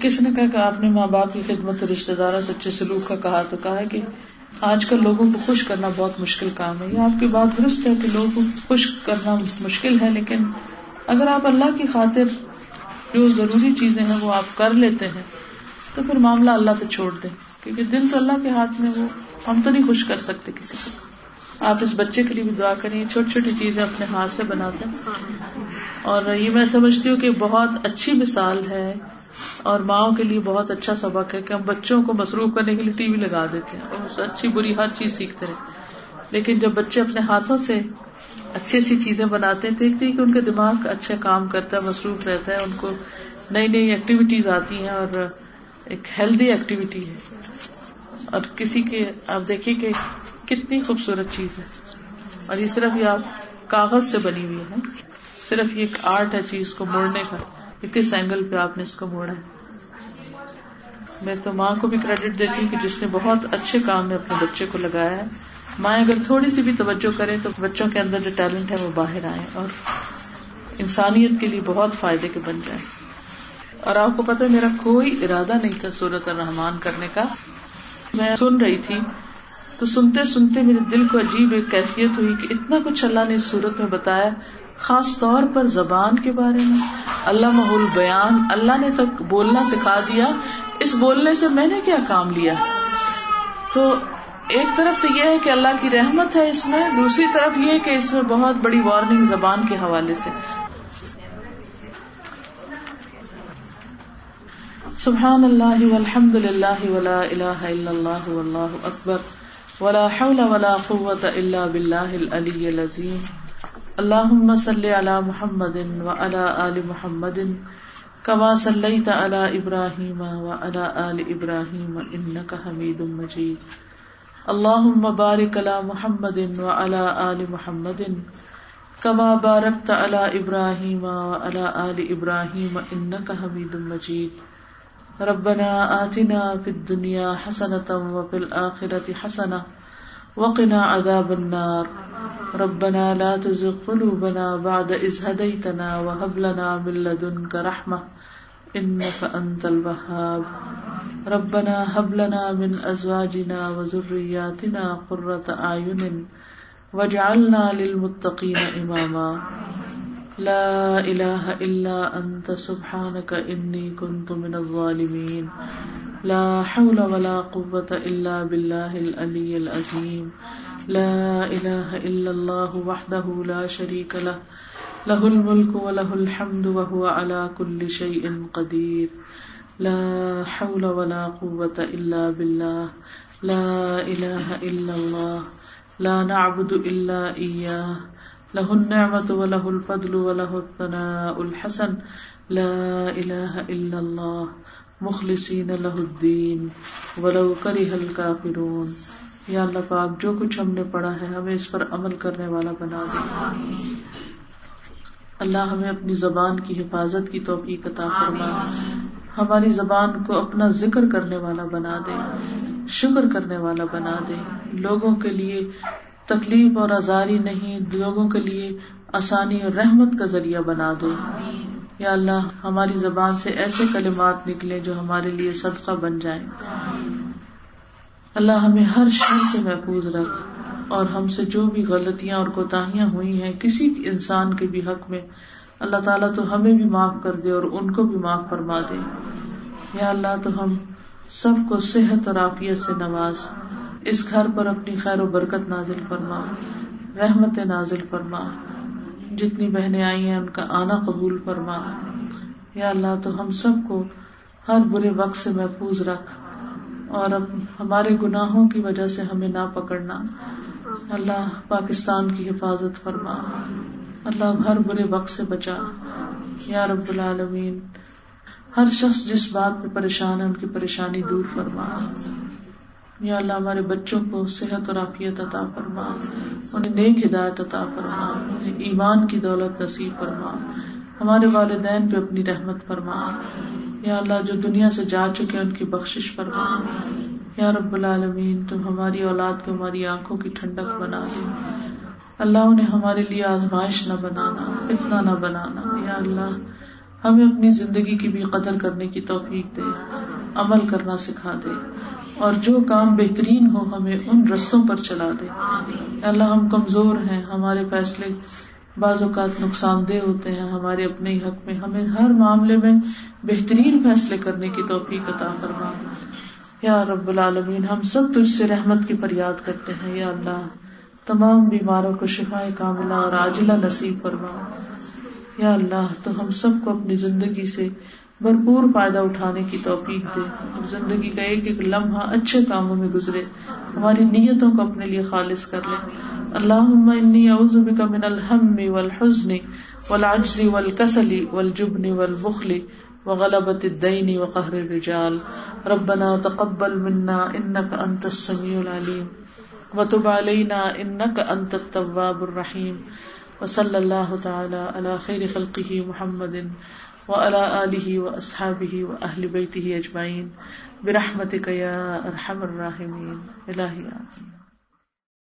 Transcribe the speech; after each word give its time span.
کسی 0.00 0.18
نے 0.20 0.30
کہا 0.36 0.44
کہ 0.52 0.56
آپ 0.56 0.80
نے 0.80 0.90
ماں 0.90 1.06
باپ 1.06 1.32
کی 1.32 1.42
خدمت 1.46 1.84
رشتے 1.84 2.14
داروں 2.14 2.40
سچے 2.40 2.70
سلوک 2.70 3.08
کا 3.08 3.16
کہا 3.16 3.42
تو 3.50 3.56
کہا 3.62 3.84
کہ 3.90 4.00
آج 4.60 4.86
کل 4.86 5.02
لوگوں 5.02 5.32
کو 5.32 5.38
خوش 5.46 5.64
کرنا 5.64 5.88
بہت 5.96 6.20
مشکل 6.20 6.48
کام 6.54 6.82
ہے۔ 6.82 6.86
یہ 6.92 6.98
آپ 6.98 7.20
کی 7.20 7.26
بات 7.26 7.58
درست 7.58 7.86
ہے 7.86 7.92
کہ 8.02 8.08
لوگوں 8.12 8.30
کو 8.34 8.40
خوش 8.68 8.88
کرنا 9.04 9.36
مشکل 9.60 10.00
ہے، 10.00 10.10
لیکن 10.10 10.36
اگر 11.06 11.26
آپ 11.26 11.46
اللہ 11.46 11.78
کی 11.78 11.86
خاطر 11.92 12.22
جو 13.14 13.28
ضروری 13.32 13.72
چیزیں 13.72 14.02
ہیں 14.02 14.16
وہ 14.20 14.34
آپ 14.34 14.58
کر 14.58 14.74
لیتے 14.74 15.08
ہیں، 15.08 15.22
تو 15.94 16.02
پھر 16.02 16.18
معاملہ 16.18 16.50
اللہ 16.50 16.70
پہ 16.80 16.84
چھوڑ 16.84 17.12
دیں۔ 17.22 17.30
کیونکہ 17.64 17.82
دل 17.82 18.06
تو 18.10 18.16
اللہ 18.16 18.32
کے 18.42 18.50
ہاتھ 18.50 18.80
میں 18.80 18.90
وہ 18.96 19.06
ہم 19.48 19.60
تو 19.64 19.70
نہیں 19.70 19.86
خوش 19.86 20.04
کر 20.04 20.16
سکتے 20.20 20.52
کسی 20.60 20.74
کو۔ 20.84 21.08
آپ 21.64 21.76
اس 21.80 21.90
بچے 21.96 22.22
کے 22.22 22.34
لیے 22.34 22.42
بھی 22.42 22.52
دعا 22.58 22.74
کریں 22.74 23.04
چھوٹی 23.10 23.30
چھوٹی 23.30 23.50
چیزیں 23.58 23.82
اپنے 23.82 24.06
ہاتھ 24.12 24.32
سے 24.32 24.42
بناتے 24.42 24.84
ہیں۔ 24.88 24.96
اور 26.02 26.34
یہ 26.34 26.50
میں 26.50 26.66
سمجھتی 26.66 27.08
ہوں 27.08 27.16
کہ 27.16 27.30
بہت 27.30 27.70
اچھی 27.84 28.12
مثال 28.12 28.62
ہے 28.70 28.94
اور 29.62 29.80
ماؤں 29.80 30.12
کے 30.12 30.22
لیے 30.22 30.40
بہت 30.44 30.70
اچھا 30.70 30.94
سبق 30.94 31.34
ہے 31.34 31.42
کہ 31.42 31.52
ہم 31.52 31.60
بچوں 31.66 32.02
کو 32.02 32.14
مصروف 32.14 32.54
کرنے 32.54 32.76
کے 32.76 32.82
لیے 32.82 32.92
ٹی 32.92 33.10
وی 33.10 33.16
لگا 33.16 33.46
دیتے 33.52 33.76
ہیں 33.76 33.84
اور 33.84 34.20
اچھی 34.20 34.48
بری 34.48 34.76
ہر 34.76 34.86
چیز 34.94 35.12
سیکھتے 35.12 35.46
ہیں۔ 35.46 35.54
لیکن 36.30 36.58
جب 36.58 36.70
بچے 36.74 37.00
اپنے 37.00 37.20
ہاتھوں 37.20 37.58
سے 37.58 37.80
اچھی 38.54 38.78
اچھی 38.78 39.00
چیزیں 39.00 39.24
بناتے 39.24 39.68
ہیں، 39.68 39.74
دیکھتے 39.74 40.06
ہیں 40.06 40.12
کہ 40.12 40.20
ان 40.20 40.32
کا 40.32 40.40
دماغ 40.46 40.72
اچھا 40.84 41.14
کام 41.20 41.48
کرتا 41.48 41.76
ہے، 41.76 41.82
مصروف 41.82 42.26
رہتا 42.26 42.52
ہے، 42.52 42.56
ان 42.56 42.70
کو 42.76 42.90
نئی 43.50 43.68
نئی 43.68 43.90
ایکٹیویٹیز 43.90 44.46
آتی 44.46 44.78
ہیں 44.78 44.88
اور 44.88 45.26
ایک 45.84 46.08
ہیلدی 46.18 46.44
ایکٹیویٹی 46.44 47.08
ہے۔ 47.08 47.14
اور 48.32 48.40
کسی 48.56 48.82
کے، 48.82 49.10
آپ 49.26 49.48
دیکھیے 49.48 49.74
کہ 49.74 49.88
کتنی 50.46 50.82
خوبصورت 50.82 51.26
چیز 51.30 51.58
ہے۔ 51.58 51.64
اور 52.46 52.56
یہ 52.56 52.66
صرف 52.66 52.96
یہ 52.96 53.04
آپ 53.04 53.20
کاغذ 53.66 54.10
سے 54.10 54.18
بنی 54.18 54.44
ہوئی 54.44 54.60
ہے۔ 54.70 54.74
صرف 55.48 55.72
یہ 55.72 55.80
ایک 55.80 55.96
آرٹ 56.02 56.34
ہے 56.34 56.40
چیز 56.50 56.74
کو 56.74 56.84
موڑنے 56.84 57.22
کا۔ 57.30 57.36
کہ 57.80 57.88
کس 57.92 58.14
اینگل 58.14 58.44
پہ 58.44 58.56
آپ 58.56 58.76
نے 58.76 58.82
اس 58.82 58.94
کو 58.94 59.06
موڑا 59.06 59.32
ہے؟ 59.32 59.40
میں 61.22 61.34
تو 61.42 61.52
ماں 61.52 61.74
کو 61.80 61.86
بھی 61.86 61.98
کریڈٹ 61.98 62.38
دیتی 62.38 62.62
ہوں 62.62 62.68
کہ 62.70 62.76
جس 62.82 63.02
نے 63.02 63.08
بہت 63.12 63.54
اچھے 63.54 63.78
کام 63.78 64.06
میں 64.06 64.16
اپنے 64.16 64.36
بچے 64.40 64.66
کو 64.72 64.78
لگایا 64.78 65.10
ہے۔ 65.10 65.24
ماں 65.78 65.98
اگر 65.98 66.14
تھوڑی 66.26 66.50
سی 66.50 66.62
بھی 66.62 66.72
توجہ 66.78 67.18
کرے 67.18 67.36
تو 67.42 67.50
بچوں 67.60 67.86
کے 67.92 68.00
اندر 68.00 68.20
جو 68.20 68.30
ٹیلنٹ 68.36 68.70
ہے 68.70 68.76
وہ 68.80 68.90
باہر 68.94 69.24
آئے 69.24 69.40
اور 69.52 69.66
انسانیت 70.78 71.30
کے 71.40 71.46
لیے 71.46 71.60
بہت 71.64 71.94
فائدے 72.00 72.28
کے 72.28 72.40
بن 72.44 72.60
جائے۔ 72.66 72.78
اور 73.80 73.96
آپ 73.96 74.10
کو 74.16 74.22
پتا 74.22 74.44
میرا 74.50 74.66
کوئی 74.82 75.24
ارادہ 75.24 75.52
نہیں 75.62 75.80
تھا 75.80 75.90
سورت 75.90 76.28
الرحمان 76.28 76.76
کرنے 76.80 77.08
کا۔ 77.14 77.24
میں 78.14 78.36
سن 78.36 78.56
رہی 78.56 78.78
تھی 78.78 79.00
تو 79.78 79.86
سنتے 79.86 80.24
سنتے 80.24 80.62
میرے 80.62 80.78
دل 80.90 81.08
کو 81.08 81.18
عجیب 81.18 81.52
ایک 81.52 81.70
کیفیت 81.70 82.18
ہوئی 82.18 82.34
کہ 82.42 82.54
اتنا 82.54 82.76
کچھ 82.84 83.04
اللہ 83.04 83.20
نے 83.28 83.34
اس 83.34 83.44
صورت 83.44 83.80
میں 83.80 83.86
بتایا 83.86 84.28
خاص 84.78 85.18
طور 85.18 85.42
پر 85.54 85.64
زبان 85.64 86.18
کے 86.18 86.32
بارے 86.32 86.58
میں۔ 86.58 86.78
اللہ 87.24 87.46
محل 87.46 87.86
بیان 87.94 88.46
اللہ 88.50 88.78
نے 88.80 88.90
تک 88.96 89.22
بولنا 89.22 89.64
سکھا 89.64 90.00
دیا۔ 90.00 90.26
اس 90.78 90.94
بولنے 90.94 91.34
سے 91.34 91.48
میں 91.48 91.66
نے 91.66 91.80
کیا 91.84 91.96
کام 92.08 92.30
لیا؟ 92.30 92.54
تو 93.74 93.94
ایک 94.48 94.76
طرف 94.76 95.02
تو 95.02 95.08
یہ 95.16 95.22
ہے 95.22 95.38
کہ 95.44 95.50
اللہ 95.50 95.68
کی 95.80 95.90
رحمت 95.90 96.36
ہے 96.36 96.50
اس 96.50 96.66
میں، 96.66 96.88
دوسری 96.96 97.24
طرف 97.34 97.58
یہ 97.58 97.78
کہ 97.78 97.90
اس 97.90 98.12
میں 98.12 98.22
بہت 98.22 98.56
بڑی 98.56 98.80
وارننگ 98.80 99.26
زبان 99.26 99.66
کے 99.68 99.76
حوالے 99.76 100.14
سے۔ 100.14 100.30
سبحان 104.98 105.44
اللہ 105.44 105.92
والحمد 105.92 106.34
للہ 106.34 106.90
ولا 106.90 107.20
الہ 107.20 107.64
الا 107.64 107.90
اللہ 107.90 108.28
واللہ 108.28 108.86
اکبر۔ 108.86 109.18
ولا 109.80 110.06
حول 110.06 110.40
ولا 110.40 110.76
قوة 110.88 111.28
الا 111.36 111.66
بالله 111.66 112.14
العلي 112.14 112.66
العظيم 112.66 113.37
اللهم 113.98 114.56
صل 114.56 114.84
على 114.86 115.20
محمد 115.20 115.76
وعلى 116.04 116.44
ال 116.66 116.80
محمد 116.86 117.38
كما 118.22 118.54
صليت 118.54 119.08
على 119.08 119.58
ابراهيم 119.58 120.20
وعلى 120.20 120.84
ال 120.96 121.22
ابراهيم 121.28 121.98
انك 121.98 122.54
حميد 122.64 123.00
مجيد 123.00 123.56
اللهم 124.48 125.10
بارك 125.14 125.56
على 125.56 125.80
محمد 125.84 126.38
وعلى 126.58 127.02
ال 127.30 127.44
محمد 127.48 128.02
کما 129.02 129.34
بارکت 129.34 129.90
علی 129.90 130.38
ابراہیم 130.38 131.04
علی 131.42 131.64
آل 131.74 132.06
ابراہیم 132.10 132.78
انک 132.92 133.30
حمید 133.30 133.74
مجید۔ 133.74 135.22
ربنا 135.22 135.86
آتنا 136.00 136.52
فی 136.64 136.70
الدنیا 136.70 137.32
حسنة 137.48 137.88
وفی 137.90 138.36
الآخرة 138.36 139.10
حسنة 139.24 139.58
وقنا 140.36 140.94
عذاب 140.94 141.32
النار۔ 141.32 142.07
ربنا 142.54 143.14
لا 143.14 143.36
تزغ 143.36 143.74
قلوبنا 143.86 144.56
بعد 144.56 144.92
إذ 144.92 145.14
هديتنا 145.26 146.00
وهب 146.00 146.38
لنا 146.38 146.68
من 146.86 146.94
لدنك 147.04 147.54
رحمة 147.54 148.00
إنك 148.76 149.24
أنت 149.34 149.66
الوهاب. 149.66 150.44
ربنا 151.26 151.98
هب 151.98 152.14
لنا 152.14 152.52
من 152.52 152.78
أزواجنا 152.84 153.68
وذرياتنا 153.68 155.00
قرة 155.10 155.46
أعين 155.48 156.26
وجعلنا 156.92 157.72
للمتقين 157.72 158.56
اماما 158.82 159.28
لا 160.38 161.00
الہ 161.00 161.54
الا 161.60 161.98
انت 162.18 162.50
سبحانك 162.58 163.32
انی 163.54 163.88
كنت 164.00 164.32
من 164.32 164.54
الظالمین 164.54 165.46
لا 166.24 166.62
حول 166.62 167.00
ولا 167.00 167.40
قوة 167.40 167.86
الا 167.90 168.44
بالله 168.44 168.92
العلی 169.00 169.54
العظیم 169.54 170.28
لا 170.88 171.44
الہ 171.44 171.90
الا 171.98 172.30
اللہ 172.30 172.76
وحده 172.86 173.42
لا 173.46 173.66
شریک 173.66 174.16
له. 174.16 174.34
له 175.06 175.26
الملك 175.26 175.76
وله 175.82 176.14
الحمد 176.14 176.66
وهو 176.66 177.06
على 177.06 177.50
كل 177.56 177.90
شيء 177.90 178.32
قدير. 178.52 179.06
لا 179.80 180.42
حول 180.44 180.84
ولا 180.84 181.26
قوة 181.26 181.78
الا 181.78 182.30
بالله. 182.30 182.86
لا 183.42 184.00
الہ 184.00 184.58
الا 184.62 184.94
اللہ 184.94 185.38
لا 186.00 186.22
نعبد 186.22 186.72
الا 186.72 187.36
اياه 187.36 187.96
له 188.54 188.72
النعمة 188.72 189.28
وله 189.30 189.68
الفضل 189.68 190.14
وله 190.14 190.58
الثناء 190.58 191.42
الحسن. 191.42 191.94
لا 192.50 193.10
اله 193.10 193.60
الا 193.60 193.98
الله. 193.98 194.48
مخلصين 195.00 195.70
له 195.82 195.96
الدين 195.98 196.68
ولو 197.22 197.54
كره 197.62 197.92
الكافرون 197.92 198.92
یا 199.48 199.62
اللہ 199.62 199.78
پاک، 199.88 200.20
جو 200.20 200.32
کچھ 200.38 200.60
ہم 200.60 200.70
نے 200.70 200.82
پڑھا 200.90 201.14
ہے، 201.14 201.26
ہمیں 201.36 201.54
اس 201.54 201.70
پر 201.70 201.84
عمل 201.90 202.16
کرنے 202.16 202.46
والا 202.46 202.70
بنا 202.80 203.04
دے۔ 203.12 203.42
اللہ 205.38 205.58
ہمیں 205.58 205.88
اپنی 205.88 206.14
زبان 206.14 206.60
کی 206.60 206.80
حفاظت 206.80 207.32
کی 207.32 207.40
توفیق 207.40 207.86
عطا 207.86 208.08
فرما۔ 208.08 208.60
ہماری 209.38 209.72
زبان 209.72 210.10
کو 210.26 210.40
اپنا 210.40 210.68
ذکر 210.68 211.04
کرنے 211.12 211.36
والا 211.36 211.64
بنا 211.64 211.98
دے۔ 212.06 212.14
شکر 212.88 213.28
کرنے 213.32 213.56
والا 213.56 213.84
بنا 213.92 214.16
دے۔ 214.28 214.34
لوگوں 214.72 215.16
کے 215.16 215.28
لیے 215.28 215.70
تکلیف 216.26 216.78
اور 216.78 216.90
آزاری 216.90 217.38
نہیں، 217.38 217.80
لوگوں 217.92 218.28
کے 218.28 218.40
لیے 218.40 218.78
آسانی 219.12 219.62
اور 219.62 219.72
رحمت 219.72 220.18
کا 220.18 220.26
ذریعہ 220.26 220.60
بنا 220.60 220.92
دے۔ 221.00 221.38
یا 221.98 222.12
اللہ 222.12 222.48
ہماری 222.64 222.92
زبان 222.92 223.38
سے 223.38 223.50
ایسے 223.50 223.84
کلمات 223.92 224.48
نکلے 224.48 224.80
جو 224.80 225.00
ہمارے 225.00 225.30
لیے 225.30 225.54
صدقہ 225.54 225.90
بن 225.90 226.18
جائیں۔ 226.18 226.46
اللہ 228.34 228.52
ہمیں 228.52 228.84
ہر 228.84 229.08
شر 229.12 229.38
سے 229.52 229.58
محفوظ 229.58 230.06
رکھ 230.06 230.60
اور 230.88 231.06
ہم 231.06 231.28
سے 231.28 231.44
جو 231.44 231.66
بھی 231.66 231.86
غلطیاں 231.86 232.38
اور 232.38 232.48
کوتاہیاں 232.48 233.06
ہوئی 233.06 233.42
ہیں، 233.42 233.52
کسی 233.60 233.90
بھی 233.90 234.08
انسان 234.08 234.54
کے 234.54 234.66
بھی 234.66 234.80
حق 234.80 235.10
میں 235.10 235.20
اللہ 235.80 235.96
تعالیٰ 235.96 236.34
تو 236.34 236.54
ہمیں 236.54 236.72
بھی 236.72 236.84
معاف 236.84 237.14
کر 237.22 237.32
دے 237.32 237.50
اور 237.50 237.62
ان 237.62 237.90
کو 237.90 238.02
بھی 238.02 238.16
معاف 238.16 238.42
فرما 238.50 238.80
دے۔ 238.80 238.98
یا 239.94 240.10
اللہ 240.10 240.42
تو 240.42 240.62
ہم 240.62 240.76
سب 241.30 241.54
کو 241.68 241.78
صحت 241.78 242.28
اور 242.28 242.36
عافیت 242.36 242.78
سے 242.78 242.92
نواز، 242.98 243.34
اس 244.04 244.30
گھر 244.30 244.46
پر 244.56 244.66
اپنی 244.66 244.96
خیر 244.96 245.20
و 245.20 245.26
برکت 245.26 245.68
نازل 245.68 246.00
فرما، 246.08 246.40
رحمت 247.18 247.58
نازل 247.58 248.00
فرما۔ 248.10 248.40
جتنی 249.36 249.68
بہنیں 249.68 250.02
آئی 250.02 250.28
ہیں، 250.28 250.36
ان 250.36 250.48
کا 250.48 250.66
آنا 250.68 250.96
قبول 250.96 251.38
فرما۔ 251.44 251.78
یا 252.74 252.90
اللہ، 252.90 253.14
تو 253.22 253.40
ہم 253.40 253.50
سب 253.50 253.72
کو 253.88 254.04
ہر 254.68 254.78
برے 254.90 255.10
وقت 255.10 255.36
سے 255.36 255.50
محفوظ 255.50 256.02
رکھ 256.02 256.32
اور 257.08 257.30
ہمارے 257.80 258.16
گناہوں 258.22 258.68
کی 258.68 258.80
وجہ 258.80 259.08
سے 259.08 259.22
ہمیں 259.22 259.48
نہ 259.48 259.66
پکڑنا۔ 259.74 260.22
اللہ 261.10 261.48
پاکستان 261.68 262.34
کی 262.34 262.48
حفاظت 262.48 263.02
فرما۔ 263.02 263.34
اللہ 264.24 264.68
ہر 264.68 264.78
برے 264.78 265.04
وقت 265.10 265.30
سے 265.30 265.42
بچا۔ 265.48 265.76
یا 266.66 266.86
رب 266.86 267.08
العالمین، 267.08 267.78
ہر 268.76 268.84
شخص 268.92 269.26
جس 269.26 269.52
بات 269.52 269.82
پہ 269.82 269.88
پریشان 269.88 270.40
ہے، 270.40 270.44
ان 270.44 270.52
کی 270.52 270.66
پریشانی 270.66 271.22
دور 271.30 271.44
فرما۔ 271.54 271.84
یا 273.20 273.36
اللہ 273.36 273.52
ہمارے 273.52 273.80
بچوں 273.80 274.20
کو 274.30 274.46
صحت 274.46 274.88
اور 274.88 274.96
عافیت 274.96 275.40
عطا 275.40 275.62
فرما، 275.74 276.02
انہیں 276.72 276.94
نیک 276.94 277.26
ہدایت 277.26 277.60
عطا 277.60 277.84
فرما، 277.94 278.26
انہیں 278.26 278.74
ایمان 278.74 279.26
کی 279.26 279.40
دولت 279.40 279.80
نصیب 279.80 280.20
فرما، 280.20 280.52
ہمارے 281.20 281.46
والدین 281.52 282.08
پہ 282.08 282.16
اپنی 282.16 282.44
رحمت 282.44 282.86
فرما۔ 282.86 283.30
یا 284.02 284.16
اللہ 284.18 284.34
جو 284.44 284.60
دنیا 284.60 284.90
سے 284.90 285.04
جا 285.04 285.26
چکے 285.36 285.58
ان 285.58 285.70
کی 285.70 285.84
بخشش 285.84 286.32
فرما۔ 286.36 286.80
یا 287.56 287.72
رب 287.72 287.94
العالمین، 287.94 288.64
تم 288.68 288.88
ہماری 288.88 289.22
اولاد 289.22 289.52
کو 289.64 289.72
ہماری 289.72 290.06
آنکھوں 290.06 290.36
کی 290.36 290.48
ٹھنڈک 290.48 291.00
بنا 291.00 291.20
دے۔ 291.20 291.50
اللہ 292.38 292.58
انہیں 292.58 292.86
ہمارے 292.86 293.24
لیے 293.28 293.44
آزمائش 293.44 294.08
نہ 294.08 294.14
بنانا 294.22 294.72
اتنا 294.88 295.20
نہ 295.20 295.30
بنانا۔ 295.30 295.96
یا 296.06 296.14
اللہ، 296.16 296.50
ہمیں 297.24 297.46
اپنی 297.46 297.70
زندگی 297.70 298.18
کی 298.18 298.28
بھی 298.28 298.42
قدر 298.42 298.72
کرنے 298.82 299.06
کی 299.06 299.20
توفیق 299.20 299.76
دے۔ 299.76 299.82
عمل 300.54 300.78
کرنا 300.86 301.16
سکھا 301.18 301.52
دے 301.64 301.68
اور 302.38 302.52
جو 302.52 302.78
کام 302.88 303.16
بہترین 303.16 303.76
ہو 303.76 303.96
ہمیں 303.96 304.18
ان 304.32 304.52
رستوں 304.52 304.82
پر 304.88 304.96
چلا 304.96 305.30
دے۔ 305.40 305.46
اللہ 306.22 306.44
ہم 306.44 306.68
کمزور 306.68 307.16
ہیں 307.30 307.42
ہمارے 307.42 307.84
فیصلے 307.84 308.26
بعض 308.98 309.22
اوقات 309.22 309.60
نقصان 309.60 310.04
دہ 310.08 310.26
ہوتے 310.26 310.52
ہیں۔ 310.52 310.70
ہمارے 310.70 311.04
اپنے 311.04 311.36
حق 311.36 311.66
میں 311.66 311.74
ہمیں 311.74 312.06
ہر 312.06 312.30
معاملے 312.30 312.76
میں 312.76 312.92
بہترین 313.42 314.02
فیصلے 314.02 314.38
کرنے 314.38 314.68
کی 314.68 314.82
توفیق 314.88 315.28
عطا 315.28 315.54
کروا 315.60 315.92
یا 316.82 317.04
رب 317.04 317.28
العالمین 317.28 317.84
ہم 317.84 318.02
سب 318.02 318.22
تجھ 318.34 318.50
سے 318.50 318.68
رحمت 318.68 319.08
کی 319.08 319.14
فریاد 319.14 319.52
کرتے 319.64 319.92
ہیں۔ 319.92 320.18
یا 320.18 320.28
اللہ 320.28 320.62
تمام 321.26 321.64
بیماروں 321.64 322.14
کو 322.14 322.26
شفا 322.26 322.68
کاملہ 322.78 323.14
اور 323.14 323.32
عاجلہ 323.32 323.72
نصیب 323.72 324.22
فرما۔ 324.22 324.72
یا 325.58 325.74
اللہ 325.74 326.06
تو 326.24 326.30
ہم 326.30 326.50
سب 326.50 326.68
کو 326.84 326.90
اپنی 326.90 327.16
زندگی 327.16 327.66
سے 327.66 327.88
بھرپور 328.42 328.84
فائدہ 328.94 329.18
اٹھانے 329.18 329.62
کی 329.70 329.78
توفیق 329.84 330.36
دے۔ 330.36 330.40
زندگی 330.90 331.30
کا 331.30 331.42
ایک 331.42 331.66
ایک 331.66 331.80
لمحہ 331.80 332.20
اچھے 332.20 332.64
کاموں 332.68 332.96
میں 332.96 333.08
گزرے۔ 333.08 333.42
ہماری 333.96 334.24
نیتوں 334.24 334.70
کو 334.70 334.82
اپنے 334.82 335.06
لیے 335.06 335.22
خالص 335.22 335.66
کر 335.66 335.80
لے 335.90 335.96
اللہ 336.54 337.16
انی 337.22 337.50
اعوذ 337.50 337.76
بک 337.76 338.00
من 338.00 338.24
الحم 338.24 338.76
والحزن 338.88 339.56
والعجز 340.10 340.60
والکسل 340.64 341.44
والجبن 341.52 342.10
والبخل 342.10 342.78
وغلبت 343.26 343.84
الدین 343.84 344.38
وقہر 344.38 344.72
الرجال۔ 344.72 345.38
ربنا 345.86 346.36
تقبل 346.42 346.94
منا 346.94 347.36
انك 347.36 347.94
انت 347.98 348.24
السمیع 348.24 348.78
العلیم۔ 348.78 349.26
وتب 349.98 350.28
علینا 350.28 350.80
انك 350.96 351.40
انت 351.48 351.74
التواب 351.74 352.42
الرحیم۔ 352.42 352.96
وصلی 353.60 353.96
اللہ 353.96 354.34
تعالی 354.42 354.82
علی 354.94 355.08
خیر 355.26 355.42
خلقہ 355.52 356.06
محمد 356.06 356.56
وعلى 357.28 357.84
آله 357.84 358.18
وأصحابه 358.18 359.04
وأهل 359.04 359.48
بيته 359.48 359.96
أجمعين 359.96 360.50
برحمتك 361.04 361.68
يا 361.68 362.28
أرحم 362.28 362.62
الراحمين 362.62 363.40
إلهي 363.68 364.00
آمين 364.00 364.57